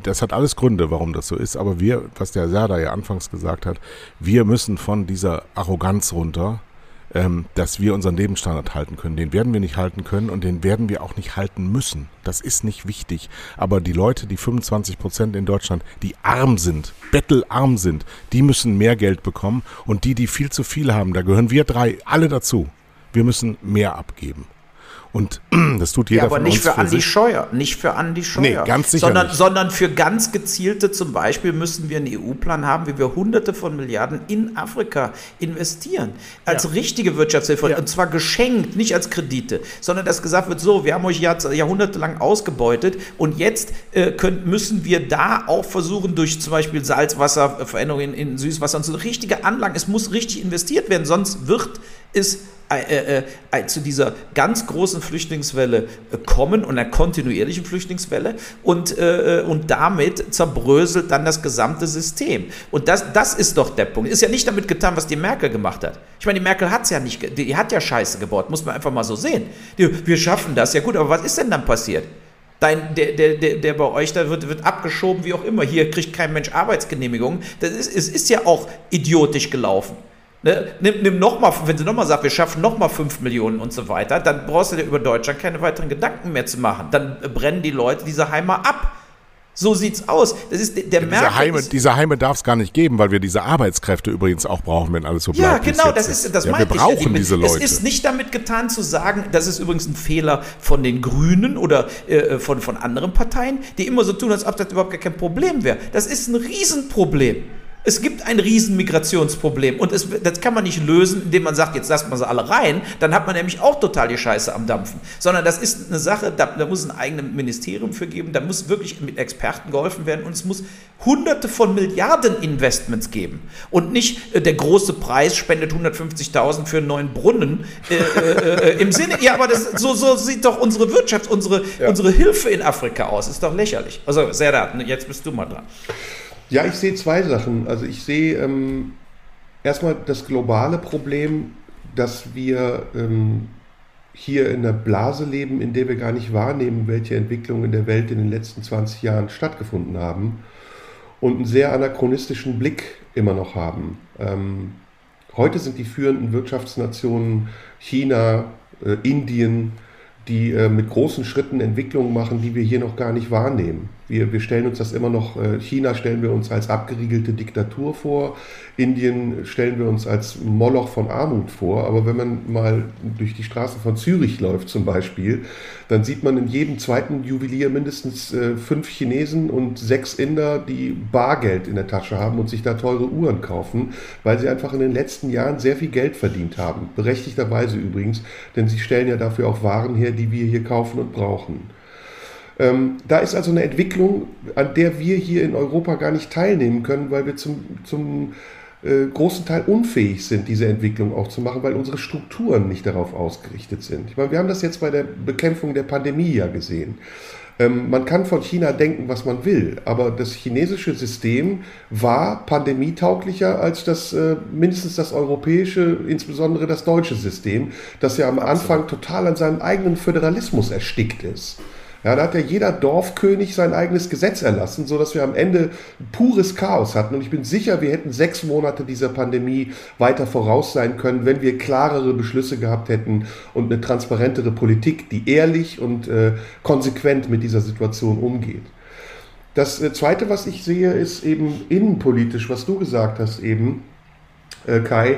[0.03, 3.32] das hat alles Gründe, warum das so ist, aber wir, was der Serda ja anfangs
[3.32, 3.80] gesagt hat,
[4.20, 6.59] wir müssen von dieser Arroganz runter
[7.14, 9.16] ähm, dass wir unseren Lebensstandard halten können.
[9.16, 12.07] Den werden wir nicht halten können und den werden wir auch nicht halten müssen.
[12.24, 13.30] Das ist nicht wichtig.
[13.57, 18.78] Aber die Leute, die 25 Prozent in Deutschland, die arm sind, bettelarm sind, die müssen
[18.78, 22.28] mehr Geld bekommen und die, die viel zu viel haben, da gehören wir drei alle
[22.28, 22.70] dazu.
[23.14, 24.45] Wir müssen mehr abgeben.
[25.14, 25.41] Und
[25.80, 27.05] das tut jeder ja, aber von nicht uns für, für Andi sich.
[27.05, 28.41] Scheuer, nicht für Andi Scheuer.
[28.41, 29.36] Nee, ganz sicher sondern, nicht.
[29.36, 33.76] sondern für ganz gezielte, zum Beispiel müssen wir einen EU-Plan haben, wie wir Hunderte von
[33.76, 36.14] Milliarden in Afrika investieren.
[36.45, 36.70] Als ja.
[36.72, 37.72] richtige Wirtschaftshilfe.
[37.72, 37.78] Ja.
[37.78, 41.38] Und zwar geschenkt, nicht als Kredite, sondern dass gesagt wird, so, wir haben euch Jahr,
[41.51, 48.14] jahrhundertelang ausgebeutet und jetzt äh, können, müssen wir da auch versuchen, durch zum Beispiel Salzwasserveränderungen
[48.14, 51.80] in, in Süßwasser und so richtige Anlagen, es muss richtig investiert werden, sonst wird
[52.14, 52.39] es
[52.72, 58.97] äh, äh, äh, zu dieser ganz großen Flüchtlingswelle äh, kommen und einer kontinuierlichen Flüchtlingswelle und,
[58.97, 62.45] äh, äh, und damit zerbröselt dann das gesamte System.
[62.72, 64.09] Und das, das ist doch der Punkt.
[64.09, 65.99] Ist ja nicht damit getan, was die Merkel gemacht hat.
[66.19, 68.76] Ich meine, die Merkel hat es ja nicht, die hat ja Scheiße gebaut, muss man
[68.76, 69.48] einfach mal so sehen.
[69.77, 72.06] Die, wir schaffen das, ja gut, aber was ist denn dann passiert?
[72.61, 75.64] Dein, der, der, der, der bei euch da wird, wird abgeschoben, wie auch immer.
[75.64, 77.41] Hier kriegt kein Mensch Arbeitsgenehmigung.
[77.60, 79.98] Das ist, es ist ja auch idiotisch gelaufen.
[80.43, 83.72] Ne, nimm, nimm noch mal, wenn sie nochmal sagt, wir schaffen nochmal 5 Millionen und
[83.72, 86.88] so weiter, dann brauchst du dir über Deutschland keine weiteren Gedanken mehr zu machen.
[86.89, 88.91] Dann brennen die Leute diese Heimer ab.
[89.53, 90.34] So sieht's aus.
[90.49, 91.19] Das ist der Ja, Merkel.
[91.27, 94.45] diese Heime, ist, diese Heime darf es gar nicht geben, weil wir diese Arbeitskräfte übrigens
[94.45, 95.68] auch brauchen, wenn alles so ja, bleibt.
[95.68, 96.80] es genau, das ist das ja, Wir meinte ich.
[96.81, 97.19] brauchen ja.
[97.19, 97.57] diese Leute.
[97.57, 101.57] Es ist nicht damit getan zu sagen, das ist übrigens ein Fehler von den Grünen
[101.57, 104.99] oder äh, von, von anderen Parteien, die immer so tun, als ob das überhaupt gar
[105.01, 105.77] kein Problem wäre.
[105.91, 107.43] Das ist ein Riesenproblem.
[107.84, 111.90] Es gibt ein Riesenmigrationsproblem und es, das kann man nicht lösen, indem man sagt, jetzt
[111.90, 114.99] lassen wir sie alle rein, dann hat man nämlich auch total die Scheiße am Dampfen.
[115.18, 118.70] Sondern das ist eine Sache, da, da muss ein eigenes Ministerium für geben, da muss
[118.70, 120.64] wirklich mit Experten geholfen werden und es muss
[121.03, 123.41] hunderte von Milliarden Investments geben.
[123.72, 128.82] Und nicht äh, der große Preis spendet 150.000 für einen neuen Brunnen äh, äh, äh,
[128.82, 132.62] im Sinne, ja, aber das, so, so sieht doch unsere Wirtschaft, unsere, unsere Hilfe in
[132.62, 133.28] Afrika aus.
[133.28, 134.02] Ist doch lächerlich.
[134.06, 135.64] Also, Serdat, jetzt bist du mal dran.
[136.52, 137.65] Ja, ich sehe zwei Sachen.
[137.69, 138.91] Also ich sehe ähm,
[139.64, 141.53] erstmal das globale Problem,
[141.95, 143.48] dass wir ähm,
[144.14, 147.88] hier in einer Blase leben, in der wir gar nicht wahrnehmen, welche Entwicklungen in der
[147.88, 150.44] Welt in den letzten 20 Jahren stattgefunden haben
[151.22, 152.84] und einen sehr anachronistischen Blick
[153.15, 153.98] immer noch haben.
[154.19, 154.73] Ähm,
[155.38, 157.48] heute sind die führenden Wirtschaftsnationen
[157.80, 158.44] China,
[158.86, 159.72] äh, Indien,
[160.28, 163.88] die äh, mit großen Schritten Entwicklungen machen, die wir hier noch gar nicht wahrnehmen.
[164.12, 167.94] Wir, wir stellen uns das immer noch, äh, China stellen wir uns als abgeriegelte Diktatur
[167.94, 168.36] vor,
[168.76, 172.84] Indien stellen wir uns als Moloch von Armut vor, aber wenn man mal
[173.18, 175.46] durch die Straßen von Zürich läuft zum Beispiel,
[175.88, 180.90] dann sieht man in jedem zweiten Juwelier mindestens äh, fünf Chinesen und sechs Inder, die
[180.90, 183.94] Bargeld in der Tasche haben und sich da teure Uhren kaufen,
[184.24, 186.90] weil sie einfach in den letzten Jahren sehr viel Geld verdient haben.
[186.98, 188.24] Berechtigterweise übrigens,
[188.58, 191.81] denn sie stellen ja dafür auch Waren her, die wir hier kaufen und brauchen.
[192.62, 196.84] Ähm, da ist also eine Entwicklung, an der wir hier in Europa gar nicht teilnehmen
[196.84, 198.34] können, weil wir zum, zum
[198.84, 203.16] äh, großen Teil unfähig sind, diese Entwicklung auch zu machen, weil unsere Strukturen nicht darauf
[203.16, 204.12] ausgerichtet sind.
[204.12, 207.00] Ich meine, wir haben das jetzt bei der Bekämpfung der Pandemie ja gesehen.
[207.58, 213.60] Ähm, man kann von China denken, was man will, aber das chinesische System war pandemietauglicher
[213.60, 217.72] als das äh, mindestens das europäische, insbesondere das deutsche System,
[218.02, 221.58] das ja am Anfang total an seinem eigenen Föderalismus erstickt ist.
[222.03, 225.69] Ja, da hat ja jeder Dorfkönig sein eigenes Gesetz erlassen, so dass wir am Ende
[226.11, 227.14] pures Chaos hatten.
[227.14, 231.41] Und ich bin sicher, wir hätten sechs Monate dieser Pandemie weiter voraus sein können, wenn
[231.41, 236.34] wir klarere Beschlüsse gehabt hätten und eine transparentere Politik, die ehrlich und äh,
[236.64, 238.64] konsequent mit dieser Situation umgeht.
[239.53, 243.84] Das äh, Zweite, was ich sehe, ist eben innenpolitisch, was du gesagt hast eben,
[244.65, 245.18] äh, Kai,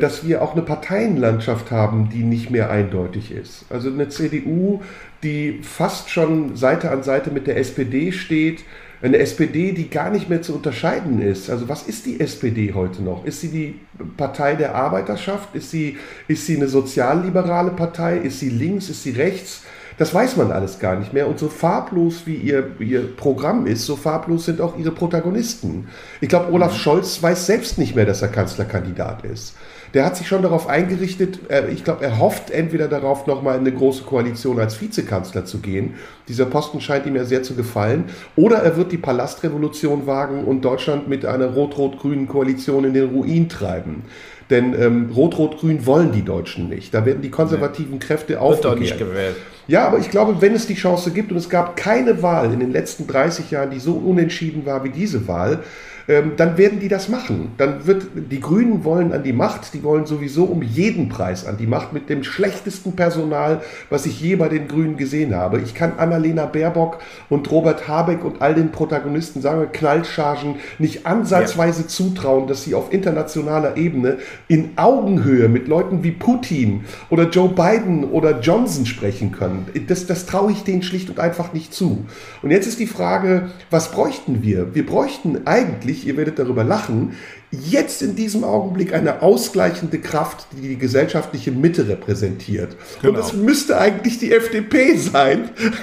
[0.00, 3.64] dass wir auch eine Parteienlandschaft haben, die nicht mehr eindeutig ist.
[3.70, 4.82] Also eine CDU,
[5.22, 8.64] die fast schon Seite an Seite mit der SPD steht,
[9.00, 11.50] eine SPD, die gar nicht mehr zu unterscheiden ist.
[11.50, 13.24] Also was ist die SPD heute noch?
[13.24, 13.80] Ist sie die
[14.16, 15.54] Partei der Arbeiterschaft?
[15.54, 15.96] Ist sie,
[16.26, 18.18] ist sie eine sozialliberale Partei?
[18.18, 18.88] Ist sie links?
[18.88, 19.62] Ist sie rechts?
[19.98, 21.28] Das weiß man alles gar nicht mehr.
[21.28, 25.88] Und so farblos wie ihr, ihr Programm ist, so farblos sind auch ihre Protagonisten.
[26.20, 29.54] Ich glaube, Olaf Scholz weiß selbst nicht mehr, dass er Kanzlerkandidat ist.
[29.94, 33.60] Der hat sich schon darauf eingerichtet, äh, ich glaube, er hofft entweder darauf, nochmal in
[33.60, 35.94] eine große Koalition als Vizekanzler zu gehen.
[36.28, 38.04] Dieser Posten scheint ihm ja sehr zu gefallen.
[38.36, 43.48] Oder er wird die Palastrevolution wagen und Deutschland mit einer rot-rot-grünen Koalition in den Ruin
[43.48, 44.02] treiben.
[44.50, 46.94] Denn ähm, Rot-Rot-Grün wollen die Deutschen nicht.
[46.94, 48.80] Da werden die konservativen Kräfte Wird doch aufgekehrt.
[48.80, 49.36] nicht gewählt.
[49.66, 52.60] Ja, aber ich glaube, wenn es die Chance gibt, und es gab keine Wahl in
[52.60, 55.62] den letzten 30 Jahren, die so unentschieden war wie diese Wahl,
[56.08, 57.52] ähm, dann werden die das machen.
[57.58, 61.58] Dann wird, die Grünen wollen an die Macht, die wollen sowieso um jeden Preis an
[61.58, 63.60] die Macht mit dem schlechtesten Personal,
[63.90, 65.60] was ich je bei den Grünen gesehen habe.
[65.60, 66.98] Ich kann Annalena Baerbock
[67.28, 72.74] und Robert Habeck und all den Protagonisten, sagen wir Knallchargen, nicht ansatzweise zutrauen, dass sie
[72.74, 74.18] auf internationaler Ebene
[74.48, 79.66] in Augenhöhe mit Leuten wie Putin oder Joe Biden oder Johnson sprechen können.
[79.86, 82.06] Das, das traue ich denen schlicht und einfach nicht zu.
[82.42, 84.74] Und jetzt ist die Frage, was bräuchten wir?
[84.74, 87.16] Wir bräuchten eigentlich, ihr werdet darüber lachen,
[87.50, 92.76] jetzt in diesem Augenblick eine ausgleichende Kraft, die die gesellschaftliche Mitte repräsentiert.
[92.96, 93.18] Und Genau.
[93.18, 95.50] das müsste eigentlich die FDP sein.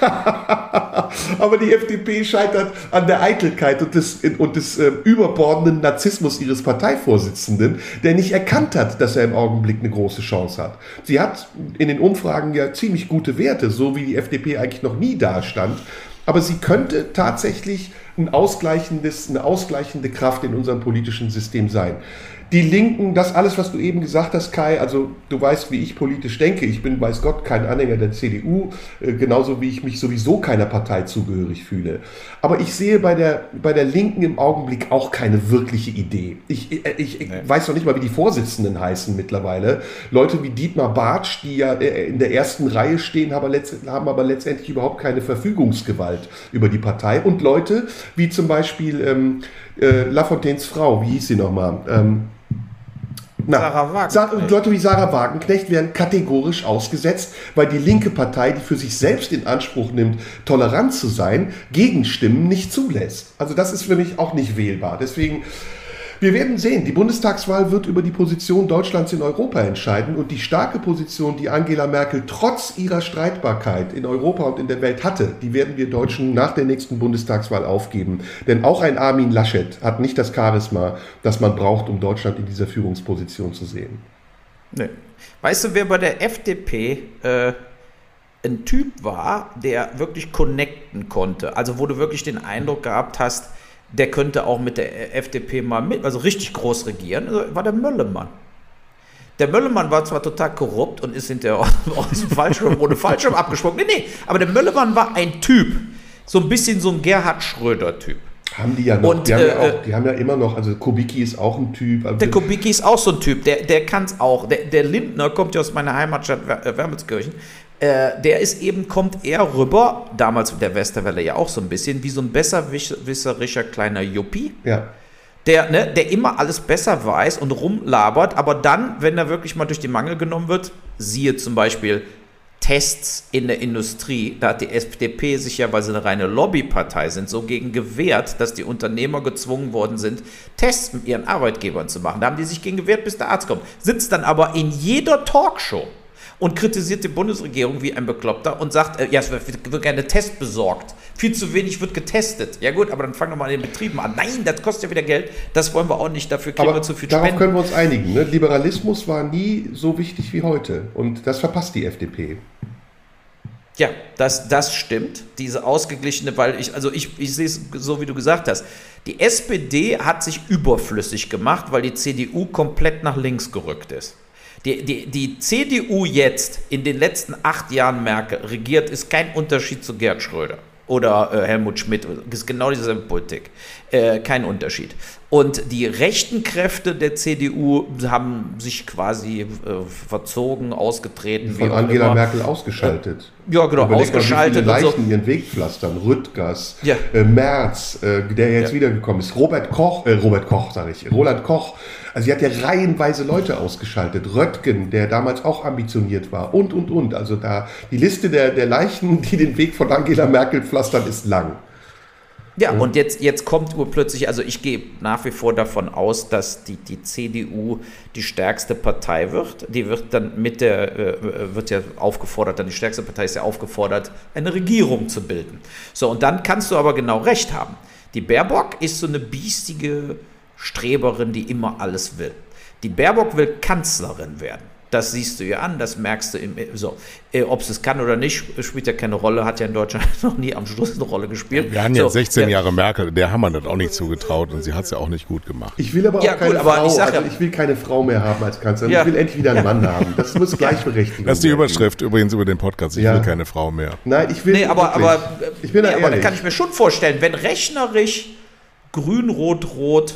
[1.38, 6.62] Aber die FDP scheitert an der Eitelkeit und des, und des äh, überbordenden Narzissmus ihres
[6.62, 10.78] Parteivorsitzenden, der nicht erkannt hat, dass er im Augenblick eine große Chance hat.
[11.02, 11.48] Sie hat
[11.78, 15.80] in den Umfragen ja ziemlich gute Werte, so wie die FDP eigentlich noch nie dastand.
[16.26, 21.96] Aber sie könnte tatsächlich ein ausgleichendes, eine ausgleichende Kraft in unserem politischen System sein.
[22.52, 25.96] Die Linken, das alles, was du eben gesagt hast, Kai, also du weißt, wie ich
[25.96, 26.64] politisch denke.
[26.64, 28.70] Ich bin, weiß Gott, kein Anhänger der CDU,
[29.00, 32.00] äh, genauso wie ich mich sowieso keiner Partei zugehörig fühle.
[32.42, 36.36] Aber ich sehe bei der, bei der Linken im Augenblick auch keine wirkliche Idee.
[36.46, 37.42] Ich, äh, ich, ich nee.
[37.44, 39.82] weiß noch nicht mal, wie die Vorsitzenden heißen mittlerweile.
[40.12, 44.68] Leute wie Dietmar Bartsch, die ja äh, in der ersten Reihe stehen, haben aber letztendlich
[44.68, 47.20] überhaupt keine Verfügungsgewalt über die Partei.
[47.20, 49.42] Und Leute wie zum Beispiel ähm,
[49.80, 51.80] äh, Lafontaines Frau, wie hieß sie nochmal?
[51.88, 52.28] Ähm,
[53.46, 54.50] na, Sarah Wagenknecht.
[54.50, 59.32] Leute wie Sarah Wagenknecht werden kategorisch ausgesetzt, weil die linke Partei, die für sich selbst
[59.32, 63.32] in Anspruch nimmt, tolerant zu sein, Gegenstimmen nicht zulässt.
[63.38, 64.98] Also das ist für mich auch nicht wählbar.
[65.00, 65.44] Deswegen
[66.20, 66.84] wir werden sehen.
[66.84, 71.48] Die Bundestagswahl wird über die Position Deutschlands in Europa entscheiden und die starke Position, die
[71.48, 75.90] Angela Merkel trotz ihrer Streitbarkeit in Europa und in der Welt hatte, die werden wir
[75.90, 78.20] Deutschen nach der nächsten Bundestagswahl aufgeben.
[78.46, 82.46] Denn auch ein Armin Laschet hat nicht das Charisma, das man braucht, um Deutschland in
[82.46, 83.98] dieser Führungsposition zu sehen.
[84.72, 84.88] Nee.
[85.42, 87.52] Weißt du, wer bei der FDP äh,
[88.44, 91.56] ein Typ war, der wirklich connecten konnte?
[91.56, 93.50] Also wo du wirklich den Eindruck gehabt hast,
[93.92, 97.72] der könnte auch mit der FDP mal mit, also richtig groß regieren, also war der
[97.72, 98.28] Möllemann.
[99.38, 101.58] Der Möllemann war zwar total korrupt und ist hinterher
[101.96, 103.78] aus dem Fallschirm ohne Fallschirm abgesprungen.
[103.78, 105.76] Nee, nee, aber der Möllemann war ein Typ.
[106.24, 108.18] So ein bisschen so ein Gerhard Schröder-Typ.
[108.56, 109.10] Haben die ja noch.
[109.10, 111.58] Und, die, haben äh, ja auch, die haben ja immer noch, also Kubicki ist auch
[111.58, 112.06] ein Typ.
[112.06, 114.48] Also der Kubicki ist auch so ein Typ, der, der kann es auch.
[114.48, 116.46] Der, der Lindner kommt ja aus meiner Heimatstadt
[116.76, 117.34] Wermelskirchen.
[117.78, 121.68] Äh, der ist eben, kommt eher rüber, damals mit der Westerwelle ja auch so ein
[121.68, 124.54] bisschen, wie so ein besserwisserischer kleiner Yuppie.
[124.64, 124.88] Ja.
[125.46, 129.66] Der, ne, der immer alles besser weiß und rumlabert, aber dann, wenn er wirklich mal
[129.66, 132.02] durch die Mangel genommen wird, siehe zum Beispiel
[132.60, 137.10] Tests in der Industrie, da hat die FDP sich ja, weil sie eine reine Lobbypartei
[137.10, 140.22] sind, so gegen gewehrt, dass die Unternehmer gezwungen worden sind,
[140.56, 142.20] Tests mit ihren Arbeitgebern zu machen.
[142.20, 143.62] Da haben die sich gegen gewehrt, bis der Arzt kommt.
[143.78, 145.86] Sitzt dann aber in jeder Talkshow
[146.38, 150.06] und kritisiert die Bundesregierung wie ein Bekloppter und sagt, äh, ja, es wird, wird gerne
[150.06, 150.94] Test besorgt.
[151.14, 152.58] Viel zu wenig wird getestet.
[152.60, 154.14] Ja gut, aber dann fangen wir mal an den Betrieben an.
[154.16, 155.30] Nein, das kostet ja wieder Geld.
[155.54, 156.30] Das wollen wir auch nicht.
[156.30, 157.38] Dafür kriegen aber wir zu viel darauf Spenden.
[157.38, 158.12] können wir uns einigen.
[158.12, 158.24] Ne?
[158.24, 160.88] Liberalismus war nie so wichtig wie heute.
[160.94, 162.36] Und das verpasst die FDP.
[163.78, 165.24] Ja, das, das stimmt.
[165.38, 168.64] Diese ausgeglichene, weil ich, also ich, ich sehe es so, wie du gesagt hast.
[169.06, 174.16] Die SPD hat sich überflüssig gemacht, weil die CDU komplett nach links gerückt ist.
[174.66, 179.84] Die, die, die CDU jetzt in den letzten acht Jahren, Merkel, regiert, ist kein Unterschied
[179.84, 182.06] zu Gerd Schröder oder äh, Helmut Schmidt.
[182.30, 183.50] Ist genau dieselbe Politik.
[183.92, 184.94] Äh, kein Unterschied.
[185.30, 189.46] Und die rechten Kräfte der CDU haben sich quasi äh,
[190.08, 191.54] verzogen, ausgetreten.
[191.54, 192.14] Von Angela immer.
[192.14, 193.32] Merkel ausgeschaltet.
[193.48, 194.66] Ja, genau, Überleg ausgeschaltet.
[194.66, 195.10] Mal, wie Leichen so.
[195.10, 195.96] ihren Weg pflastern.
[196.04, 196.96] Rüttgers, ja.
[197.12, 198.74] äh, Merz, äh, der jetzt ja.
[198.74, 199.36] wiedergekommen ist.
[199.36, 201.74] Robert Koch, äh, Robert Koch, sage ich, Roland Koch.
[202.16, 204.34] Also sie hat ja reihenweise Leute ausgeschaltet.
[204.34, 207.12] Röttgen, der damals auch ambitioniert war und, und, und.
[207.12, 211.26] Also da die Liste der, der Leichen, die den Weg von Angela Merkel pflastern, ist
[211.26, 211.56] lang.
[212.56, 212.80] Ja, mhm.
[212.80, 216.76] und jetzt, jetzt kommt urplötzlich, also ich gehe nach wie vor davon aus, dass die,
[216.76, 217.80] die CDU
[218.14, 219.66] die stärkste Partei wird.
[219.68, 223.42] Die wird dann mit der, äh, wird ja aufgefordert, dann die stärkste Partei ist ja
[223.42, 225.60] aufgefordert, eine Regierung zu bilden.
[225.92, 227.76] So, und dann kannst du aber genau recht haben.
[228.14, 230.16] Die Baerbock ist so eine biestige
[230.56, 232.32] Streberin, die immer alles will.
[232.82, 234.76] Die Baerbock will Kanzlerin werden.
[234.90, 236.38] Das siehst du ihr an, das merkst du.
[236.38, 236.96] Im, so.
[237.32, 240.06] Äh, Ob es es kann oder nicht, spielt ja keine Rolle, hat ja in Deutschland
[240.22, 241.72] noch nie am Schluss eine Rolle gespielt.
[241.72, 242.48] Wir haben so, jetzt 16 ja.
[242.60, 245.08] Jahre Merkel, der haben wir das auch nicht zugetraut und sie hat es ja auch
[245.08, 245.72] nicht gut gemacht.
[245.76, 248.22] Ich will aber auch ja, keine gut, Frau, ich, also ich will keine Frau mehr
[248.22, 249.00] haben als Kanzlerin, ja.
[249.00, 250.14] ich will endlich wieder einen Mann haben.
[250.16, 253.72] Das muss gleichberechtigt Das ist die Überschrift übrigens über den Podcast, ich will keine Frau
[253.72, 253.94] mehr.
[254.04, 256.52] Nein, ich will Nee, aber, aber, ich bin da nee, aber da kann ich mir
[256.52, 258.30] schon vorstellen, wenn rechnerisch
[258.92, 260.14] grün, rot, rot,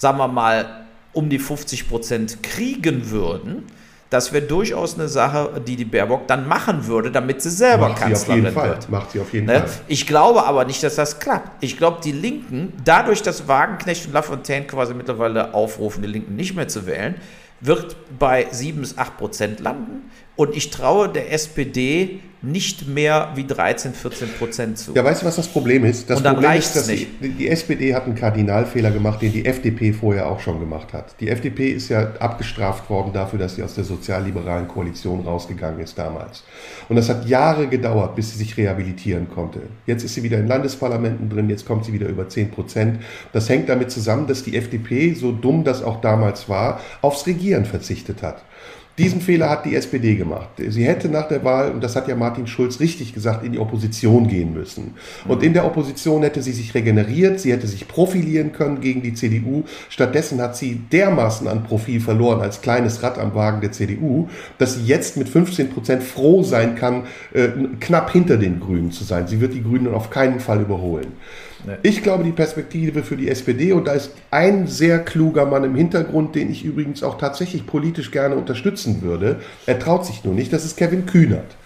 [0.00, 3.66] sagen wir mal, um die 50 Prozent kriegen würden,
[4.08, 8.00] das wäre durchaus eine Sache, die die Baerbock dann machen würde, damit sie selber Macht
[8.00, 8.88] Kanzlerin sie wird.
[8.88, 9.60] Macht sie auf jeden ne?
[9.60, 9.68] Fall.
[9.86, 11.62] Ich glaube aber nicht, dass das klappt.
[11.62, 16.56] Ich glaube, die Linken, dadurch, dass Wagenknecht und Lafontaine quasi mittlerweile aufrufen, die Linken nicht
[16.56, 17.16] mehr zu wählen,
[17.60, 20.10] wird bei 7 bis 8 Prozent landen.
[20.40, 24.94] Und ich traue der SPD nicht mehr wie 13, 14 Prozent zu.
[24.94, 26.08] Ja, weißt du, was das Problem ist?
[26.08, 27.08] Das Problem ist, dass nicht.
[27.22, 31.14] Die, die, SPD hat einen Kardinalfehler gemacht, den die FDP vorher auch schon gemacht hat.
[31.20, 35.98] Die FDP ist ja abgestraft worden dafür, dass sie aus der sozialliberalen Koalition rausgegangen ist
[35.98, 36.42] damals.
[36.88, 39.60] Und das hat Jahre gedauert, bis sie sich rehabilitieren konnte.
[39.84, 43.00] Jetzt ist sie wieder in Landesparlamenten drin, jetzt kommt sie wieder über 10 Prozent.
[43.34, 47.66] Das hängt damit zusammen, dass die FDP, so dumm das auch damals war, aufs Regieren
[47.66, 48.42] verzichtet hat.
[49.00, 50.50] Diesen Fehler hat die SPD gemacht.
[50.58, 53.58] Sie hätte nach der Wahl, und das hat ja Martin Schulz richtig gesagt, in die
[53.58, 54.92] Opposition gehen müssen.
[55.26, 59.14] Und in der Opposition hätte sie sich regeneriert, sie hätte sich profilieren können gegen die
[59.14, 59.64] CDU.
[59.88, 64.28] Stattdessen hat sie dermaßen an Profil verloren als kleines Rad am Wagen der CDU,
[64.58, 67.48] dass sie jetzt mit 15 Prozent froh sein kann, äh,
[67.80, 69.26] knapp hinter den Grünen zu sein.
[69.26, 71.14] Sie wird die Grünen auf keinen Fall überholen.
[71.66, 71.76] Nee.
[71.82, 75.74] Ich glaube, die Perspektive für die SPD, und da ist ein sehr kluger Mann im
[75.74, 80.52] Hintergrund, den ich übrigens auch tatsächlich politisch gerne unterstützen würde, er traut sich nur nicht,
[80.52, 81.56] das ist Kevin Kühnert.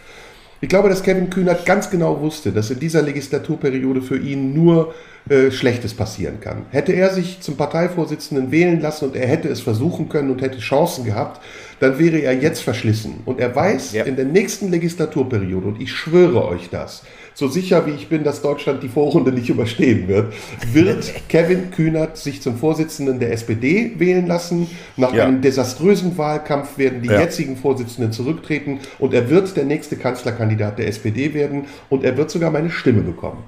[0.60, 4.94] Ich glaube, dass Kevin Kühnert ganz genau wusste, dass in dieser Legislaturperiode für ihn nur
[5.28, 6.66] äh, Schlechtes passieren kann.
[6.70, 10.58] Hätte er sich zum Parteivorsitzenden wählen lassen und er hätte es versuchen können und hätte
[10.58, 11.42] Chancen gehabt,
[11.80, 13.20] dann wäre er jetzt verschlissen.
[13.26, 14.04] Und er weiß, ja.
[14.04, 17.02] in der nächsten Legislaturperiode, und ich schwöre euch das,
[17.34, 20.32] so sicher wie ich bin, dass Deutschland die Vorrunde nicht überstehen wird,
[20.72, 24.68] wird Kevin Kühnert sich zum Vorsitzenden der SPD wählen lassen.
[24.96, 25.24] Nach ja.
[25.24, 27.20] einem desaströsen Wahlkampf werden die ja.
[27.20, 32.30] jetzigen Vorsitzenden zurücktreten und er wird der nächste Kanzlerkandidat der SPD werden und er wird
[32.30, 33.42] sogar meine Stimme bekommen.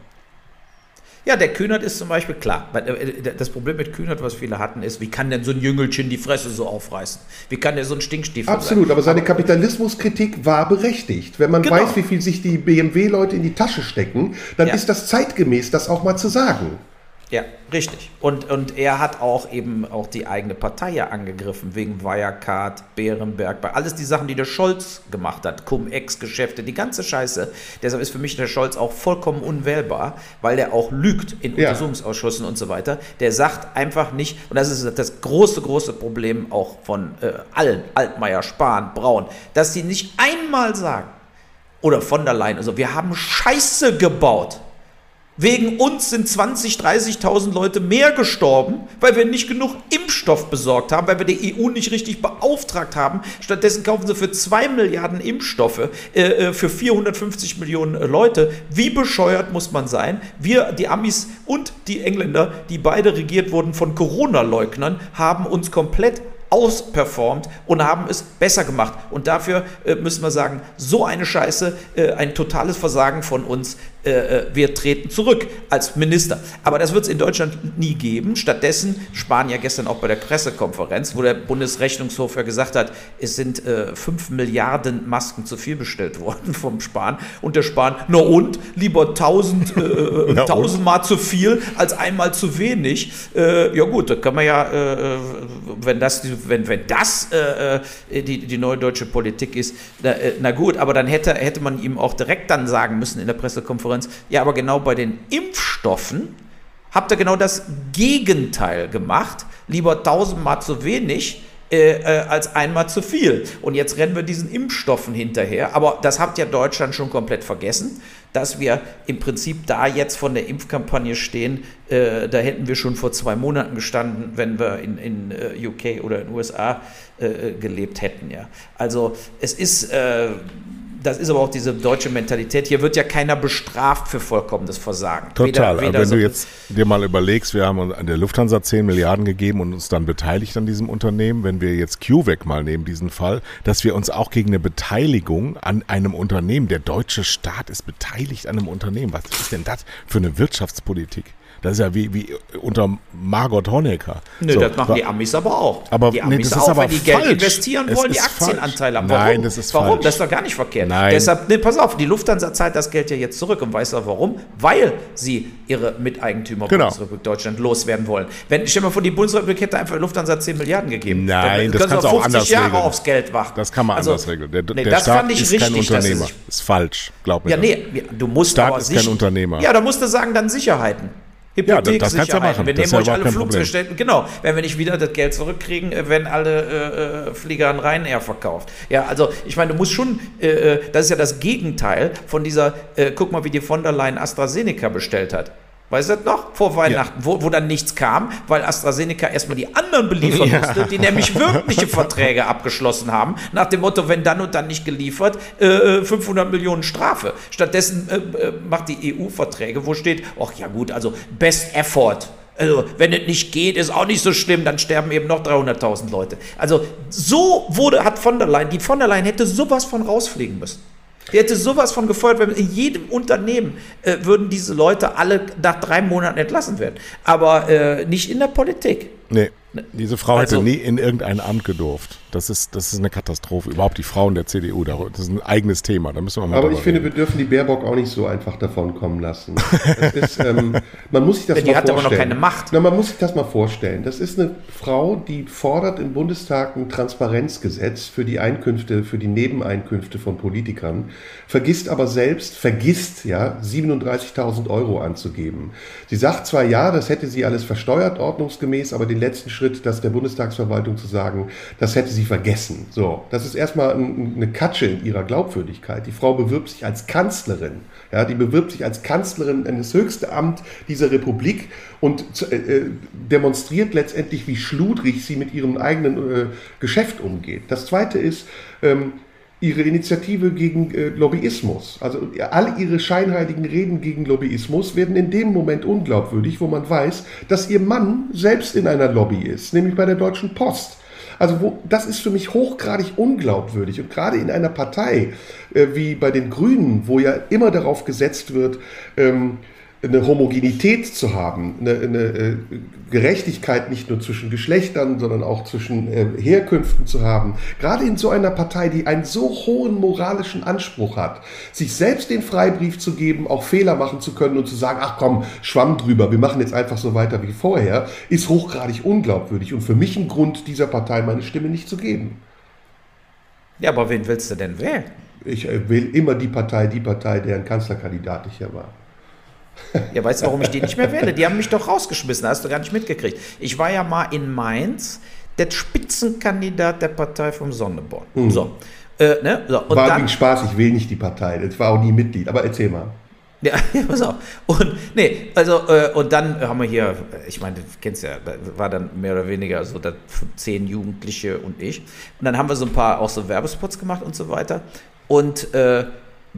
[1.26, 2.70] Ja, der Kühnert ist zum Beispiel klar.
[2.72, 6.08] Äh, das Problem mit Kühnert, was viele hatten, ist, wie kann denn so ein Jüngelchen
[6.08, 7.20] die Fresse so aufreißen?
[7.48, 8.92] Wie kann der so ein Stinkstiefel Absolut, sein?
[8.92, 11.40] aber seine Kapitalismuskritik war berechtigt.
[11.40, 11.76] Wenn man genau.
[11.76, 14.74] weiß, wie viel sich die BMW-Leute in die Tasche stecken, dann ja.
[14.74, 16.78] ist das zeitgemäß, das auch mal zu sagen.
[17.28, 18.10] Ja, richtig.
[18.20, 23.60] Und, und er hat auch eben auch die eigene Partei ja angegriffen, wegen Wirecard, Bärenberg,
[23.60, 27.52] bei alles die Sachen, die der Scholz gemacht hat, Cum-Ex-Geschäfte, die ganze Scheiße.
[27.82, 31.68] Deshalb ist für mich der Scholz auch vollkommen unwählbar, weil der auch lügt in ja.
[31.68, 32.98] Untersuchungsausschüssen und so weiter.
[33.18, 37.82] Der sagt einfach nicht, und das ist das große, große Problem auch von äh, allen,
[37.94, 41.08] Altmaier, Spahn, Braun, dass sie nicht einmal sagen,
[41.80, 44.60] oder von der Leyen, also wir haben Scheiße gebaut.
[45.38, 51.06] Wegen uns sind 20, 30.000 Leute mehr gestorben, weil wir nicht genug Impfstoff besorgt haben,
[51.06, 53.20] weil wir die EU nicht richtig beauftragt haben.
[53.40, 58.50] Stattdessen kaufen sie für 2 Milliarden Impfstoffe äh, äh für 450 Millionen äh, Leute.
[58.70, 60.22] Wie bescheuert muss man sein?
[60.38, 66.22] Wir, die Amis und die Engländer, die beide regiert wurden von Corona-Leugnern, haben uns komplett
[66.50, 68.94] ausperformt und haben es besser gemacht.
[69.10, 73.76] Und dafür äh, müssen wir sagen, so eine Scheiße, äh, ein totales Versagen von uns,
[74.06, 76.38] äh, äh, wir treten zurück als Minister.
[76.62, 78.36] Aber das wird es in Deutschland nie geben.
[78.36, 83.34] Stattdessen, Spahn ja gestern auch bei der Pressekonferenz, wo der Bundesrechnungshof ja gesagt hat, es
[83.34, 87.18] sind äh, 5 Milliarden Masken zu viel bestellt worden vom Spahn.
[87.42, 92.58] Und der Spahn, na und, lieber 1000, äh, äh tausendmal zu viel als einmal zu
[92.58, 93.12] wenig.
[93.34, 95.18] Äh, ja gut, da kann man ja, äh,
[95.80, 97.28] wenn das, wenn, wenn das
[98.10, 101.98] die, die neue deutsche Politik ist, na, na gut, aber dann hätte, hätte man ihm
[101.98, 106.34] auch direkt dann sagen müssen in der Pressekonferenz, Konferenz, ja, aber genau bei den Impfstoffen
[106.92, 107.62] habt ihr genau das
[107.92, 109.46] Gegenteil gemacht.
[109.68, 113.44] Lieber tausendmal zu wenig, äh, äh, als einmal zu viel.
[113.60, 115.74] Und jetzt rennen wir diesen Impfstoffen hinterher.
[115.74, 118.00] Aber das habt ja Deutschland schon komplett vergessen,
[118.32, 121.64] dass wir im Prinzip da jetzt von der Impfkampagne stehen.
[121.88, 126.04] Äh, da hätten wir schon vor zwei Monaten gestanden, wenn wir in, in äh, UK
[126.04, 126.82] oder in USA
[127.18, 128.30] äh, gelebt hätten.
[128.30, 128.48] Ja.
[128.78, 130.28] Also es ist äh,
[131.02, 132.68] das ist aber auch diese deutsche Mentalität.
[132.68, 135.34] Hier wird ja keiner bestraft für vollkommenes Versagen.
[135.34, 135.76] Total.
[135.76, 138.86] Weder, weder wenn so du jetzt dir mal überlegst, wir haben an der Lufthansa 10
[138.86, 142.84] Milliarden gegeben und uns dann beteiligt an diesem Unternehmen, wenn wir jetzt CueVac mal nehmen,
[142.84, 147.70] diesen Fall, dass wir uns auch gegen eine Beteiligung an einem Unternehmen, der deutsche Staat
[147.70, 149.12] ist beteiligt an einem Unternehmen.
[149.12, 151.24] Was ist denn das für eine Wirtschaftspolitik?
[151.66, 152.32] Das ist ja wie, wie
[152.62, 154.22] unter Margot Honecker.
[154.38, 155.82] Nö, so, das machen die Amis aber auch.
[155.90, 157.24] Aber die Amis nee, das auch, ist aber wenn die falsch.
[157.24, 159.08] Geld investieren wollen, die Aktienanteile haben.
[159.08, 159.24] Warum?
[159.24, 159.88] Nein, das ist warum?
[159.88, 160.04] falsch.
[160.04, 160.88] Das ist doch gar nicht verkehrt.
[160.88, 161.10] Nein.
[161.10, 164.06] Deshalb, nee, pass auf, die Lufthansa zahlt das Geld ja jetzt zurück und weißt du
[164.06, 164.36] warum?
[164.60, 166.84] Weil sie ihre Miteigentümer genau.
[166.84, 168.26] Bundesrepublik Deutschland loswerden wollen.
[168.48, 171.24] Wenn, stell dir mal vor, die Bundesrepublik hätte einfach Lufthansa 10 Milliarden gegeben.
[171.24, 172.82] Nein, das kannst du auch anders Jahre regeln.
[172.82, 173.54] aufs Geld warten.
[173.56, 174.52] Das kann man also, anders regeln.
[174.52, 176.26] Der, nee, der das Staat fand ich ist richtig, kein Unternehmer.
[176.26, 177.50] Ist, ist falsch, glaub mir.
[177.50, 179.60] Ja, nee, du musst Staat aber ist kein Unternehmer.
[179.60, 181.25] Ja, da musst du sagen, dann Sicherheiten.
[181.56, 182.66] Hypothek ja, das kannst du ja machen.
[182.66, 183.96] Wir nehmen euch alle Fluggesellschaften.
[183.96, 187.80] Genau, wenn wir nicht wieder das Geld zurückkriegen, äh, wenn alle äh, äh, Flieger an
[187.80, 188.70] Ryanair verkauft.
[188.88, 192.44] Ja, also ich meine, du musst schon, äh, äh, das ist ja das Gegenteil von
[192.44, 195.52] dieser, äh, guck mal, wie die von der Leyen AstraZeneca bestellt hat.
[195.88, 196.54] Weißt du das noch?
[196.54, 197.24] Vor Weihnachten, ja.
[197.24, 200.58] wo, wo dann nichts kam, weil AstraZeneca erstmal die anderen beliefern ja.
[200.58, 204.84] musste, die nämlich wirkliche Verträge abgeschlossen haben, nach dem Motto, wenn dann und dann nicht
[204.84, 207.34] geliefert, äh, 500 Millionen Strafe.
[207.50, 212.28] Stattdessen äh, äh macht die EU Verträge, wo steht, ach ja gut, also Best Effort.
[212.58, 216.10] Also, wenn es nicht geht, ist auch nicht so schlimm, dann sterben eben noch 300.000
[216.10, 216.38] Leute.
[216.56, 220.58] Also, so wurde, hat von der Leyen, die von der Leyen hätte sowas von rausfliegen
[220.58, 220.80] müssen.
[221.32, 222.54] Die hätte sowas von gefeuert werden.
[222.54, 226.96] In jedem Unternehmen äh, würden diese Leute alle nach drei Monaten entlassen werden.
[227.24, 229.10] Aber äh, nicht in der Politik.
[229.28, 229.50] Nee.
[229.92, 232.18] Diese Frau also, hätte nie in irgendein Amt gedurft.
[232.36, 233.70] Das ist, das ist eine Katastrophe.
[233.70, 236.12] Überhaupt die Frauen der CDU, das ist ein eigenes Thema.
[236.12, 237.12] Da müssen wir mal Aber ich finde, reden.
[237.16, 239.54] wir dürfen die Baerbock auch nicht so einfach davon kommen lassen.
[240.12, 240.76] Ist, ähm,
[241.10, 242.06] man muss sich das die mal hat vorstellen.
[242.06, 242.66] aber noch keine Macht.
[242.72, 244.02] Na, man muss sich das mal vorstellen.
[244.02, 249.28] Das ist eine Frau, die fordert im Bundestag ein Transparenzgesetz für die Einkünfte, für die
[249.28, 251.08] Nebeneinkünfte von Politikern,
[251.46, 255.70] vergisst aber selbst, vergisst ja 37.000 Euro anzugeben.
[256.06, 260.02] Sie sagt zwar ja, das hätte sie alles versteuert, ordnungsgemäß, aber den letzten Schritt, das
[260.02, 261.48] der Bundestagsverwaltung zu sagen,
[261.78, 262.86] das hätte sie vergessen.
[262.90, 266.06] So, das ist erstmal eine Katsche in ihrer Glaubwürdigkeit.
[266.06, 267.80] Die Frau bewirbt sich als Kanzlerin.
[268.12, 271.68] Ja, die bewirbt sich als Kanzlerin in das höchste Amt dieser Republik
[272.00, 276.46] und äh, äh, demonstriert letztendlich, wie schludrig sie mit ihrem eigenen äh,
[276.80, 277.62] Geschäft umgeht.
[277.68, 278.46] Das Zweite ist,
[278.82, 279.14] ähm,
[279.60, 281.98] ihre Initiative gegen äh, Lobbyismus.
[282.00, 287.24] Also all ihre scheinheiligen Reden gegen Lobbyismus werden in dem Moment unglaubwürdig, wo man weiß,
[287.48, 290.98] dass ihr Mann selbst in einer Lobby ist, nämlich bei der Deutschen Post.
[291.38, 294.00] Also wo, das ist für mich hochgradig unglaubwürdig.
[294.00, 295.32] Und gerade in einer Partei
[295.74, 298.78] äh, wie bei den Grünen, wo ja immer darauf gesetzt wird,
[299.16, 299.58] ähm,
[300.02, 302.56] eine Homogenität zu haben, eine, eine äh,
[303.10, 307.54] Gerechtigkeit nicht nur zwischen Geschlechtern, sondern auch zwischen äh, Herkünften zu haben.
[307.80, 311.40] Gerade in so einer Partei, die einen so hohen moralischen Anspruch hat,
[311.72, 315.16] sich selbst den Freibrief zu geben, auch Fehler machen zu können und zu sagen, ach
[315.18, 319.80] komm, schwamm drüber, wir machen jetzt einfach so weiter wie vorher, ist hochgradig unglaubwürdig und
[319.80, 322.36] für mich ein Grund, dieser Partei meine Stimme nicht zu geben.
[323.78, 325.04] Ja, aber wen willst du denn wählen?
[325.44, 328.88] Ich äh, wähle immer die Partei, die Partei, deren Kanzlerkandidat ich ja war.
[330.14, 331.32] Ja, weißt du, warum ich die nicht mehr wähle?
[331.32, 333.38] Die haben mich doch rausgeschmissen, hast du gar nicht mitgekriegt.
[333.58, 335.20] Ich war ja mal in Mainz
[335.58, 338.26] der Spitzenkandidat der Partei vom Sonneborn.
[338.34, 338.50] Mhm.
[338.50, 338.76] So.
[339.18, 339.62] Äh, ne?
[339.68, 339.82] so.
[339.82, 341.58] Und war dann, Spaß, ich will nicht die Partei.
[341.58, 343.06] Das war auch nie Mitglied, aber erzähl mal.
[343.62, 343.72] Ja,
[344.06, 344.34] pass auf.
[344.66, 347.16] Und nee, also äh, und dann haben wir hier,
[347.48, 350.12] ich meine, du kennst ja, da war dann mehr oder weniger so da
[350.56, 352.00] zehn Jugendliche und ich.
[352.38, 354.82] Und dann haben wir so ein paar auch so Werbespots gemacht und so weiter.
[355.26, 356.04] Und äh,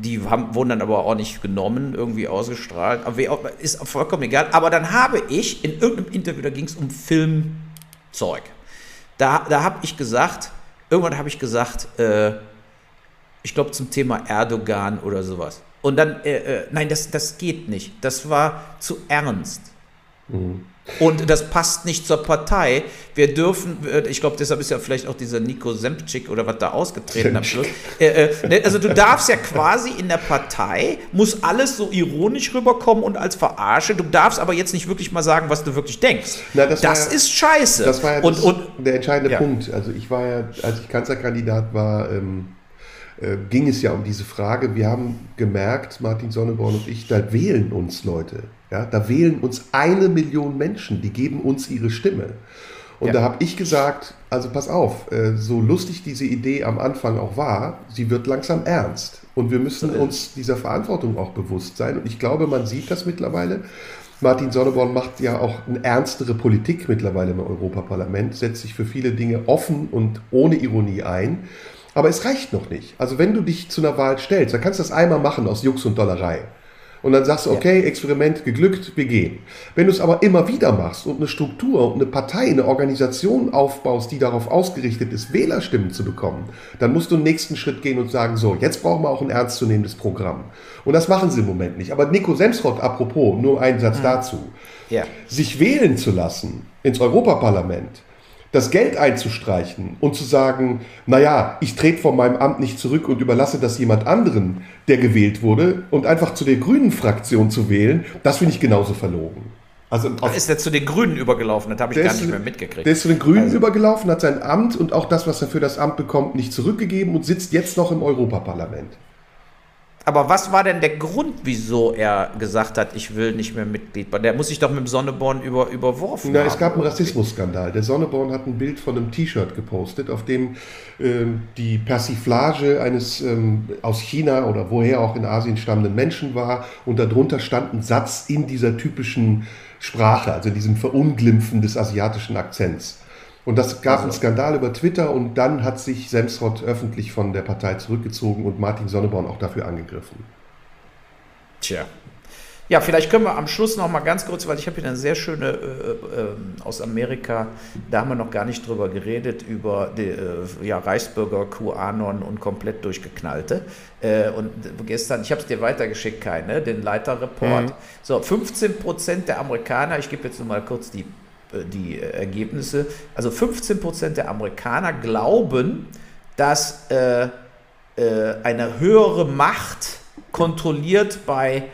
[0.01, 3.05] die haben, wurden dann aber auch nicht genommen, irgendwie ausgestrahlt.
[3.07, 4.49] Aber ist vollkommen egal.
[4.53, 8.43] Aber dann habe ich in irgendeinem Interview, da ging es um Filmzeug.
[9.17, 10.51] Da, da habe ich gesagt,
[10.91, 12.35] irgendwann habe ich gesagt, äh,
[13.43, 15.63] ich glaube zum Thema Erdogan oder sowas.
[15.83, 17.93] Und dann, äh, äh, nein, das, das geht nicht.
[18.01, 19.63] Das war zu ernst.
[20.29, 20.67] Mhm.
[21.01, 22.83] Und das passt nicht zur Partei.
[23.15, 26.59] Wir dürfen, äh, ich glaube, deshalb ist ja vielleicht auch dieser Nico Sempcik oder was
[26.59, 27.67] da ausgetreten am Schluss.
[27.99, 32.55] Äh, äh, ne, also du darfst ja quasi in der Partei, muss alles so ironisch
[32.55, 33.95] rüberkommen und als Verarsche.
[33.95, 36.39] Du darfst aber jetzt nicht wirklich mal sagen, was du wirklich denkst.
[36.55, 37.85] Na, das, das ja, ist scheiße.
[37.85, 39.39] Das war ja und, das, und, der entscheidende ja.
[39.39, 39.73] Punkt.
[39.73, 42.49] Also ich war ja, als ich Kanzlerkandidat war, ähm,
[43.21, 44.75] äh, ging es ja um diese Frage.
[44.75, 48.45] Wir haben gemerkt, Martin Sonneborn und ich, da wählen uns Leute.
[48.71, 52.35] Ja, da wählen uns eine Million Menschen, die geben uns ihre Stimme.
[53.01, 53.13] Und ja.
[53.13, 57.37] da habe ich gesagt, also pass auf, äh, so lustig diese Idee am Anfang auch
[57.37, 59.21] war, sie wird langsam ernst.
[59.35, 61.99] Und wir müssen uns dieser Verantwortung auch bewusst sein.
[61.99, 63.61] Und ich glaube, man sieht das mittlerweile.
[64.21, 69.13] Martin Sonneborn macht ja auch eine ernstere Politik mittlerweile im Europaparlament, setzt sich für viele
[69.13, 71.45] Dinge offen und ohne Ironie ein.
[71.95, 72.95] Aber es reicht noch nicht.
[72.99, 75.63] Also wenn du dich zu einer Wahl stellst, dann kannst du das einmal machen aus
[75.63, 76.41] Jux und Dollerei.
[77.03, 79.39] Und dann sagst du, okay, Experiment geglückt, wir gehen.
[79.75, 83.53] Wenn du es aber immer wieder machst und eine Struktur und eine Partei, eine Organisation
[83.53, 86.49] aufbaust, die darauf ausgerichtet ist, Wählerstimmen zu bekommen,
[86.79, 89.31] dann musst du den nächsten Schritt gehen und sagen, so, jetzt brauchen wir auch ein
[89.31, 90.45] ernstzunehmendes Programm.
[90.85, 91.93] Und das machen sie im Moment nicht.
[91.93, 94.03] Aber Nico Semsrott, apropos, nur einen Satz mhm.
[94.03, 94.39] dazu.
[94.91, 95.05] Ja.
[95.27, 98.03] Sich wählen zu lassen ins Europaparlament,
[98.53, 103.21] das Geld einzustreichen und zu sagen, naja, ich trete von meinem Amt nicht zurück und
[103.21, 108.05] überlasse das jemand anderen, der gewählt wurde, und einfach zu der grünen Fraktion zu wählen,
[108.23, 109.43] das finde ich genauso verlogen.
[109.91, 111.71] Also Ach, ist er zu den Grünen übergelaufen?
[111.71, 112.87] Das habe ich gar nicht mehr mitgekriegt.
[112.87, 113.57] Der ist zu den Grünen also.
[113.57, 117.17] übergelaufen, hat sein Amt und auch das, was er für das Amt bekommt, nicht zurückgegeben
[117.17, 118.99] und sitzt jetzt noch im Europaparlament.
[120.09, 124.07] Aber was war denn der Grund, wieso er gesagt hat, ich will nicht mehr Mitglied?
[124.25, 126.47] Der muss sich doch mit dem Sonneborn über, überworfen Na, haben.
[126.47, 127.73] Es gab einen Rassismusskandal.
[127.73, 130.57] Der Sonneborn hat ein Bild von einem T-Shirt gepostet, auf dem
[130.99, 136.65] ähm, die Persiflage eines ähm, aus China oder woher auch in Asien stammenden Menschen war
[136.87, 139.47] und darunter stand ein Satz in dieser typischen
[139.79, 142.98] Sprache, also in diesem Verunglimpfen des asiatischen Akzents.
[143.49, 144.03] Und das gab also.
[144.03, 148.61] einen Skandal über Twitter und dann hat sich Semsrott öffentlich von der Partei zurückgezogen und
[148.61, 150.23] Martin Sonneborn auch dafür angegriffen.
[151.63, 151.87] Tja.
[152.69, 154.99] Ja, vielleicht können wir am Schluss noch mal ganz kurz, weil ich habe hier eine
[154.99, 157.47] sehr schöne äh, äh, aus Amerika,
[157.91, 162.41] da haben wir noch gar nicht drüber geredet, über die äh, ja, Reichsbürger, QAnon und
[162.41, 163.63] komplett durchgeknallte.
[164.03, 164.51] Äh, und
[164.85, 167.65] gestern, ich habe es dir weitergeschickt, keine, den Leiterreport.
[167.65, 167.73] Mhm.
[168.03, 171.07] So, 15 Prozent der Amerikaner, ich gebe jetzt nur mal kurz die
[171.53, 172.87] die Ergebnisse.
[173.15, 175.87] Also 15 Prozent der Amerikaner glauben,
[176.37, 177.29] dass äh,
[177.97, 179.99] äh, eine höhere Macht
[180.33, 181.65] kontrolliert bei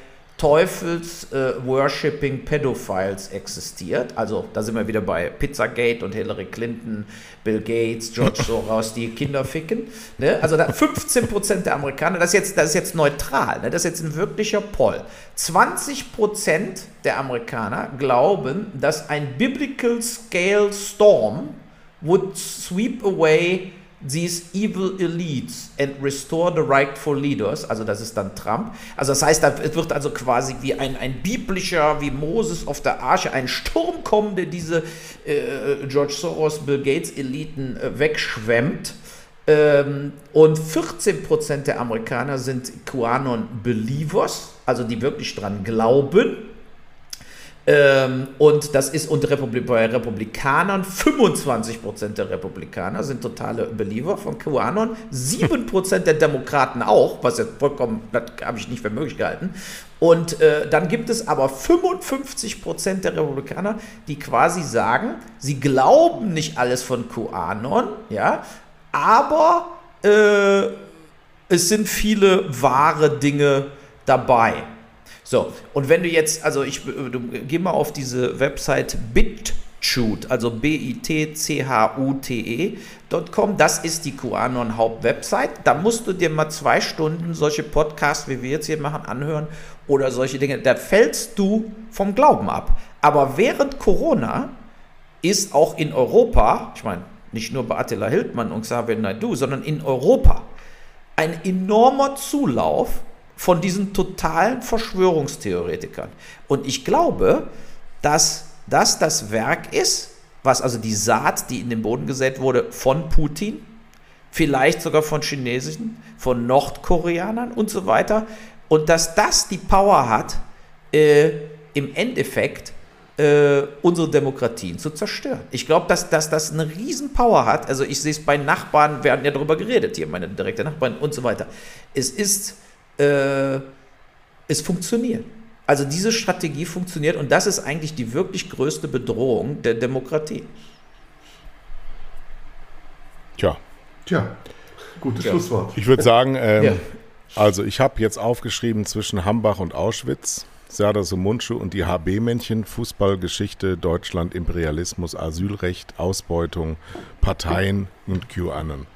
[0.44, 4.12] Teufels äh, worshipping Pedophiles existiert.
[4.14, 7.06] Also da sind wir wieder bei Pizzagate und Hillary Clinton,
[7.42, 9.84] Bill Gates, George Soros, die Kinder ficken.
[10.18, 10.38] Ne?
[10.42, 13.70] Also da 15 Prozent der Amerikaner, das ist jetzt, das ist jetzt neutral, ne?
[13.70, 15.00] das ist jetzt ein wirklicher Poll.
[15.36, 21.54] 20 Prozent der Amerikaner glauben, dass ein Biblical Scale Storm
[22.02, 23.72] would sweep away
[24.08, 28.74] these evil elites and restore the rightful leaders, also das ist dann Trump.
[28.96, 33.02] Also das heißt, da wird also quasi wie ein, ein biblischer, wie Moses auf der
[33.02, 34.82] Arche, ein Sturm kommen, der diese
[35.24, 38.94] äh, George Soros, Bill Gates Eliten äh, wegschwemmt.
[39.46, 46.53] Ähm, und 14% der Amerikaner sind QAnon-Believers, also die wirklich dran glauben.
[47.66, 54.38] Ähm, und das ist unter Republik bei Republikanern 25% der Republikaner sind totale Believer von
[54.38, 59.54] QAnon, 7% der Demokraten auch, was jetzt vollkommen, das habe ich nicht für möglich gehalten.
[59.98, 63.78] Und äh, dann gibt es aber 55% der Republikaner,
[64.08, 68.42] die quasi sagen, sie glauben nicht alles von QAnon, ja,
[68.92, 69.68] aber
[70.02, 70.64] äh,
[71.48, 73.68] es sind viele wahre Dinge
[74.04, 74.64] dabei.
[75.26, 77.18] So, und wenn du jetzt, also ich du,
[77.48, 81.16] geh mal auf diese Website BitChute, also B-I-T-C-H-U-T-E.com,
[83.56, 85.48] das ist die QAnon Hauptwebsite.
[85.64, 89.46] Da musst du dir mal zwei Stunden solche Podcasts, wie wir jetzt hier machen, anhören
[89.86, 90.58] oder solche Dinge.
[90.58, 92.78] Da fällst du vom Glauben ab.
[93.00, 94.50] Aber während Corona
[95.22, 97.00] ist auch in Europa, ich meine,
[97.32, 100.42] nicht nur bei Attila Hildmann und Xavier Naidu, sondern in Europa
[101.16, 103.00] ein enormer Zulauf
[103.36, 106.08] von diesen totalen Verschwörungstheoretikern.
[106.48, 107.48] Und ich glaube,
[108.02, 110.10] dass das das Werk ist,
[110.42, 113.64] was also die Saat, die in den Boden gesät wurde, von Putin,
[114.30, 118.26] vielleicht sogar von Chinesischen, von Nordkoreanern und so weiter.
[118.68, 120.36] Und dass das die Power hat,
[120.92, 121.30] äh,
[121.74, 122.72] im Endeffekt
[123.16, 125.40] äh, unsere Demokratien zu zerstören.
[125.50, 127.68] Ich glaube, dass, dass das eine Riesenpower hat.
[127.68, 130.98] Also ich sehe es bei Nachbarn, wir hatten ja darüber geredet, hier meine direkte Nachbarn
[130.98, 131.46] und so weiter.
[131.94, 132.56] Es ist
[132.98, 133.60] äh,
[134.48, 135.24] es funktioniert.
[135.66, 140.44] Also diese Strategie funktioniert und das ist eigentlich die wirklich größte Bedrohung der Demokratie.
[143.38, 143.56] Tja.
[144.04, 144.36] Tja,
[145.00, 145.30] gutes ja.
[145.30, 145.72] Schlusswort.
[145.76, 146.72] Ich würde sagen, ähm, ja.
[147.34, 153.78] also ich habe jetzt aufgeschrieben zwischen Hambach und Auschwitz, Serdar Sumuncu und die HB-Männchen, Fußballgeschichte,
[153.78, 156.76] Deutschland, Imperialismus, Asylrecht, Ausbeutung,
[157.22, 158.86] Parteien und QAnon.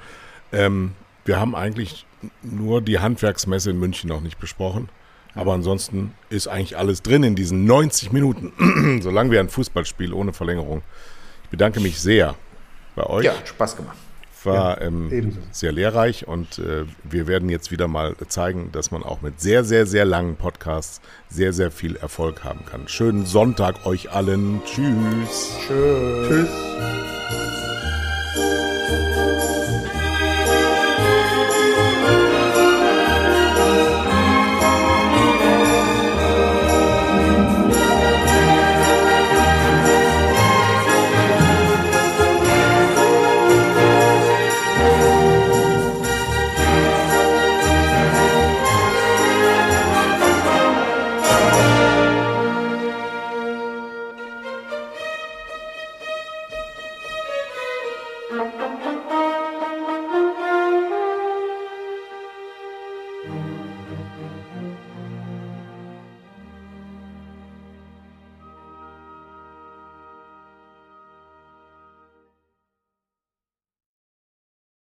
[0.52, 0.92] Ähm,
[1.24, 2.04] wir haben eigentlich
[2.42, 4.88] nur die Handwerksmesse in München noch nicht besprochen.
[5.34, 10.32] Aber ansonsten ist eigentlich alles drin in diesen 90 Minuten, solange wir ein Fußballspiel ohne
[10.32, 10.82] Verlängerung.
[11.44, 12.34] Ich bedanke mich sehr
[12.96, 13.24] bei euch.
[13.24, 13.96] Ja, Spaß gemacht.
[14.44, 19.20] War ähm, sehr lehrreich und äh, wir werden jetzt wieder mal zeigen, dass man auch
[19.20, 22.88] mit sehr, sehr, sehr langen Podcasts sehr, sehr viel Erfolg haben kann.
[22.88, 24.62] Schönen Sonntag euch allen.
[24.64, 25.50] Tschüss.
[25.66, 26.28] Tschüss.
[26.28, 27.67] Tschüss.